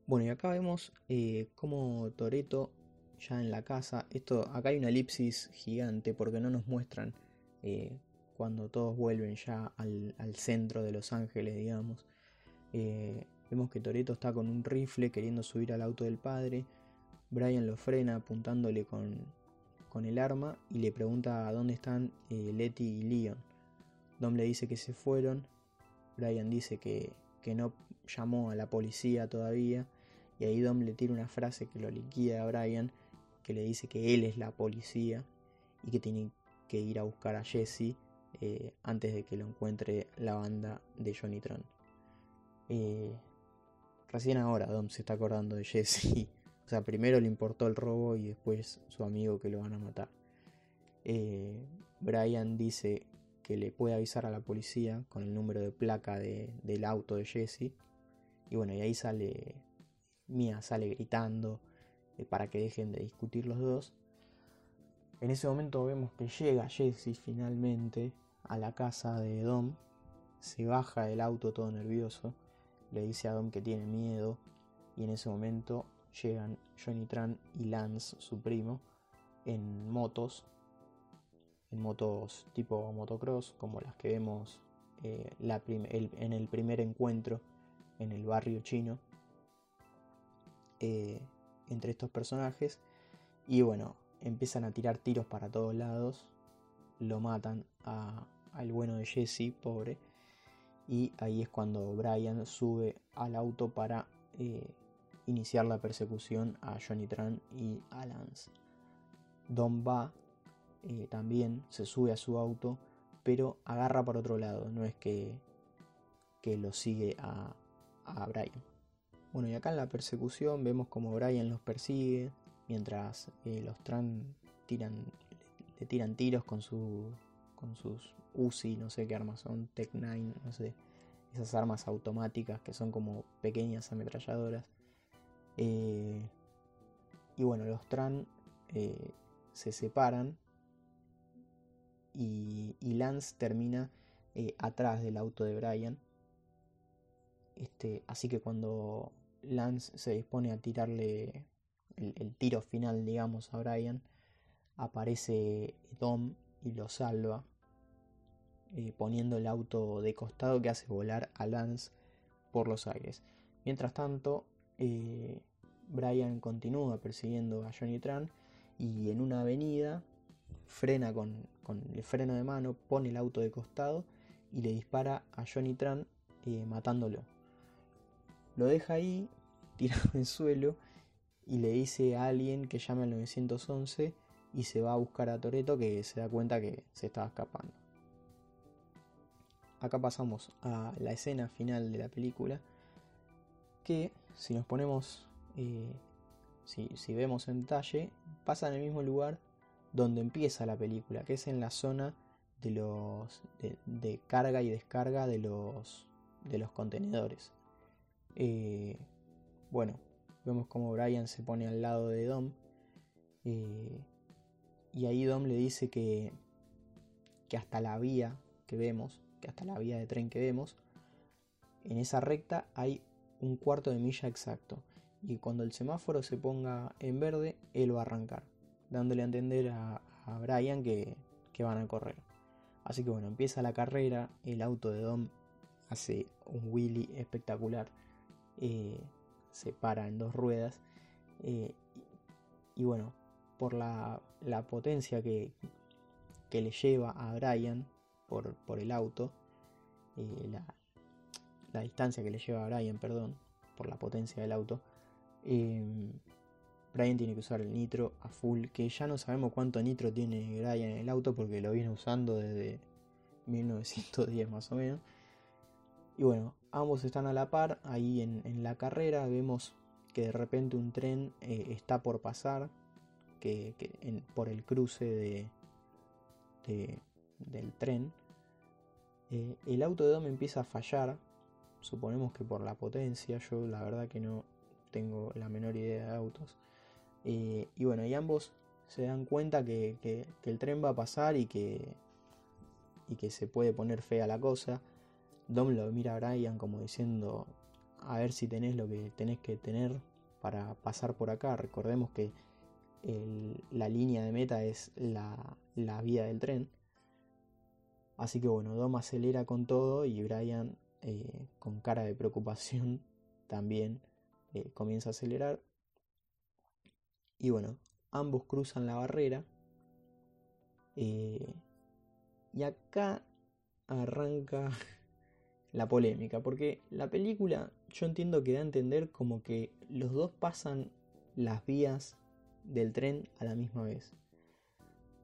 Bueno, 0.07 0.27
y 0.27 0.29
acá 0.29 0.51
vemos 0.51 0.93
eh, 1.09 1.49
como 1.55 2.11
Toreto 2.11 2.71
ya 3.19 3.41
en 3.41 3.51
la 3.51 3.63
casa. 3.63 4.07
Esto, 4.11 4.47
acá 4.51 4.69
hay 4.69 4.77
una 4.77 4.91
elipsis 4.91 5.49
gigante 5.55 6.13
porque 6.13 6.39
no 6.39 6.51
nos 6.51 6.67
muestran 6.67 7.15
eh, 7.63 7.99
cuando 8.37 8.69
todos 8.69 8.95
vuelven 8.95 9.37
ya 9.37 9.73
al, 9.79 10.15
al, 10.19 10.35
centro 10.35 10.83
de 10.83 10.93
Los 10.93 11.15
Ángeles, 11.15 11.57
digamos. 11.57 12.05
Vemos 13.51 13.71
que 13.71 13.81
Toreto 13.81 14.15
está 14.15 14.33
con 14.33 14.49
un 14.49 14.65
rifle 14.65 15.11
queriendo 15.11 15.43
subir 15.45 15.73
al 15.73 15.83
auto 15.83 16.05
del 16.05 16.19
padre. 16.19 16.67
Brian 17.31 17.67
lo 17.67 17.77
frena 17.77 18.17
apuntándole 18.17 18.85
con, 18.85 19.17
el 20.05 20.19
arma 20.19 20.59
y 20.71 20.79
le 20.79 20.91
pregunta 20.91 21.47
a 21.47 21.53
dónde 21.53 21.73
están 21.73 22.11
eh, 22.31 22.53
Letty 22.53 22.85
y 22.85 23.03
Leon. 23.03 23.39
Dom 24.19 24.35
le 24.35 24.43
dice 24.43 24.67
que 24.67 24.77
se 24.77 24.93
fueron. 24.93 25.47
Brian 26.17 26.51
dice 26.51 26.79
que, 26.79 27.13
no 27.55 27.73
llamó 28.09 28.51
a 28.51 28.57
la 28.57 28.67
policía 28.67 29.29
todavía. 29.29 29.87
Y 30.41 30.45
ahí 30.47 30.61
Dom 30.61 30.81
le 30.81 30.95
tira 30.95 31.13
una 31.13 31.29
frase 31.29 31.69
que 31.69 31.79
lo 31.79 31.91
liquida 31.91 32.43
a 32.43 32.47
Brian, 32.47 32.91
que 33.45 33.55
le 33.55 33.63
dice 33.63 33.87
que 33.87 34.15
él 34.15 34.25
es 34.25 34.37
la 34.37 34.51
policía 34.51 35.25
y 35.85 35.93
que 35.93 36.01
tiene 36.01 36.33
que 36.67 36.81
ir 36.81 36.99
a 36.99 37.05
buscar 37.05 37.37
a 37.37 37.45
Jesse 37.45 37.95
eh, 38.41 38.73
antes 38.83 39.15
de 39.15 39.23
que 39.23 39.37
lo 39.37 39.47
encuentre 39.47 40.09
la 40.17 40.35
banda 40.35 40.81
de 40.97 41.15
Johnny 41.15 41.39
Tron. 41.41 41.74
Eh, 42.69 43.15
Recién 44.15 44.37
ahora 44.37 44.67
Dom 44.67 44.91
se 44.91 45.03
está 45.03 45.15
acordando 45.15 45.57
de 45.57 45.65
Jesse. 45.65 46.29
O 46.67 46.69
sea, 46.69 46.81
primero 46.81 47.21
le 47.21 47.27
importó 47.27 47.67
el 47.67 47.77
robo 47.77 48.17
y 48.17 48.29
después 48.29 48.81
su 48.89 49.05
amigo 49.05 49.39
que 49.39 49.51
lo 49.51 49.61
van 49.61 49.75
a 49.75 49.79
matar. 49.79 50.09
Eh, 51.05 51.67
Brian 52.01 52.57
dice 52.57 53.07
que 53.43 53.59
le 53.59 53.71
puede 53.71 53.95
avisar 53.95 54.25
a 54.25 54.31
la 54.31 54.41
policía 54.41 55.05
con 55.11 55.23
el 55.23 55.35
número 55.35 55.61
de 55.61 55.73
placa 55.73 56.19
del 56.19 56.85
auto 56.87 57.17
de 57.17 57.27
Jesse. 57.27 57.73
Y 58.51 58.57
bueno, 58.57 58.73
y 58.73 58.81
ahí 58.81 58.95
sale 58.95 59.57
Mia 60.29 60.63
sale 60.63 60.89
gritando 60.89 61.61
eh, 62.17 62.25
para 62.25 62.49
que 62.49 62.61
dejen 62.61 62.93
de 62.93 63.03
discutir 63.03 63.47
los 63.47 63.59
dos. 63.59 63.93
En 65.21 65.31
ese 65.31 65.49
momento 65.49 65.85
vemos 65.85 66.13
que 66.13 66.29
llega 66.29 66.69
Jesse 66.69 67.21
finalmente 67.23 68.13
a 68.45 68.57
la 68.57 68.73
casa 68.73 69.21
de 69.21 69.43
Dom, 69.43 69.75
se 70.39 70.67
baja 70.67 71.05
del 71.05 71.21
auto 71.21 71.53
todo 71.53 71.71
nervioso, 71.71 72.33
le 72.95 73.03
dice 73.03 73.29
a 73.29 73.33
Dom 73.33 73.51
que 73.51 73.61
tiene 73.61 73.85
miedo 73.87 74.39
y 74.97 75.05
en 75.05 75.11
ese 75.11 75.29
momento 75.29 75.85
llegan 76.23 76.57
Johnny 76.83 77.07
Tran 77.07 77.39
y 77.59 77.65
Lance, 77.65 78.17
su 78.21 78.41
primo, 78.41 78.81
en 79.45 79.91
motos, 79.91 80.45
en 81.71 81.81
motos 81.81 82.47
tipo 82.53 82.91
motocross, 82.93 83.53
como 83.59 83.81
las 83.81 83.95
que 83.97 84.09
vemos 84.09 84.61
eh, 85.03 85.35
en 85.41 86.33
el 86.33 86.49
primer 86.49 86.81
encuentro 86.81 87.41
en 87.99 88.13
el 88.13 88.25
barrio 88.27 88.61
chino 88.61 88.99
eh, 90.81 91.21
entre 91.69 91.93
estos 91.93 92.11
personajes. 92.11 92.79
Y 93.47 93.63
bueno, 93.63 93.97
empiezan 94.23 94.65
a 94.65 94.73
tirar 94.73 94.99
tiros 94.99 95.27
para 95.27 95.49
todos 95.49 95.75
lados, 95.75 96.27
lo 96.99 97.21
matan 97.21 97.65
al 97.85 98.73
bueno 98.73 98.97
de 98.97 99.07
Jesse, 99.07 99.53
pobre. 99.63 99.99
Y 100.87 101.13
ahí 101.19 101.43
es 101.43 101.49
cuando 101.49 101.95
Brian 101.95 102.45
sube 102.47 102.97
al 103.15 103.37
auto 103.37 103.69
para 103.71 104.07
eh, 104.39 104.67
iniciar 105.27 105.65
la 105.65 105.79
persecución 105.79 106.59
a 106.61 106.79
Johnny 106.87 107.07
Tran 107.07 107.41
y 107.53 107.81
a 107.91 108.07
Lance. 108.07 108.51
Don 109.49 109.85
va 109.87 110.13
eh, 110.83 111.07
también, 111.11 111.65
se 111.69 111.87
sube 111.87 112.13
a 112.13 112.17
su 112.17 112.39
auto, 112.39 112.79
pero 113.23 113.57
agarra 113.65 114.05
para 114.05 114.21
otro 114.21 114.37
lado, 114.37 114.69
no 114.69 114.85
es 114.85 114.95
que, 114.95 115.33
que 116.43 116.59
lo 116.59 116.73
sigue 116.73 117.17
a, 117.19 117.55
a 118.05 118.27
Brian. 118.27 118.63
Bueno, 119.33 119.49
y 119.49 119.55
acá 119.55 119.71
en 119.71 119.77
la 119.77 119.89
persecución 119.89 120.63
vemos 120.63 120.89
como 120.89 121.15
Brian 121.15 121.49
los 121.49 121.61
persigue, 121.61 122.31
mientras 122.69 123.31
eh, 123.45 123.63
los 123.65 123.77
Tran 123.83 124.35
tiran, 124.67 125.05
le 125.81 125.87
tiran 125.87 126.15
tiros 126.15 126.45
con, 126.45 126.63
su, 126.63 127.11
con 127.57 127.75
sus 127.77 128.15
Uzi, 128.35 128.77
no 128.77 128.91
sé 128.91 129.07
qué 129.07 129.15
armas 129.15 129.41
son, 129.41 129.69
Tech 129.69 129.91
9, 129.93 130.35
no 130.45 130.53
sé, 130.53 130.75
esas 131.33 131.55
armas 131.55 131.89
automáticas 131.89 132.61
que 132.61 132.75
son 132.75 132.91
como 132.91 133.25
pequeñas 133.41 133.91
ametralladoras. 133.93 134.65
Eh, 135.57 136.29
y 137.37 137.45
bueno, 137.45 137.65
los 137.65 137.89
Tran 137.89 138.27
eh, 138.69 139.13
se 139.53 139.73
separan 139.73 140.37
y, 142.13 142.77
Lance 142.81 143.35
termina 143.37 143.91
eh, 144.35 144.55
atrás 144.59 145.03
del 145.03 145.17
auto 145.17 145.45
de 145.45 145.57
Brian. 145.57 145.99
Este, 147.57 148.03
así 148.07 148.29
que 148.29 148.41
cuando 148.41 149.13
Lance 149.43 149.97
se 149.97 150.13
dispone 150.13 150.53
a 150.53 150.59
tirarle 150.59 151.45
el, 151.97 152.35
tiro 152.37 152.63
final, 152.63 153.05
digamos, 153.05 153.53
a 153.53 153.59
Brian, 153.59 154.03
aparece 154.77 155.75
Dom 155.99 156.35
y 156.63 156.73
lo 156.73 156.89
salva, 156.89 157.45
poniendo 158.97 159.37
el 159.37 159.47
auto 159.47 160.01
de 160.01 160.15
costado 160.15 160.61
que 160.61 160.69
hace 160.69 160.87
volar 160.87 161.31
a 161.35 161.47
Lance 161.47 161.91
por 162.53 162.69
los 162.69 162.87
aires. 162.87 163.23
Mientras 163.65 163.95
tanto, 163.95 164.45
eh, 164.79 165.41
Brian 165.89 166.41
continúa 166.41 166.99
persiguiendo 166.99 167.65
a 167.67 167.73
Johnny 167.73 167.99
Tran 167.99 168.31
y 168.79 169.11
en 169.11 169.21
una 169.21 169.43
avenida 169.43 170.03
frena 170.67 171.13
con, 171.13 171.47
el 171.95 172.03
freno 172.03 172.35
de 172.35 172.45
mano, 172.45 172.75
pone 172.89 173.11
el 173.11 173.17
auto 173.17 173.41
de 173.41 173.51
costado 173.51 174.05
y 174.53 174.61
le 174.61 174.71
dispara 174.71 175.23
a 175.33 175.45
Johnny 175.47 175.75
Tran 175.75 176.07
eh, 176.47 176.65
matándolo. 176.67 177.23
Lo 178.57 178.67
deja 178.67 178.95
ahí, 178.95 179.29
tirado 179.77 180.03
en 180.13 180.21
el 180.21 180.27
suelo 180.27 180.77
y 181.47 181.59
le 181.59 181.71
dice 181.71 182.17
a 182.17 182.27
alguien 182.27 182.69
que 182.69 182.79
llame 182.79 183.05
al 183.05 183.11
911 183.11 184.15
y 184.53 184.63
se 184.63 184.81
va 184.81 184.93
a 184.93 184.97
buscar 184.97 185.29
a 185.31 185.41
Toreto 185.41 185.77
que 185.77 186.03
se 186.05 186.21
da 186.21 186.29
cuenta 186.29 186.61
que 186.61 186.85
se 186.93 187.07
estaba 187.07 187.27
escapando. 187.27 187.84
Acá 189.81 189.99
pasamos 189.99 190.51
a 190.63 190.93
la 190.99 191.13
escena 191.13 191.49
final 191.49 191.93
de 191.93 191.99
la 191.99 192.09
película 192.09 192.61
que 193.85 194.13
si 194.35 194.55
nos 194.55 194.65
ponemos, 194.67 195.27
eh, 195.57 195.95
si, 196.65 197.15
vemos 197.15 197.49
en 197.49 197.63
detalle, 197.63 198.11
pasa 198.45 198.69
en 198.69 198.75
el 198.75 198.81
mismo 198.81 199.03
lugar 199.03 199.39
donde 199.93 200.21
empieza 200.21 200.67
la 200.67 200.77
película, 200.77 201.25
que 201.25 201.35
es 201.35 201.47
en 201.47 201.61
la 201.61 201.71
zona 201.71 202.15
de 202.63 204.21
carga 204.27 204.63
y 204.63 204.71
descarga 204.71 205.27
de 205.27 205.39
los 205.39 206.73
contenedores. 206.73 207.53
Eh, 208.37 208.97
bueno, 209.71 209.95
vemos 210.45 210.67
como 210.67 210.91
Brian 210.93 211.29
se 211.29 211.43
pone 211.43 211.69
al 211.69 211.83
lado 211.83 212.09
de 212.09 212.27
Dom 212.27 212.53
eh, 213.45 214.01
y 214.93 215.07
ahí 215.07 215.25
Dom 215.25 215.45
le 215.45 215.55
dice 215.55 215.91
que 215.91 216.33
hasta 217.57 217.81
la 217.81 217.97
vía 217.99 218.37
que 218.67 218.77
vemos, 218.77 219.21
que 219.45 219.51
hasta 219.51 219.65
la 219.67 219.79
vía 219.79 219.99
de 219.99 220.07
tren 220.07 220.31
que 220.31 220.41
vemos, 220.41 220.75
en 221.85 221.99
esa 221.99 222.21
recta 222.21 222.67
hay 222.75 223.03
un 223.41 223.57
cuarto 223.57 223.91
de 223.91 223.99
milla 223.99 224.27
exacto. 224.27 224.83
Y 225.23 225.37
cuando 225.37 225.63
el 225.63 225.73
semáforo 225.73 226.23
se 226.23 226.39
ponga 226.39 226.95
en 226.99 227.21
verde, 227.21 227.57
él 227.75 227.95
va 227.95 228.01
a 228.01 228.03
arrancar, 228.03 228.43
dándole 228.89 229.23
a 229.23 229.27
entender 229.27 229.71
a, 229.71 230.01
Brian 230.41 230.83
que, 230.83 231.17
van 231.59 231.77
a 231.77 231.87
correr. 231.87 232.17
Así 232.85 233.05
que 233.05 233.11
bueno, 233.11 233.29
empieza 233.29 233.61
la 233.61 233.75
carrera, 233.75 234.31
el 234.45 234.63
auto 234.63 234.91
de 234.91 235.03
Dom 235.03 235.29
hace 235.91 236.27
un 236.47 236.73
wheelie 236.73 237.11
espectacular, 237.21 237.89
eh, 238.57 238.99
se 239.51 239.75
para 239.75 240.09
en 240.09 240.19
dos 240.19 240.35
ruedas 240.35 240.81
eh, 241.43 241.75
y, 242.75 242.85
bueno, 242.85 243.13
por 243.59 243.75
la, 243.75 244.23
potencia 244.71 245.23
que, 245.23 245.53
que, 246.49 246.63
le 246.63 246.71
lleva 246.71 247.11
a 247.11 247.35
Brian 247.35 247.87
por, 248.29 248.57
el 248.79 248.91
auto, 248.91 249.33
eh, 250.17 250.49
la, 250.51 250.65
la 251.73 251.81
distancia 251.81 252.23
que 252.23 252.31
le 252.31 252.39
lleva 252.39 252.65
a 252.65 252.69
Brian, 252.69 252.99
perdón, 252.99 253.37
por 253.77 253.89
la 253.89 253.97
potencia 253.97 254.43
del 254.43 254.53
auto. 254.53 254.81
Em, 255.43 256.13
Brian 256.93 257.17
tiene 257.17 257.35
que 257.35 257.41
usar 257.41 257.61
el 257.61 257.73
nitro 257.73 258.13
a 258.21 258.29
full, 258.29 258.67
que 258.69 258.89
ya 258.89 259.07
no 259.07 259.19
sabemos 259.19 259.53
cuánto 259.53 259.83
nitro 259.83 260.13
tiene 260.13 260.61
Brian 260.61 260.91
en 260.91 260.99
el 260.99 261.09
auto 261.09 261.35
porque 261.35 261.61
lo 261.61 261.73
viene 261.73 261.91
usando 261.91 262.37
desde 262.37 262.81
1910 263.47 264.51
más 264.51 264.71
o 264.71 264.77
menos. 264.77 265.01
Y 266.17 266.23
bueno, 266.23 266.55
ambos 266.71 267.05
están 267.05 267.27
a 267.27 267.33
la 267.33 267.51
par, 267.51 267.81
ahí 267.83 268.21
en, 268.21 268.63
la 268.63 268.77
carrera 268.77 269.27
vemos 269.27 269.75
que 270.13 270.27
de 270.27 270.33
repente 270.33 270.77
un 270.77 270.93
tren 270.93 271.35
eh, 271.41 271.67
está 271.71 272.03
por 272.03 272.21
pasar, 272.21 272.71
que, 273.41 273.75
por 274.35 274.49
el 274.49 274.65
cruce 274.65 275.05
de, 275.05 275.51
del 277.39 277.73
tren. 277.73 278.13
Eh, 279.31 279.57
el 279.67 279.83
auto 279.83 280.05
de 280.05 280.13
Dom 280.13 280.27
empieza 280.27 280.61
a 280.61 280.65
fallar, 280.65 281.19
suponemos 281.81 282.33
que 282.33 282.45
por 282.45 282.61
la 282.61 282.75
potencia, 282.75 283.39
yo 283.39 283.67
la 283.67 283.83
verdad 283.83 284.09
que 284.09 284.21
no 284.21 284.45
tengo 284.91 285.33
la 285.35 285.49
menor 285.49 285.77
idea 285.77 286.07
de 286.07 286.15
autos. 286.15 286.57
Eh, 287.25 287.69
y 287.77 287.85
bueno, 287.85 288.05
y 288.05 288.15
ambos 288.15 288.53
se 288.87 289.03
dan 289.03 289.25
cuenta 289.25 289.65
que, 289.65 290.27
el 290.43 290.59
tren 290.59 290.85
va 290.85 290.91
a 290.91 290.95
pasar 290.95 291.37
y 291.37 291.47
que, 291.47 291.95
y 293.09 293.17
que 293.17 293.31
se 293.31 293.47
puede 293.47 293.73
poner 293.73 294.03
fea 294.03 294.27
la 294.27 294.39
cosa. 294.39 294.81
Dom 295.49 295.71
lo 295.71 295.91
mira 295.93 296.17
a 296.17 296.21
Brian 296.21 296.59
como 296.59 296.81
diciendo, 296.81 297.47
a 298.01 298.19
ver 298.19 298.33
si 298.33 298.47
tenés 298.47 298.77
lo 298.77 298.89
que 298.89 299.11
tenés 299.17 299.39
que 299.41 299.57
tener 299.57 300.01
para 300.41 300.75
pasar 300.75 301.15
por 301.15 301.31
acá. 301.31 301.57
Recordemos 301.57 302.11
que 302.11 302.33
la 303.71 303.89
línea 303.89 304.25
de 304.25 304.33
meta 304.33 304.65
es 304.65 304.91
la, 304.97 305.37
la 305.75 306.01
vía 306.01 306.25
del 306.25 306.39
tren. 306.39 306.69
Así 308.17 308.41
que 308.41 308.49
bueno, 308.49 308.75
Dom 308.75 308.97
acelera 308.97 309.45
con 309.45 309.67
todo 309.67 310.05
y 310.05 310.23
Brian 310.23 310.77
eh, 311.03 311.49
con 311.59 311.81
cara 311.81 312.05
de 312.05 312.15
preocupación 312.15 313.03
también 313.47 314.01
eh, 314.53 314.71
comienza 314.73 315.11
a 315.11 315.13
acelerar. 315.13 315.61
Y 317.39 317.51
bueno, 317.51 317.77
ambos 318.11 318.45
cruzan 318.45 318.87
la 318.87 318.95
barrera. 318.95 319.45
Eh, 320.97 321.55
y 322.53 322.63
acá 322.63 323.23
arranca 323.89 324.71
la 325.73 325.89
polémica, 325.89 326.41
porque 326.41 326.83
la 326.91 327.11
película 327.11 327.73
yo 327.89 328.07
entiendo 328.07 328.43
que 328.45 328.53
da 328.53 328.61
a 328.61 328.63
entender 328.63 329.11
como 329.11 329.43
que 329.43 329.73
los 329.89 330.13
dos 330.13 330.31
pasan 330.31 330.91
las 331.35 331.67
vías 331.67 332.17
del 332.63 332.93
tren 332.93 333.29
a 333.41 333.45
la 333.45 333.57
misma 333.57 333.83
vez. 333.83 334.13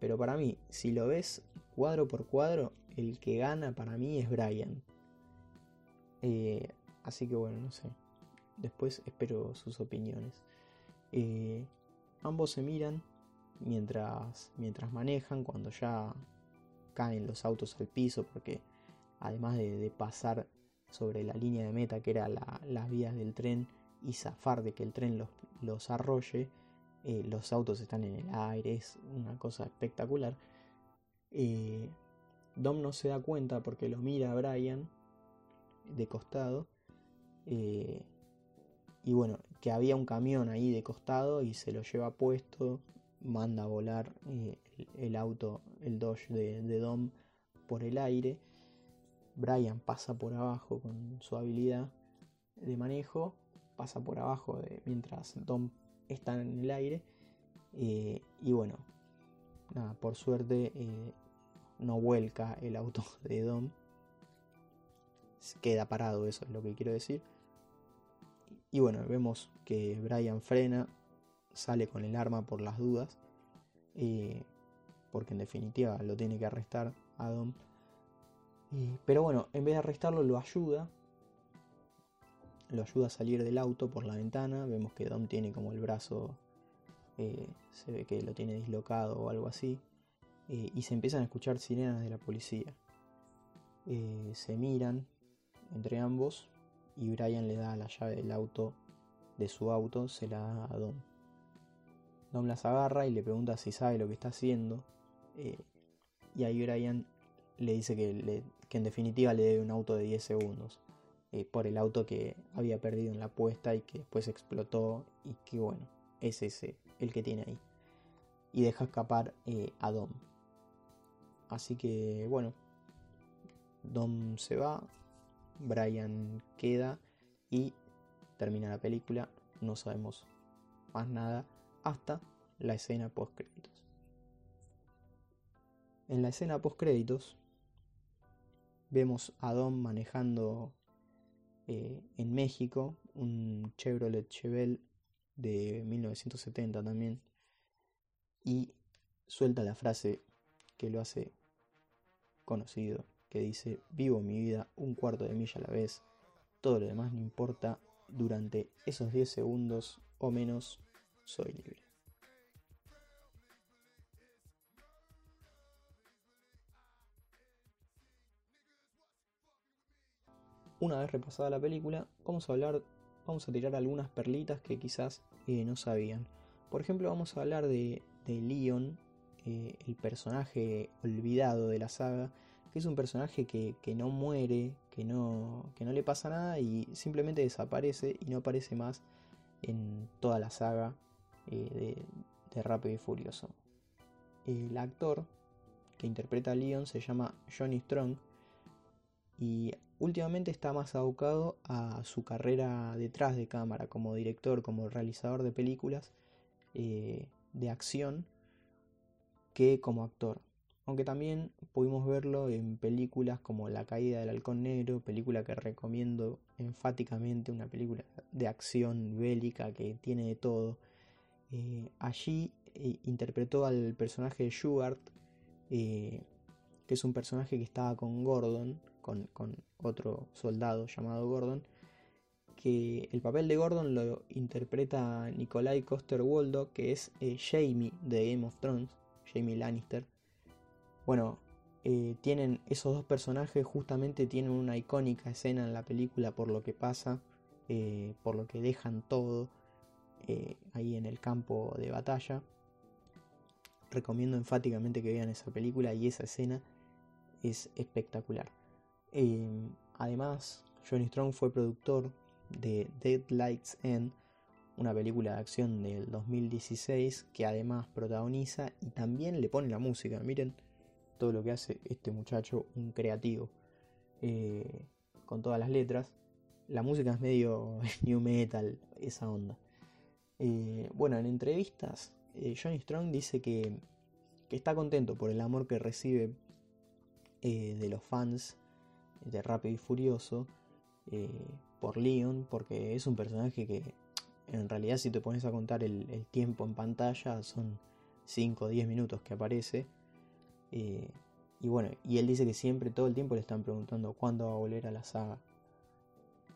Pero 0.01 0.19
para 0.19 0.37
mí, 0.37 0.59
si 0.69 0.93
lo 0.93 1.07
ves 1.07 1.43
cuadro 1.75 2.09
por 2.09 2.27
cuadro, 2.27 2.73
el 2.97 3.19
que 3.19 3.39
gana 3.39 3.73
para 3.73 3.97
mí 3.99 4.19
es 4.19 4.29
Brian. 4.31 4.83
Eh, 6.23 6.69
así 7.03 7.29
que 7.29 7.37
bueno, 7.37 7.61
no 7.61 7.71
sé. 7.71 7.91
Después 8.57 9.03
espero 9.07 9.55
sus 9.55 9.81
opiniones. 9.81 10.45
Eh, 11.13 11.67
ambos 12.23 12.51
se 12.51 12.63
miran 12.63 13.03
mientras, 13.59 14.53
mientras 14.57 14.93
manejan, 14.93 15.45
cuando 15.45 15.71
ya 15.71 16.15
caen 16.95 17.27
los 17.27 17.45
autos 17.45 17.77
al 17.81 17.87
piso, 17.87 18.25
porque 18.25 18.61
además 19.21 19.57
de, 19.57 19.93
pasar 19.97 20.47
sobre 20.91 21.23
la 21.23 21.35
línea 21.35 21.67
de 21.67 21.73
meta, 21.73 22.01
que 22.01 22.11
era 22.11 22.29
las 22.29 22.91
vías 22.91 23.15
del 23.17 23.33
tren, 23.35 23.69
y 24.03 24.15
zafar 24.15 24.63
de 24.63 24.73
que 24.73 24.83
el 24.83 24.93
tren 24.93 25.19
los, 25.19 25.29
los 25.61 25.91
arrolle. 25.91 26.49
Eh, 27.05 27.23
los 27.25 27.53
autos 27.53 27.81
están 27.81 28.05
en 28.05 28.17
el 28.17 28.35
aire, 28.35 28.75
es 28.75 28.99
una 29.15 29.39
cosa 29.39 29.65
espectacular. 29.65 30.35
Dom 32.57 32.83
no 32.83 32.93
se 32.93 33.09
da 33.09 33.21
cuenta 33.21 33.61
porque 33.63 33.89
lo 33.89 33.99
mira 33.99 34.33
a 34.33 34.35
Brian 34.35 34.89
de 35.85 36.07
costado. 36.07 36.67
Eh, 37.47 38.03
y 39.03 39.13
bueno, 39.13 39.39
que 39.61 39.71
había 39.71 39.97
un 39.97 40.05
camión 40.05 40.49
ahí 40.49 40.71
de 40.71 40.83
costado 40.83 41.43
y 41.43 41.55
se 41.55 41.73
lo 41.73 41.83
lleva 41.83 42.11
puesto, 42.11 42.81
manda 43.21 43.65
a 43.65 43.67
volar 43.67 44.13
el, 44.97 45.17
auto, 45.17 45.63
el 45.83 45.99
Dodge 45.99 46.29
de, 46.29 46.79
Dom 46.79 47.11
por 47.67 47.83
el 47.83 47.99
aire. 47.99 48.39
Brian 49.37 49.81
pasa 49.81 50.15
por 50.15 50.35
abajo 50.35 50.81
con 50.81 51.19
su 51.21 51.37
habilidad 51.37 51.89
de 52.57 52.77
manejo, 52.77 53.35
pasa 53.77 54.01
por 54.01 54.19
abajo 54.19 54.59
de, 54.59 54.83
mientras 54.85 55.35
Dom 55.47 55.71
está 56.09 56.41
en 56.41 56.61
el 56.61 56.71
aire. 56.71 57.03
Eh, 57.73 58.21
y 58.43 58.53
bueno, 58.53 58.79
nada, 59.75 59.95
por 59.95 60.15
suerte 60.15 60.73
eh, 60.75 61.15
no 61.81 62.01
vuelca 62.01 62.57
el 62.61 62.77
auto 62.77 63.05
de 63.25 63.43
Dom. 63.43 63.71
Queda 65.63 65.87
parado, 65.87 66.27
eso 66.27 66.45
es 66.45 66.51
lo 66.51 66.63
que 66.63 66.75
quiero 66.75 66.93
decir. 66.93 67.23
Y 68.73 68.81
bueno, 68.81 69.05
vemos 69.09 69.51
que 69.65 69.99
Brian 70.03 70.43
frena, 70.43 70.87
sale 71.53 71.89
con 71.89 72.05
el 72.05 72.15
arma 72.15 72.43
por 72.43 72.61
las 72.61 72.79
dudas. 72.79 73.19
Eh, 73.95 74.45
porque 75.11 75.35
en 75.35 75.39
definitiva 75.39 75.99
lo 76.03 76.17
tiene 76.17 76.39
que 76.39 76.47
arrestar 76.47 76.95
a 77.19 77.29
Dom. 77.29 77.53
pero 79.05 79.23
bueno, 79.23 79.49
en 79.53 79.65
vez 79.65 79.75
de 79.75 79.79
arrestarlo, 79.79 80.23
lo 80.23 80.39
ayuda. 80.39 80.89
Lo 82.69 82.83
ayuda 82.83 83.07
a 83.09 83.11
salir 83.11 83.43
del 83.43 83.59
auto 83.59 83.91
por 83.91 84.05
la 84.05 84.15
ventana. 84.15 84.67
Vemos 84.67 84.93
que 84.93 85.07
Dom 85.07 85.27
tiene 85.27 85.53
como 85.53 85.73
el 85.73 85.81
brazo. 85.81 86.37
Eh, 87.19 87.49
se 87.73 87.91
ve 87.91 88.05
que 88.05 88.23
lo 88.23 88.33
tiene 88.33 88.55
dislocado 88.55 89.19
o 89.19 89.31
algo 89.31 89.49
así. 89.49 89.81
Eh, 90.51 90.71
y 90.75 90.83
se 90.83 90.95
empiezan 90.95 91.21
a 91.21 91.25
escuchar 91.25 91.59
sirenas 91.59 92.03
de 92.03 92.11
la 92.11 92.19
policía. 92.19 92.75
Eh, 93.87 94.33
se 94.35 94.57
miran 94.57 95.07
entre 95.75 95.99
ambos. 95.99 96.51
Y 96.97 97.11
Brian 97.11 97.47
le 97.47 97.57
da 97.57 97.77
la 97.77 97.87
llave 97.87 98.17
del 98.17 98.33
auto. 98.33 98.75
De 99.39 99.49
su 99.49 99.71
auto. 99.71 100.09
Se 100.09 100.29
la 100.29 100.41
da 100.41 100.65
a 100.65 100.77
Dom. 100.77 100.97
Dom 102.33 102.47
las 102.47 102.65
agarra 102.65 103.07
y 103.07 103.11
le 103.13 103.23
pregunta 103.23 103.57
si 103.57 103.73
sabe 103.73 103.97
lo 103.99 104.07
que 104.07 104.15
está 104.15 104.29
haciendo. 104.29 104.85
y 106.35 106.45
ahí 106.45 106.63
Brian 106.63 107.07
le 107.61 107.75
dice 107.75 107.95
que, 107.95 108.43
en 108.71 108.85
definitiva 108.85 109.35
le 109.35 109.43
debe 109.43 109.63
un 109.63 109.71
auto 109.71 109.95
de 109.95 110.05
10 110.05 110.23
segundos. 110.23 110.81
Eh, 111.33 111.45
por 111.45 111.69
el 111.69 111.77
auto 111.77 112.07
que 112.07 112.35
había 112.55 112.81
perdido 112.81 113.13
en 113.13 113.21
la 113.21 113.27
apuesta 113.27 113.75
y 113.77 113.83
que 113.83 113.99
después 113.99 114.27
explotó 114.27 115.05
y 115.25 115.35
que 115.45 115.61
bueno, 115.61 115.87
es 116.21 116.43
ese 116.43 116.75
el 116.99 117.13
que 117.13 117.23
tiene 117.23 117.45
ahí. 117.47 117.59
Y 118.53 118.63
deja 118.63 118.85
escapar 118.85 119.33
eh, 119.47 119.73
a 119.79 119.93
Dom. 119.93 120.11
Así 121.51 121.77
que 121.77 122.27
bueno, 122.29 122.55
Dom 123.83 124.39
se 124.39 124.57
va, 124.57 124.83
Brian 125.59 126.43
queda 126.57 126.99
y 127.51 127.75
termina 128.37 128.71
la 128.71 128.79
película. 128.79 129.29
No 129.61 129.77
sabemos 129.77 130.27
más 130.95 131.09
nada 131.09 131.45
hasta 131.83 132.21
la 132.59 132.75
escena 132.75 133.09
post 133.09 133.35
créditos. 133.35 133.85
En 136.09 136.23
la 136.23 136.29
escena 136.29 136.63
post 136.63 136.77
créditos 136.79 137.37
vemos 138.91 139.33
a 139.41 139.53
Dom 139.53 139.75
manejando 139.75 140.73
eh, 141.67 142.03
en 142.17 142.33
México 142.33 142.97
un 143.15 143.73
Chevrolet 143.77 144.29
Chevelle 144.29 144.81
de 145.37 145.83
1970 145.85 146.83
también 146.83 147.21
y 148.45 148.73
suelta 149.27 149.63
la 149.63 149.75
frase 149.75 150.23
que 150.77 150.91
lo 150.91 151.01
hace 151.01 151.33
conocido 152.51 153.05
que 153.29 153.41
dice 153.41 153.81
vivo 153.91 154.21
mi 154.21 154.39
vida 154.39 154.69
un 154.77 154.95
cuarto 154.95 155.25
de 155.25 155.35
milla 155.35 155.55
a 155.61 155.69
la 155.69 155.73
vez 155.73 156.03
todo 156.61 156.81
lo 156.81 156.87
demás 156.87 157.13
no 157.13 157.21
importa 157.21 157.79
durante 158.09 158.69
esos 158.87 159.13
10 159.13 159.29
segundos 159.29 160.01
o 160.19 160.31
menos 160.31 160.81
soy 161.25 161.53
libre 161.53 161.91
una 170.81 170.99
vez 170.99 171.13
repasada 171.13 171.51
la 171.51 171.61
película, 171.61 172.07
vamos 172.25 172.49
a 172.49 172.53
hablar, 172.55 172.83
vamos 173.27 173.49
a 173.49 173.53
tirar 173.53 173.77
algunas 173.77 174.09
perlitas 174.09 174.61
que 174.61 174.79
quizás 174.79 175.23
eh, 175.47 175.65
no 175.65 175.77
sabían. 175.77 176.27
Por 176.71 176.81
ejemplo, 176.81 177.09
vamos 177.09 177.37
a 177.37 177.43
hablar 177.43 177.69
de, 177.69 178.03
de 178.27 178.41
Leon, 178.41 178.99
eh, 179.47 179.77
el 179.87 179.97
personaje 179.97 180.91
olvidado 181.03 181.69
de 181.69 181.79
la 181.79 181.89
saga, 181.89 182.31
que 182.73 182.79
es 182.79 182.87
un 182.87 182.95
personaje 182.95 183.47
que, 183.47 183.95
no 183.95 184.11
muere, 184.11 184.75
que 184.91 185.05
no, 185.05 185.73
que 185.75 185.85
no 185.85 185.93
le 185.93 186.03
pasa 186.03 186.29
nada 186.29 186.59
y 186.61 186.89
simplemente 186.95 187.43
desaparece 187.43 188.17
y 188.21 188.27
no 188.27 188.39
aparece 188.39 188.77
más 188.77 189.03
en 189.63 190.09
toda 190.21 190.39
la 190.39 190.51
saga 190.51 190.95
eh, 191.47 191.69
de, 191.73 192.55
de 192.55 192.63
Rápido 192.63 192.95
y 192.95 192.99
Furioso. 192.99 193.49
El 194.47 194.77
actor 194.79 195.25
que 195.99 196.07
interpreta 196.07 196.53
a 196.53 196.55
Leon 196.55 196.87
se 196.87 197.01
llama 197.01 197.35
Johnny 197.57 197.81
Strong 197.81 198.17
y 199.39 199.73
últimamente 199.99 200.51
está 200.51 200.73
más 200.73 200.95
abocado 200.95 201.57
a 201.65 202.03
su 202.05 202.25
carrera 202.25 202.95
detrás 202.97 203.37
de 203.37 203.47
cámara, 203.47 203.87
como 203.87 204.15
director, 204.15 204.63
como 204.63 204.89
realizador 204.89 205.43
de 205.43 205.53
películas 205.53 206.13
eh, 206.75 207.27
de 207.53 207.71
acción, 207.71 208.27
que 209.61 209.79
como 209.79 210.05
actor. 210.05 210.41
Aunque 210.87 211.05
también 211.05 211.53
pudimos 211.75 212.07
verlo 212.07 212.49
en 212.49 212.79
películas 212.79 213.41
como 213.41 213.69
La 213.69 213.85
caída 213.85 214.21
del 214.21 214.31
halcón 214.31 214.63
negro, 214.63 215.01
película 215.01 215.45
que 215.45 215.55
recomiendo 215.55 216.39
enfáticamente, 216.57 217.53
una 217.53 217.67
película 217.67 218.03
de 218.33 218.49
acción 218.49 219.19
bélica 219.19 219.75
que 219.75 219.99
tiene 220.01 220.25
de 220.29 220.35
todo. 220.35 220.79
Eh, 221.53 221.91
allí 221.99 222.55
eh, 222.75 223.01
interpretó 223.05 223.67
al 223.67 223.95
personaje 223.97 224.45
de 224.45 224.49
Shugart, 224.49 224.99
que 225.69 226.25
es 226.89 227.05
un 227.05 227.13
personaje 227.13 227.59
que 227.59 227.65
estaba 227.65 227.95
con 227.97 228.25
Gordon, 228.25 228.81
con, 229.03 229.29
otro 229.83 230.27
soldado 230.33 230.87
llamado 230.87 231.29
Gordon, 231.29 231.63
que 232.57 233.11
el 233.13 233.21
papel 233.21 233.47
de 233.47 233.57
Gordon 233.57 233.95
lo 233.95 234.23
interpreta 234.31 235.31
Nikolai 235.31 235.83
Coster 235.83 236.23
Waldo, 236.23 236.73
que 236.73 236.93
es 236.93 237.13
eh, 237.21 237.37
Jamie 237.39 237.93
de 238.01 238.31
Game 238.33 238.47
of 238.47 238.57
Thrones, 238.57 238.89
Jamie 239.33 239.57
Lannister. 239.57 240.05
Bueno, 241.07 241.39
eh, 241.85 242.17
tienen 242.21 242.61
esos 242.67 242.95
dos 242.95 243.05
personajes 243.05 243.65
justamente 243.65 244.27
tienen 244.27 244.53
una 244.53 244.77
icónica 244.77 245.31
escena 245.31 245.65
en 245.65 245.73
la 245.73 245.85
película 245.85 246.31
por 246.33 246.49
lo 246.49 246.63
que 246.63 246.75
pasa, 246.75 247.21
eh, 247.69 248.15
por 248.23 248.35
lo 248.35 248.47
que 248.47 248.61
dejan 248.61 249.03
todo 249.03 249.49
ahí 250.75 250.95
en 250.95 251.07
el 251.07 251.19
campo 251.19 251.75
de 251.77 251.91
batalla. 251.91 252.41
Recomiendo 253.91 254.37
enfáticamente 254.37 255.03
que 255.03 255.13
vean 255.13 255.29
esa 255.29 255.51
película 255.51 255.93
y 255.93 256.07
esa 256.07 256.23
escena 256.23 256.63
es 257.43 257.71
espectacular. 257.75 258.53
Em, 259.13 259.71
además, 259.99 260.65
Johnny 260.89 261.07
Strong 261.07 261.33
fue 261.33 261.53
productor 261.53 262.13
de 262.49 262.89
Dead 263.01 263.23
Lights 263.29 263.77
End, 263.83 264.13
una 264.81 264.95
película 264.95 265.35
de 265.35 265.41
acción 265.41 265.83
del 265.83 266.11
2016 266.11 267.27
que 267.35 267.45
además 267.45 267.87
protagoniza 267.89 268.73
y 268.81 268.91
también 268.91 269.43
le 269.43 269.51
pone 269.51 269.69
la 269.69 269.79
música. 269.79 270.19
Miren 270.21 270.55
todo 271.19 271.33
lo 271.33 271.43
que 271.43 271.51
hace 271.51 271.79
este 271.85 272.13
muchacho, 272.13 272.67
un 272.75 272.93
creativo, 272.93 273.51
eh, 274.23 274.87
con 275.27 275.43
todas 275.43 275.61
las 275.61 275.69
letras. 275.69 276.11
La 276.67 276.83
música 276.83 277.11
es 277.11 277.21
medio 277.21 277.79
new 278.03 278.21
metal, 278.21 278.79
esa 278.99 279.29
onda. 279.29 279.59
Eh, 280.39 280.89
bueno, 280.95 281.19
en 281.19 281.27
entrevistas, 281.27 282.15
eh, 282.35 282.55
Johnny 282.61 282.81
Strong 282.81 283.11
dice 283.11 283.43
que, 283.43 283.77
que, 284.49 284.57
está 284.57 284.75
contento 284.75 285.15
por 285.15 285.31
el 285.31 285.43
amor 285.43 285.67
que 285.67 285.79
recibe 285.79 286.33
de 287.43 287.89
los 287.89 288.03
fans 288.03 288.59
de 289.25 289.41
Rápido 289.41 289.75
y 289.75 289.79
Furioso 289.79 290.47
por 291.81 291.97
Leon, 291.97 292.47
porque 292.51 292.95
es 292.95 293.07
un 293.07 293.17
personaje 293.17 293.67
que 293.67 293.95
en 294.53 294.69
realidad 294.69 294.97
si 294.99 295.11
te 295.11 295.21
pones 295.21 295.45
a 295.45 295.51
contar 295.51 295.85
el, 295.85 296.27
tiempo 296.31 296.65
en 296.65 296.75
pantalla 296.75 297.43
son 297.43 297.79
5 298.25 298.65
o 298.65 298.69
10 298.69 298.89
minutos 298.89 299.21
que 299.23 299.35
aparece. 299.35 299.87
Eh, 300.73 301.09
y 301.61 301.69
bueno, 301.69 301.91
y 302.05 302.19
él 302.19 302.27
dice 302.27 302.47
que 302.47 302.55
siempre, 302.55 302.91
todo 302.91 303.07
el 303.07 303.15
tiempo 303.15 303.35
le 303.35 303.43
están 303.43 303.63
preguntando 303.63 304.13
cuándo 304.13 304.47
va 304.47 304.53
a 304.53 304.57
volver 304.57 304.87
a 304.87 304.91
la 304.91 305.05
saga. 305.05 305.39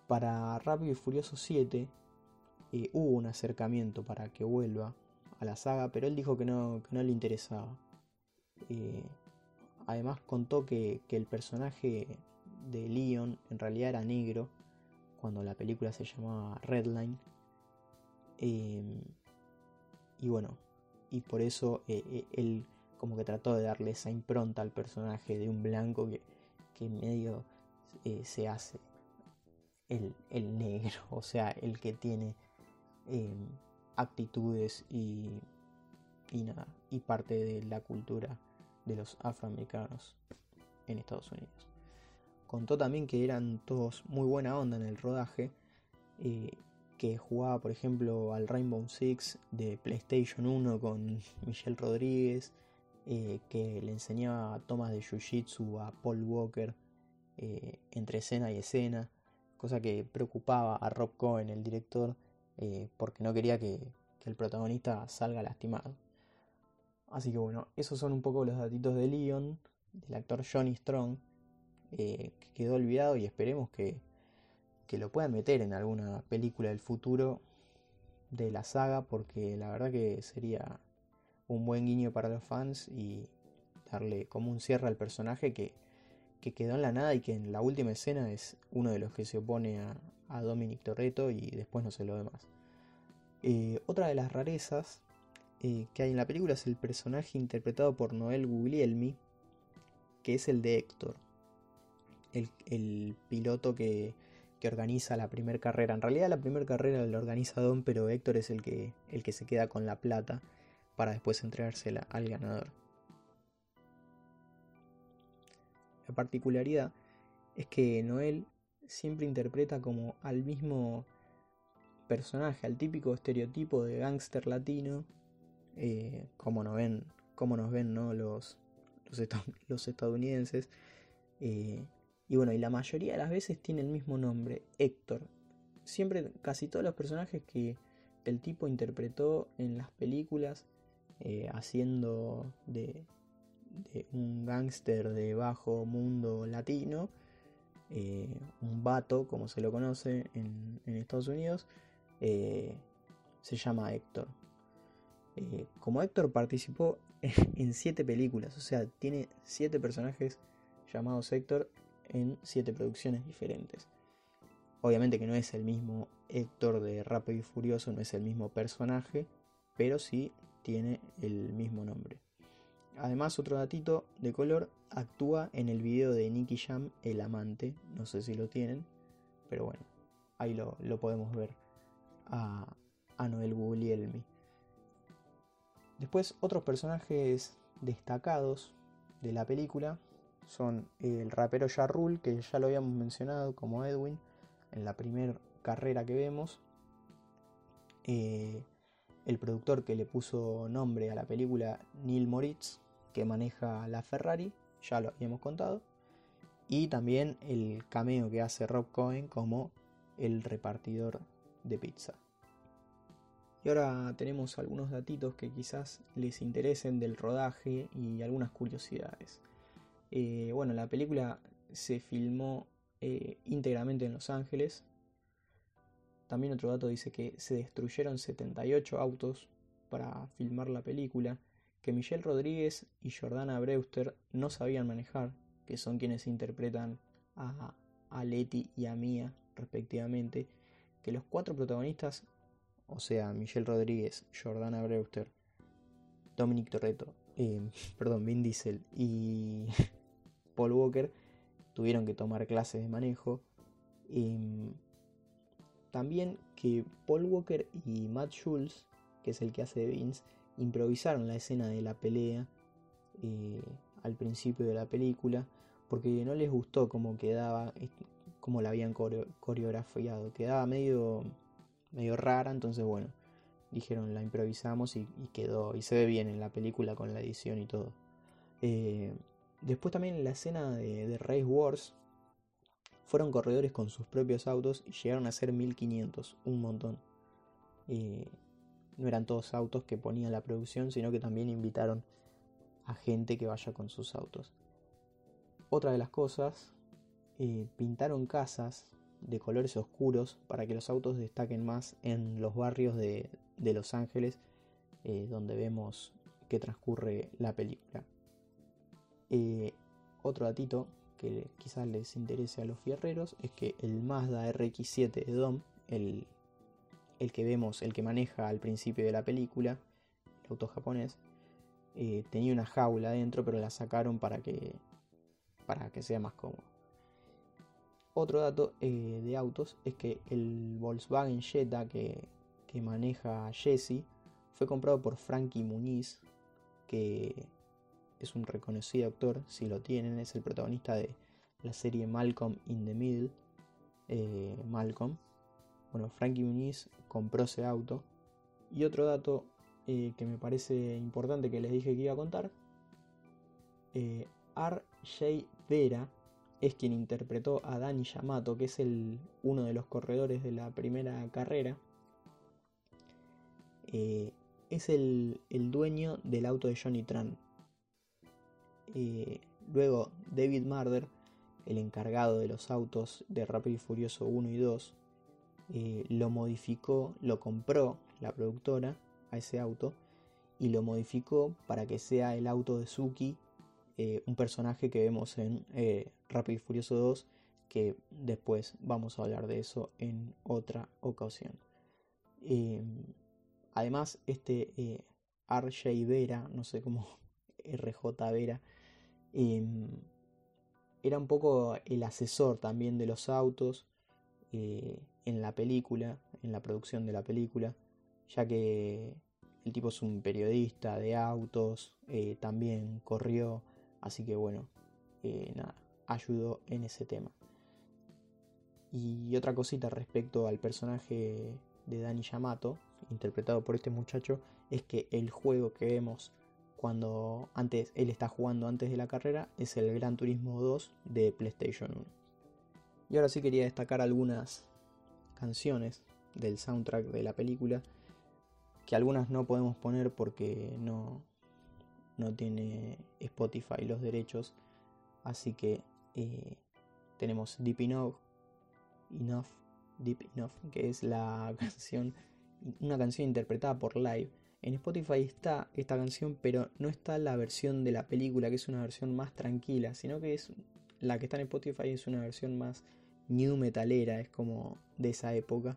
Para 0.06 0.58
Rápido 0.58 0.92
y 0.92 0.94
Furioso 0.94 1.36
7 1.36 1.88
eh, 2.72 2.90
hubo 2.92 3.10
un 3.10 3.26
acercamiento 3.26 4.02
para 4.02 4.28
que 4.28 4.44
vuelva 4.44 4.94
a 5.40 5.44
la 5.44 5.56
saga, 5.56 5.88
pero 5.92 6.06
él 6.06 6.16
dijo 6.16 6.36
que 6.36 6.44
no, 6.44 6.82
que 6.88 6.96
no 6.96 7.02
le 7.02 7.12
interesaba. 7.12 7.76
además 9.86 10.20
contó 10.26 10.64
que 10.64 11.00
el 11.10 11.26
personaje 11.26 12.18
de 12.70 12.88
Leon 12.88 13.38
en 13.50 13.58
realidad 13.58 13.90
era 13.90 14.02
negro 14.02 14.48
cuando 15.20 15.42
la 15.42 15.54
película 15.54 15.92
se 15.92 16.04
llamaba 16.04 16.58
Redline 16.62 17.18
Em, 18.38 19.02
y 20.18 20.28
bueno, 20.28 20.56
y 21.10 21.20
por 21.20 21.40
eso 21.40 21.82
eh, 21.88 22.26
él 22.32 22.66
como 22.98 23.16
que 23.16 23.24
trató 23.24 23.54
de 23.54 23.62
darle 23.62 23.90
esa 23.90 24.10
impronta 24.10 24.62
al 24.62 24.70
personaje 24.70 25.36
de 25.36 25.48
un 25.48 25.62
blanco 25.62 26.08
que, 26.08 26.22
que 26.74 26.88
medio 26.88 27.44
se 28.24 28.48
hace 28.48 28.80
el, 29.88 30.14
el, 30.30 30.58
negro, 30.58 31.00
o 31.10 31.22
sea, 31.22 31.50
el 31.50 31.78
que 31.80 31.92
tiene 31.92 32.34
em, 33.06 33.48
actitudes 33.96 34.84
y, 34.90 35.40
y 36.32 36.42
nada, 36.42 36.66
y 36.90 37.00
parte 37.00 37.34
de 37.34 37.62
la 37.62 37.80
cultura 37.80 38.38
de 38.84 38.96
los 38.96 39.16
afroamericanos 39.20 40.16
en 40.86 40.98
Estados 40.98 41.30
Unidos. 41.32 41.68
Contó 42.46 42.76
también 42.76 43.06
que 43.06 43.24
eran 43.24 43.58
todos 43.64 44.04
muy 44.06 44.26
buena 44.26 44.58
onda 44.58 44.76
en 44.76 44.84
el 44.84 44.96
rodaje, 44.96 45.52
eh, 46.18 46.52
que 47.04 47.18
jugaba 47.18 47.58
por 47.58 47.70
ejemplo 47.70 48.32
al 48.32 48.48
Rainbow 48.48 48.88
Six 48.88 49.38
de 49.50 49.76
PlayStation 49.76 50.46
1 50.46 50.80
con 50.80 51.04
Michelle 51.46 51.76
Rodríguez, 51.76 52.50
eh, 53.04 53.40
que 53.50 53.82
le 53.82 53.92
enseñaba 53.92 54.58
tomas 54.60 54.90
de 54.90 55.02
Jiu-Jitsu 55.02 55.82
a 55.82 55.90
Paul 55.90 56.22
Walker 56.22 56.74
eh, 57.36 57.78
entre 57.90 58.20
escena 58.20 58.50
y 58.52 58.56
escena, 58.56 59.10
cosa 59.58 59.82
que 59.82 60.06
preocupaba 60.10 60.76
a 60.76 60.88
Rob 60.88 61.10
Cohen, 61.18 61.50
el 61.50 61.62
director, 61.62 62.16
porque 62.96 63.22
no 63.22 63.34
quería 63.34 63.58
que, 63.58 63.92
el 64.24 64.34
protagonista 64.34 65.06
salga 65.06 65.42
lastimado. 65.42 65.94
Así 67.10 67.30
que 67.30 67.36
bueno, 67.36 67.68
esos 67.76 67.98
son 67.98 68.14
un 68.14 68.22
poco 68.22 68.46
los 68.46 68.56
datitos 68.56 68.94
de 68.94 69.08
Leon, 69.08 69.58
del 69.92 70.14
actor 70.14 70.42
Johnny 70.50 70.74
Strong, 70.74 71.18
eh, 71.92 72.32
que 72.40 72.48
quedó 72.54 72.76
olvidado 72.76 73.18
y 73.18 73.26
esperemos 73.26 73.68
que, 73.68 74.00
que 74.86 74.98
lo 74.98 75.10
puedan 75.10 75.32
meter 75.32 75.60
en 75.62 75.72
alguna 75.72 76.22
película 76.28 76.68
del 76.68 76.80
futuro 76.80 77.40
de 78.30 78.50
la 78.50 78.64
saga, 78.64 79.02
porque 79.02 79.56
la 79.56 79.70
verdad 79.70 79.90
que 79.90 80.20
sería 80.22 80.80
un 81.48 81.66
buen 81.66 81.86
guiño 81.86 82.12
para 82.12 82.28
los 82.28 82.42
fans 82.42 82.88
y 82.88 83.28
darle 83.90 84.26
como 84.26 84.50
un 84.50 84.60
cierre 84.60 84.88
al 84.88 84.96
personaje 84.96 85.52
que, 85.52 85.72
que 86.40 86.52
quedó 86.52 86.74
en 86.74 86.82
la 86.82 86.92
nada 86.92 87.14
y 87.14 87.20
que 87.20 87.34
en 87.34 87.52
la 87.52 87.60
última 87.60 87.92
escena 87.92 88.32
es 88.32 88.56
uno 88.72 88.90
de 88.90 88.98
los 88.98 89.12
que 89.12 89.24
se 89.24 89.38
opone 89.38 89.80
a, 89.80 89.96
a 90.28 90.42
Dominic 90.42 90.82
Toretto 90.82 91.30
y 91.30 91.50
después 91.50 91.84
no 91.84 91.90
sé 91.90 92.04
lo 92.04 92.16
demás. 92.16 92.46
Eh, 93.42 93.82
otra 93.86 94.08
de 94.08 94.14
las 94.14 94.32
rarezas 94.32 95.02
eh, 95.60 95.86
que 95.94 96.02
hay 96.02 96.10
en 96.10 96.16
la 96.16 96.26
película 96.26 96.54
es 96.54 96.66
el 96.66 96.76
personaje 96.76 97.38
interpretado 97.38 97.94
por 97.94 98.12
Noel 98.12 98.46
Guglielmi, 98.46 99.16
que 100.22 100.34
es 100.34 100.48
el 100.48 100.62
de 100.62 100.78
Héctor, 100.78 101.16
el, 102.32 103.16
piloto 103.28 103.74
que, 103.74 104.14
organiza 104.68 105.16
la 105.16 105.28
primera 105.28 105.58
carrera. 105.58 105.94
En 105.94 106.00
realidad 106.00 106.28
la 106.28 106.40
primera 106.40 106.66
carrera 106.66 107.04
la 107.06 107.18
organiza 107.18 107.60
Don, 107.60 107.82
pero 107.82 108.08
Héctor 108.08 108.36
es 108.36 108.50
el 108.50 108.62
que, 108.62 108.92
el 109.10 109.22
que 109.22 109.32
se 109.32 109.46
queda 109.46 109.68
con 109.68 109.86
la 109.86 109.96
plata 109.96 110.42
para 110.96 111.12
después 111.12 111.42
entregársela 111.44 112.06
al 112.10 112.28
ganador. 112.28 112.68
La 116.08 116.14
particularidad 116.14 116.92
es 117.56 117.66
que 117.66 118.02
Noel 118.02 118.46
siempre 118.86 119.26
interpreta 119.26 119.80
como 119.80 120.16
al 120.22 120.44
mismo 120.44 121.04
personaje, 122.08 122.66
al 122.66 122.76
típico 122.76 123.14
estereotipo 123.14 123.84
de 123.84 123.98
gángster 123.98 124.46
latino 124.46 125.04
eh, 125.76 126.28
como 126.36 126.62
nos 126.62 126.76
ven, 126.76 127.04
como 127.34 127.56
nos 127.56 127.70
ven 127.70 127.94
¿no? 127.94 128.12
los, 128.14 128.58
los, 129.68 129.88
estadounidenses. 129.88 130.68
Eh, 131.40 131.84
y 132.28 132.36
bueno, 132.36 132.52
y 132.52 132.58
la 132.58 132.70
mayoría 132.70 133.12
de 133.12 133.18
las 133.18 133.30
veces 133.30 133.60
tiene 133.60 133.82
el 133.82 133.88
mismo 133.88 134.18
nombre, 134.18 134.62
Héctor. 134.78 135.28
Siempre, 135.84 136.32
casi 136.42 136.68
todos 136.68 136.84
los 136.84 136.94
personajes 136.94 137.42
que 137.42 137.76
el 138.24 138.40
tipo 138.40 138.66
interpretó 138.66 139.48
en 139.58 139.76
las 139.76 139.90
películas, 139.90 140.64
eh, 141.20 141.48
haciendo 141.52 142.52
de, 142.66 143.04
un 144.12 144.46
gángster 144.46 145.10
de 145.10 145.34
bajo 145.34 145.84
mundo 145.84 146.46
latino, 146.46 147.10
un 148.60 148.82
vato, 148.82 149.28
como 149.28 149.46
se 149.46 149.60
lo 149.60 149.70
conoce 149.70 150.30
en, 150.34 150.80
Estados 150.86 151.28
Unidos, 151.28 151.66
se 152.20 153.56
llama 153.56 153.92
Héctor. 153.92 154.28
Eh, 155.36 155.66
como 155.80 156.02
Héctor 156.02 156.32
participó 156.32 156.98
en 157.22 157.74
siete 157.74 158.04
películas, 158.04 158.56
o 158.56 158.60
sea, 158.60 158.86
tiene 158.86 159.28
siete 159.42 159.80
personajes 159.80 160.38
llamados 160.92 161.32
Héctor 161.32 161.70
en 162.08 162.38
siete 162.42 162.72
producciones 162.72 163.24
diferentes. 163.26 163.88
Obviamente 164.80 165.18
que 165.18 165.26
no 165.26 165.34
es 165.34 165.54
el 165.54 165.64
mismo 165.64 166.08
Héctor 166.28 166.80
de 166.80 167.02
Rápido 167.02 167.38
y 167.38 167.42
Furioso, 167.42 167.92
no 167.92 168.00
es 168.00 168.12
el 168.14 168.22
mismo 168.22 168.48
personaje, 168.50 169.26
pero 169.76 169.98
sí 169.98 170.32
tiene 170.62 171.00
el 171.20 171.52
mismo 171.52 171.84
nombre. 171.84 172.18
Además, 172.96 173.38
otro 173.38 173.56
datito 173.56 174.04
de 174.18 174.32
color, 174.32 174.70
actúa 174.90 175.50
en 175.52 175.68
el 175.68 175.82
video 175.82 176.12
de 176.12 176.30
Nicky 176.30 176.56
Jam, 176.56 176.90
El 177.02 177.20
Amante, 177.20 177.74
no 177.96 178.06
sé 178.06 178.22
si 178.22 178.34
lo 178.34 178.48
tienen, 178.48 178.84
pero 179.48 179.64
bueno, 179.64 179.80
ahí 180.38 180.54
lo, 180.54 180.76
podemos 181.00 181.34
ver 181.34 181.50
a, 182.26 182.66
a 183.16 183.28
Noel 183.28 183.54
Guglielmi. 183.54 184.22
Después 185.98 186.36
otros 186.40 186.62
personajes 186.62 187.56
destacados 187.80 188.72
de 189.22 189.32
la 189.32 189.44
película 189.44 189.98
son 190.46 190.88
el 191.00 191.30
rapero 191.30 191.68
Ja 191.68 191.88
que 192.22 192.40
ya 192.40 192.58
lo 192.58 192.66
habíamos 192.66 192.92
mencionado 192.94 193.54
como 193.54 193.84
Edwin 193.84 194.18
en 194.72 194.84
la 194.84 194.94
primera 194.94 195.34
carrera 195.62 196.04
que 196.04 196.14
vemos. 196.14 196.60
Eh, 198.04 198.62
el 199.24 199.38
productor 199.38 199.84
que 199.84 199.96
le 199.96 200.04
puso 200.04 200.68
nombre 200.68 201.10
a 201.10 201.14
la 201.14 201.24
película, 201.24 201.80
Neil 202.04 202.26
Moritz, 202.26 202.80
que 203.12 203.24
maneja 203.24 203.88
la 203.88 204.02
Ferrari, 204.02 204.52
ya 204.82 205.00
lo 205.00 205.10
habíamos 205.10 205.40
contado. 205.40 205.80
Y 206.68 206.88
también 206.88 207.38
el 207.40 207.84
cameo 207.88 208.30
que 208.30 208.42
hace 208.42 208.66
Rob 208.66 208.90
Cohen 208.90 209.28
como 209.28 209.70
el 210.18 210.42
repartidor 210.42 211.20
de 211.62 211.78
pizza. 211.78 212.14
Y 213.64 213.70
ahora 213.70 214.12
tenemos 214.16 214.58
algunos 214.58 214.90
datitos 214.90 215.34
que 215.36 215.50
quizás 215.50 216.00
les 216.14 216.42
interesen 216.42 217.00
del 217.00 217.16
rodaje 217.16 217.88
y 217.92 218.20
algunas 218.20 218.50
curiosidades. 218.50 219.40
Eh, 220.10 220.50
bueno, 220.52 220.74
la 220.74 220.86
película 220.86 221.40
se 221.72 222.00
filmó 222.00 222.66
eh, 223.00 223.38
íntegramente 223.44 224.06
en 224.06 224.14
Los 224.14 224.30
Ángeles. 224.30 224.84
También 226.26 226.52
otro 226.52 226.70
dato 226.70 226.88
dice 226.88 227.10
que 227.10 227.34
se 227.36 227.56
destruyeron 227.56 228.18
78 228.18 228.98
autos 228.98 229.48
para 229.90 230.26
filmar 230.38 230.68
la 230.68 230.82
película, 230.82 231.38
que 231.82 231.92
Michelle 231.92 232.22
Rodríguez 232.22 232.86
y 233.02 233.10
Jordana 233.10 233.60
Brewster 233.60 234.16
no 234.32 234.50
sabían 234.50 234.86
manejar, 234.86 235.32
que 235.66 235.76
son 235.76 235.98
quienes 235.98 236.26
interpretan 236.26 236.98
a, 237.36 237.74
Letty 238.24 238.70
y 238.76 238.86
a 238.86 238.94
Mia 238.94 239.32
respectivamente, 239.56 240.46
que 241.02 241.12
los 241.12 241.24
cuatro 241.24 241.54
protagonistas 241.54 242.24
o 242.86 243.00
sea, 243.00 243.32
Michelle 243.32 243.66
Rodríguez, 243.66 244.24
Jordana 244.32 244.82
Brewster, 244.82 245.26
Dominic 246.36 246.70
Torretto, 246.70 247.14
eh, 247.36 247.60
perdón, 247.98 248.24
Vin 248.24 248.42
Diesel 248.42 248.80
y 248.96 249.66
Paul 250.54 250.72
Walker 250.72 251.10
tuvieron 251.74 252.06
que 252.06 252.14
tomar 252.14 252.46
clases 252.46 252.82
de 252.82 252.88
manejo. 252.88 253.40
Em, 254.08 254.72
también 255.90 256.38
que 256.56 256.84
Paul 257.06 257.24
Walker 257.24 257.66
y 257.84 258.08
Matt 258.08 258.30
Schultz, 258.30 258.84
que 259.22 259.30
es 259.30 259.42
el 259.42 259.52
que 259.52 259.62
hace 259.62 259.80
de 259.80 259.86
Vince, 259.86 260.22
improvisaron 260.56 261.26
la 261.26 261.36
escena 261.36 261.68
de 261.68 261.82
la 261.82 261.94
pelea 261.94 262.46
eh, 263.22 263.62
al 264.02 264.14
principio 264.14 264.66
de 264.66 264.74
la 264.74 264.86
película 264.86 265.46
porque 265.88 266.08
no 266.24 266.34
les 266.34 266.50
gustó 266.50 266.88
cómo 266.88 267.16
quedaba, 267.16 267.72
cómo 268.40 268.60
la 268.60 268.70
habían 268.70 268.92
coreografiado. 268.92 270.32
Quedaba 270.32 270.66
medio 270.66 271.24
medio 271.94 272.16
rara, 272.16 272.50
entonces 272.50 272.84
bueno, 272.84 273.08
dijeron 273.74 274.14
la 274.14 274.22
improvisamos 274.22 274.96
y, 274.96 275.06
quedó, 275.32 275.76
y 275.76 275.82
se 275.82 275.96
ve 275.96 276.06
bien 276.06 276.28
en 276.28 276.40
la 276.40 276.48
película 276.48 276.94
con 276.94 277.12
la 277.12 277.20
edición 277.20 277.58
y 277.58 277.66
todo. 277.66 277.92
Eh, 278.62 279.12
después 279.60 279.92
también 279.92 280.14
en 280.14 280.24
la 280.24 280.30
escena 280.30 280.70
de, 280.70 281.18
Race 281.18 281.44
Wars, 281.44 281.94
fueron 283.04 283.32
corredores 283.32 283.72
con 283.72 283.90
sus 283.90 284.06
propios 284.06 284.46
autos 284.46 284.82
y 284.86 284.92
llegaron 284.92 285.26
a 285.26 285.32
ser 285.32 285.52
1500, 285.52 286.36
un 286.44 286.60
montón. 286.60 286.98
Eh, 287.88 288.28
no 288.96 289.08
eran 289.08 289.26
todos 289.26 289.52
autos 289.54 289.84
que 289.84 289.98
ponían 289.98 290.32
la 290.32 290.40
producción, 290.40 290.92
sino 290.92 291.10
que 291.10 291.20
también 291.20 291.50
invitaron 291.50 292.04
a 292.86 292.94
gente 292.94 293.36
que 293.36 293.48
vaya 293.48 293.72
con 293.72 293.90
sus 293.90 294.14
autos. 294.14 294.52
Otra 295.68 295.90
de 295.90 295.98
las 295.98 296.10
cosas, 296.10 296.72
eh, 297.40 297.66
pintaron 297.76 298.26
casas 298.26 298.86
de 299.20 299.40
colores 299.40 299.76
oscuros 299.76 300.38
para 300.46 300.66
que 300.66 300.74
los 300.74 300.88
autos 300.90 301.16
destaquen 301.16 301.64
más 301.64 301.96
en 302.02 302.40
los 302.40 302.54
barrios 302.54 302.94
de, 302.94 303.30
Los 303.58 303.94
Ángeles 303.94 304.40
eh, 305.06 305.26
donde 305.28 305.54
vemos 305.54 306.14
que 306.48 306.58
transcurre 306.58 307.28
la 307.38 307.52
película. 307.52 308.02
Eh, 309.28 309.74
otro 310.22 310.46
datito 310.46 310.86
que 311.18 311.50
quizás 311.58 311.86
les 311.86 312.16
interese 312.16 312.62
a 312.62 312.64
los 312.64 312.78
fierreros 312.78 313.36
es 313.42 313.50
que 313.50 313.74
el 313.80 314.02
Mazda 314.02 314.50
RX7 314.50 315.26
de 315.26 315.32
Dom, 315.32 315.60
el, 315.88 316.26
el 317.18 317.32
que 317.32 317.44
vemos, 317.44 317.82
el 317.82 317.92
que 317.92 318.02
maneja 318.02 318.48
al 318.48 318.60
principio 318.60 319.04
de 319.04 319.12
la 319.12 319.24
película, 319.24 319.78
el 320.44 320.50
auto 320.50 320.68
japonés, 320.68 321.18
eh, 321.96 322.24
tenía 322.30 322.54
una 322.54 322.64
jaula 322.64 323.10
adentro, 323.10 323.44
pero 323.44 323.58
la 323.58 323.68
sacaron 323.68 324.18
para 324.18 324.38
que, 324.38 324.72
para 325.66 325.90
que 325.90 326.02
sea 326.02 326.18
más 326.18 326.32
cómodo. 326.32 326.64
Otro 328.14 328.40
dato 328.40 328.72
de 328.80 329.36
autos 329.36 329.76
es 329.84 329.96
que 329.96 330.20
el 330.30 330.78
Volkswagen 330.78 331.42
Jetta 331.42 331.86
que, 331.86 332.28
que 332.74 332.82
maneja 332.82 333.52
Jesse 333.52 334.02
fue 334.54 334.66
comprado 334.66 335.00
por 335.00 335.14
Frankie 335.16 335.62
Muniz, 335.62 336.20
que 336.88 337.46
es 338.18 338.34
un 338.34 338.44
reconocido 338.44 339.06
actor, 339.06 339.44
si 339.46 339.68
lo 339.68 339.80
tienen, 339.80 340.18
es 340.18 340.34
el 340.34 340.42
protagonista 340.42 340.96
de 340.96 341.14
la 341.62 341.72
serie 341.72 342.08
Malcolm 342.08 342.56
in 342.66 342.84
the 342.84 342.94
Middle. 342.94 343.30
Eh, 344.08 344.56
Malcolm. 344.68 345.16
Bueno, 345.92 346.08
Frankie 346.08 346.42
Muniz 346.42 346.90
compró 347.06 347.44
ese 347.44 347.64
auto. 347.64 348.02
Y 348.72 348.82
otro 348.82 349.06
dato 349.06 349.44
eh, 349.86 350.12
que 350.16 350.26
me 350.26 350.36
parece 350.36 350.96
importante 350.96 351.52
que 351.52 351.60
les 351.60 351.70
dije 351.70 351.94
que 351.94 352.02
iba 352.02 352.12
a 352.12 352.16
contar. 352.16 352.50
Eh, 353.94 354.26
R.J. 354.56 355.46
Vera 355.68 356.08
es 356.60 356.74
quien 356.74 356.92
interpretó 356.92 357.64
a 357.64 357.78
Danny 357.78 358.02
Yamato, 358.02 358.56
que 358.56 358.64
es 358.64 358.80
el, 358.80 359.20
uno 359.44 359.62
de 359.62 359.74
los 359.74 359.86
corredores 359.86 360.42
de 360.42 360.50
la 360.50 360.72
primera 360.72 361.24
carrera. 361.30 361.78
Eh, 363.86 364.32
es 364.70 364.88
el, 364.88 365.40
dueño 365.50 366.18
del 366.24 366.46
auto 366.46 366.68
de 366.68 366.76
Johnny 366.76 367.02
Tran. 367.02 367.36
luego, 369.72 370.10
David 370.30 370.64
Marder, 370.64 371.06
el 371.66 371.78
encargado 371.78 372.38
de 372.38 372.48
los 372.48 372.70
autos 372.70 373.24
de 373.28 373.46
Rápido 373.46 373.76
y 373.76 373.78
Furioso 373.78 374.26
1 374.26 374.50
y 374.50 374.56
2, 374.56 374.94
lo 376.08 376.30
modificó, 376.30 377.14
lo 377.20 377.40
compró 377.40 377.98
la 378.20 378.32
productora 378.32 378.96
ese 379.36 379.58
auto 379.58 379.92
y 380.58 380.68
lo 380.68 380.82
modificó 380.82 381.54
para 381.66 381.86
que 381.86 381.98
sea 381.98 382.36
el 382.36 382.46
auto 382.46 382.78
de 382.78 382.86
Suki, 382.86 383.36
eh, 383.96 384.22
un 384.26 384.34
personaje 384.34 384.90
que 384.90 385.02
vemos 385.02 385.38
en 385.38 385.64
eh, 385.74 386.08
Rápido 386.28 386.56
y 386.56 386.60
Furioso 386.60 386.96
2, 386.96 387.26
que 387.68 387.96
después 388.10 388.74
vamos 388.80 389.18
a 389.18 389.22
hablar 389.22 389.46
de 389.46 389.58
eso 389.58 389.90
en 389.98 390.34
otra 390.44 390.88
ocasión. 391.00 391.52
Em, 393.74 393.80
además, 393.80 394.18
este 394.26 394.72
eh, 394.76 395.04
RJ 395.48 396.06
Vera, 396.06 396.48
no 396.52 396.64
sé 396.64 396.82
cómo, 396.82 397.18
RJ 397.64 398.32
Vera, 398.32 398.60
em, 399.32 399.88
era 401.02 401.18
un 401.18 401.26
poco 401.26 401.76
el 401.84 402.02
asesor 402.02 402.58
también 402.58 402.98
de 402.98 403.06
los 403.06 403.28
autos 403.28 403.86
en 405.24 405.42
la 405.42 405.52
película, 405.52 406.16
en 406.42 406.52
la 406.52 406.60
producción 406.60 407.06
de 407.06 407.12
la 407.12 407.22
película, 407.22 407.74
ya 408.28 408.46
que 408.46 409.14
el 409.64 409.72
tipo 409.72 409.88
es 409.88 410.02
un 410.02 410.20
periodista 410.22 410.98
de 410.98 411.16
autos, 411.16 411.94
eh, 412.08 412.36
también 412.38 413.00
corrió, 413.04 413.62
así 414.00 414.24
que 414.24 414.36
bueno, 414.36 414.66
eh, 415.22 415.52
nada, 415.54 415.74
ayudó 416.06 416.60
en 416.66 416.84
ese 416.84 417.06
tema. 417.06 417.32
Y 418.92 419.34
otra 419.36 419.54
cosita 419.54 419.90
respecto 419.90 420.46
al 420.46 420.58
personaje 420.58 421.58
de 421.86 422.00
Danny 422.00 422.22
Yamato, 422.22 422.78
interpretado 423.10 423.62
por 423.62 423.74
este 423.74 423.90
muchacho, 423.90 424.40
es 424.70 424.82
que 424.82 425.08
el 425.10 425.30
juego 425.30 425.72
que 425.72 425.86
vemos 425.86 426.32
cuando 426.76 427.48
antes 427.54 427.92
él 427.94 428.10
está 428.10 428.28
jugando 428.28 428.68
antes 428.68 428.90
de 428.90 428.96
la 428.96 429.06
carrera 429.06 429.48
es 429.56 429.76
el 429.76 429.94
Gran 429.94 430.16
Turismo 430.16 430.60
2 430.60 430.92
de 431.04 431.32
PlayStation 431.32 431.90
1. 431.92 432.04
Y 433.10 433.16
ahora 433.16 433.28
sí 433.28 433.40
quería 433.40 433.64
destacar 433.64 434.00
algunas 434.00 434.66
canciones 435.34 436.02
del 436.34 436.58
soundtrack 436.58 437.06
de 437.06 437.22
la 437.22 437.32
película 437.32 437.82
que 438.86 438.96
algunas 438.96 439.30
no 439.30 439.44
podemos 439.46 439.76
poner 439.76 440.12
porque 440.12 440.76
no, 440.78 441.22
no 442.16 442.34
tiene 442.34 442.98
Spotify 443.20 443.84
los 443.86 444.00
derechos. 444.00 444.54
Así 445.22 445.54
que 445.54 445.82
eh, 446.14 446.56
tenemos 447.18 447.56
Deep 447.58 447.80
Enough, 447.80 448.16
Enough, 449.10 449.46
Deep 449.98 450.28
Enough, 450.34 450.52
que 450.70 450.88
es 450.88 451.02
la 451.02 451.54
canción, 451.58 452.14
una 452.80 452.98
canción 452.98 453.28
interpretada 453.28 453.78
por 453.78 453.96
Live. 453.96 454.30
En 454.62 454.74
Spotify 454.74 455.20
está 455.20 455.68
esta 455.76 455.96
canción, 455.96 456.38
pero 456.40 456.70
no 456.78 456.88
está 456.88 457.18
la 457.18 457.36
versión 457.36 457.84
de 457.84 457.92
la 457.92 458.06
película, 458.06 458.48
que 458.48 458.56
es 458.56 458.68
una 458.68 458.80
versión 458.80 459.14
más 459.14 459.32
tranquila, 459.34 459.94
sino 459.94 460.20
que 460.20 460.34
es 460.34 460.50
la 461.00 461.18
que 461.18 461.26
está 461.26 461.36
en 461.36 461.42
Spotify 461.42 461.90
es 461.90 462.06
una 462.06 462.20
versión 462.20 462.56
más 462.56 462.82
new 463.28 463.56
metalera, 463.56 464.20
es 464.20 464.28
como 464.28 464.78
de 464.96 465.10
esa 465.10 465.34
época. 465.34 465.76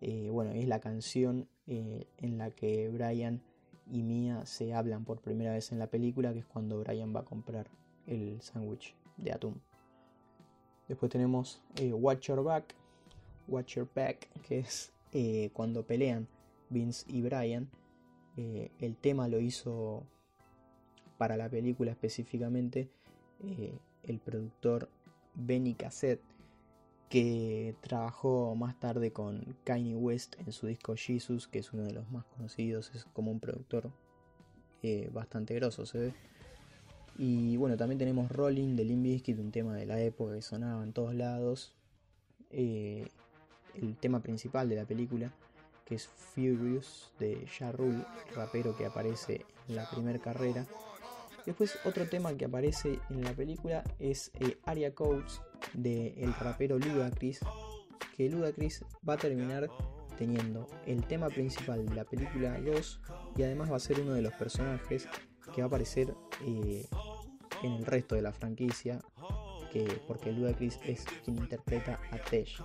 Eh, 0.00 0.28
bueno, 0.30 0.52
es 0.52 0.68
la 0.68 0.80
canción 0.80 1.48
eh, 1.66 2.06
en 2.18 2.38
la 2.38 2.50
que 2.50 2.88
Brian 2.88 3.40
y 3.90 4.02
Mia 4.02 4.44
se 4.44 4.74
hablan 4.74 5.04
por 5.04 5.20
primera 5.20 5.52
vez 5.52 5.72
en 5.72 5.78
la 5.78 5.86
película, 5.86 6.32
que 6.32 6.40
es 6.40 6.46
cuando 6.46 6.78
Brian 6.80 7.14
va 7.14 7.20
a 7.20 7.24
comprar 7.24 7.66
el 8.06 8.40
sándwich 8.42 8.94
de 9.16 9.32
atún. 9.32 9.60
Después 10.86 11.10
tenemos 11.10 11.62
eh, 11.76 11.92
Watch 11.92 12.28
Your 12.28 12.42
Back, 12.42 12.74
Watch 13.46 13.76
Your 13.76 13.88
Back, 13.94 14.28
que 14.42 14.60
es 14.60 14.92
cuando 15.52 15.86
pelean 15.86 16.28
Vince 16.70 17.04
y 17.08 17.22
Brian. 17.22 17.68
el 18.36 18.96
tema 18.96 19.28
lo 19.28 19.40
hizo 19.40 20.04
para 21.16 21.36
la 21.36 21.48
película 21.48 21.90
específicamente 21.90 22.88
el 24.02 24.18
productor 24.18 24.88
Benny 25.34 25.74
Cassette 25.74 26.22
que 27.08 27.74
trabajó 27.80 28.54
más 28.54 28.78
tarde 28.78 29.12
con 29.12 29.56
Kanye 29.64 29.96
West 29.96 30.36
en 30.40 30.52
su 30.52 30.66
disco 30.66 30.94
Jesus, 30.94 31.48
que 31.48 31.58
es 31.58 31.72
uno 31.72 31.84
de 31.84 31.92
los 31.92 32.10
más 32.10 32.24
conocidos, 32.26 32.90
es 32.94 33.04
como 33.04 33.30
un 33.30 33.40
productor 33.40 33.90
eh, 34.82 35.08
bastante 35.12 35.54
grosso, 35.54 35.86
se 35.86 35.98
ve. 35.98 36.14
Y 37.16 37.56
bueno, 37.56 37.76
también 37.76 37.98
tenemos 37.98 38.30
Rolling 38.30 38.76
de 38.76 38.84
Limp 38.84 39.02
Bizkit, 39.02 39.38
un 39.38 39.50
tema 39.50 39.74
de 39.74 39.86
la 39.86 40.00
época 40.00 40.34
que 40.34 40.42
sonaba 40.42 40.82
en 40.84 40.92
todos 40.92 41.14
lados. 41.14 41.74
Eh, 42.50 43.08
el 43.80 43.96
tema 43.96 44.20
principal 44.20 44.68
de 44.68 44.76
la 44.76 44.84
película, 44.84 45.32
que 45.84 45.94
es 45.94 46.06
Furious 46.06 47.12
de 47.18 47.46
Ja 47.46 47.72
Rule, 47.72 48.04
rapero 48.34 48.76
que 48.76 48.86
aparece 48.86 49.46
en 49.68 49.76
la 49.76 49.88
primera 49.88 50.18
carrera. 50.18 50.66
Después 51.46 51.78
otro 51.84 52.06
tema 52.08 52.34
que 52.34 52.44
aparece 52.44 53.00
en 53.08 53.24
la 53.24 53.32
película 53.32 53.82
es 53.98 54.30
eh, 54.34 54.58
Aria 54.64 54.94
Codes 54.94 55.40
del 55.72 56.12
el 56.18 56.34
rapero 56.34 56.78
Ludacris, 56.78 57.40
que 58.16 58.28
Ludacris 58.28 58.84
va 59.08 59.14
a 59.14 59.16
terminar 59.16 59.70
teniendo 60.18 60.66
el 60.84 61.06
tema 61.06 61.28
principal 61.28 61.86
de 61.86 61.94
la 61.94 62.04
película 62.04 62.58
2 62.60 63.00
y 63.36 63.42
además 63.44 63.70
va 63.70 63.76
a 63.76 63.80
ser 63.80 64.00
uno 64.00 64.12
de 64.12 64.22
los 64.22 64.34
personajes 64.34 65.08
que 65.54 65.62
va 65.62 65.66
a 65.66 65.68
aparecer 65.68 66.14
eh, 66.44 66.86
en 67.62 67.72
el 67.72 67.86
resto 67.86 68.14
de 68.14 68.22
la 68.22 68.32
franquicia, 68.32 69.00
que, 69.72 69.86
porque 70.06 70.32
Ludacris 70.32 70.78
es 70.84 71.04
quien 71.24 71.38
interpreta 71.38 72.00
a 72.10 72.18
Tesh. 72.18 72.60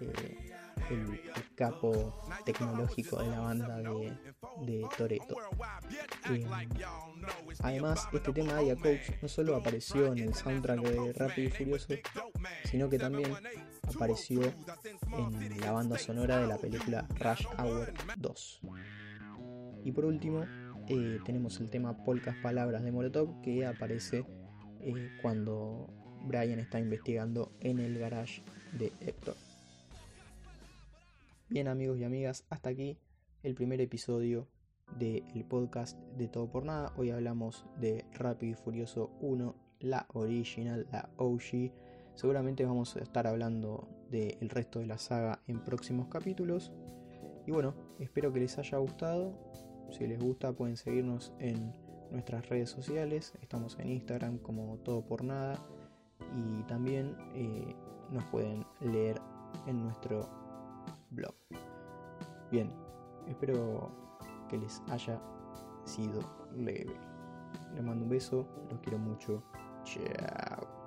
Eh, 0.00 0.50
el, 0.90 1.20
capo 1.54 2.14
tecnológico 2.44 3.22
de 3.22 3.28
la 3.28 3.40
banda 3.40 3.76
de, 3.76 4.16
de. 4.62 5.20
Eh, 6.30 6.46
además, 7.60 8.08
este 8.12 8.32
tema 8.32 8.54
de 8.54 8.74
Coach 8.76 9.10
no 9.20 9.28
solo 9.28 9.56
apareció 9.56 10.12
en 10.12 10.18
el 10.20 10.34
soundtrack 10.34 10.80
de 10.80 11.12
Rápido 11.12 11.48
y 11.48 11.50
Furioso, 11.50 11.94
sino 12.64 12.88
que 12.88 12.98
también 12.98 13.32
apareció 13.94 14.42
en 14.42 15.60
la 15.60 15.72
banda 15.72 15.98
sonora 15.98 16.38
de 16.38 16.46
la 16.46 16.56
película 16.56 17.06
Rush 17.18 17.46
Hour 17.58 17.92
2. 18.16 18.60
Y 19.84 19.92
por 19.92 20.06
último, 20.06 20.44
eh, 20.88 21.20
tenemos 21.24 21.60
el 21.60 21.70
tema 21.70 22.04
Polcas 22.04 22.36
Palabras 22.42 22.82
de 22.82 22.90
Molotov 22.90 23.42
que 23.42 23.66
aparece 23.66 24.24
cuando 25.20 25.92
Brian 26.24 26.58
está 26.58 26.80
investigando 26.80 27.52
en 27.60 27.80
el 27.80 27.98
garage 27.98 28.42
de 28.72 28.92
Héctor. 29.00 29.36
Bien 31.50 31.66
amigos 31.66 31.98
y 31.98 32.04
amigas, 32.04 32.44
hasta 32.48 32.68
aquí 32.70 32.96
el 33.42 33.56
primer 33.56 33.80
episodio 33.80 34.46
del 35.00 35.44
podcast 35.48 35.98
de 36.16 36.28
Todo 36.28 36.48
por 36.48 36.64
Nada. 36.64 36.92
Hoy 36.96 37.10
hablamos 37.10 37.66
de 37.80 38.04
Rápido 38.12 38.52
y 38.52 38.54
Furioso 38.54 39.10
1, 39.20 39.56
la 39.80 40.06
original, 40.12 40.86
la 40.92 41.10
OG. 41.16 41.72
Seguramente 42.14 42.64
vamos 42.64 42.94
a 42.94 43.00
estar 43.00 43.26
hablando 43.26 43.88
del 44.12 44.48
resto 44.48 44.78
de 44.78 44.86
la 44.86 44.98
saga 44.98 45.42
en 45.48 45.64
próximos 45.64 46.06
capítulos. 46.06 46.70
Y 47.48 47.50
bueno, 47.50 47.74
espero 47.98 48.32
que 48.32 48.38
les 48.38 48.56
haya 48.56 48.78
gustado. 48.78 49.34
Si 49.90 50.06
les 50.06 50.20
gusta 50.20 50.52
pueden 50.52 50.76
seguirnos 50.76 51.32
en 51.40 51.72
nuestras 52.12 52.48
redes 52.48 52.70
sociales. 52.70 53.32
Estamos 53.42 53.76
en 53.80 53.90
Instagram 53.90 54.38
como 54.38 54.76
Todo 54.84 55.04
por 55.04 55.24
Nada. 55.24 55.58
Y 56.32 56.62
también 56.68 57.16
eh, 57.34 57.74
nos 58.08 58.22
pueden 58.26 58.64
leer 58.80 59.20
en 59.66 59.82
nuestro 59.82 60.39
blog. 61.10 61.34
Bien, 62.50 62.72
espero 63.28 63.90
que 64.48 64.58
les 64.58 64.82
haya 64.90 65.20
sido 65.84 66.20
leve. 66.54 66.96
Les 67.74 67.82
mando 67.82 68.04
un 68.04 68.10
beso, 68.10 68.46
los 68.70 68.80
quiero 68.80 68.98
mucho. 68.98 69.42
Chao. 69.84 70.79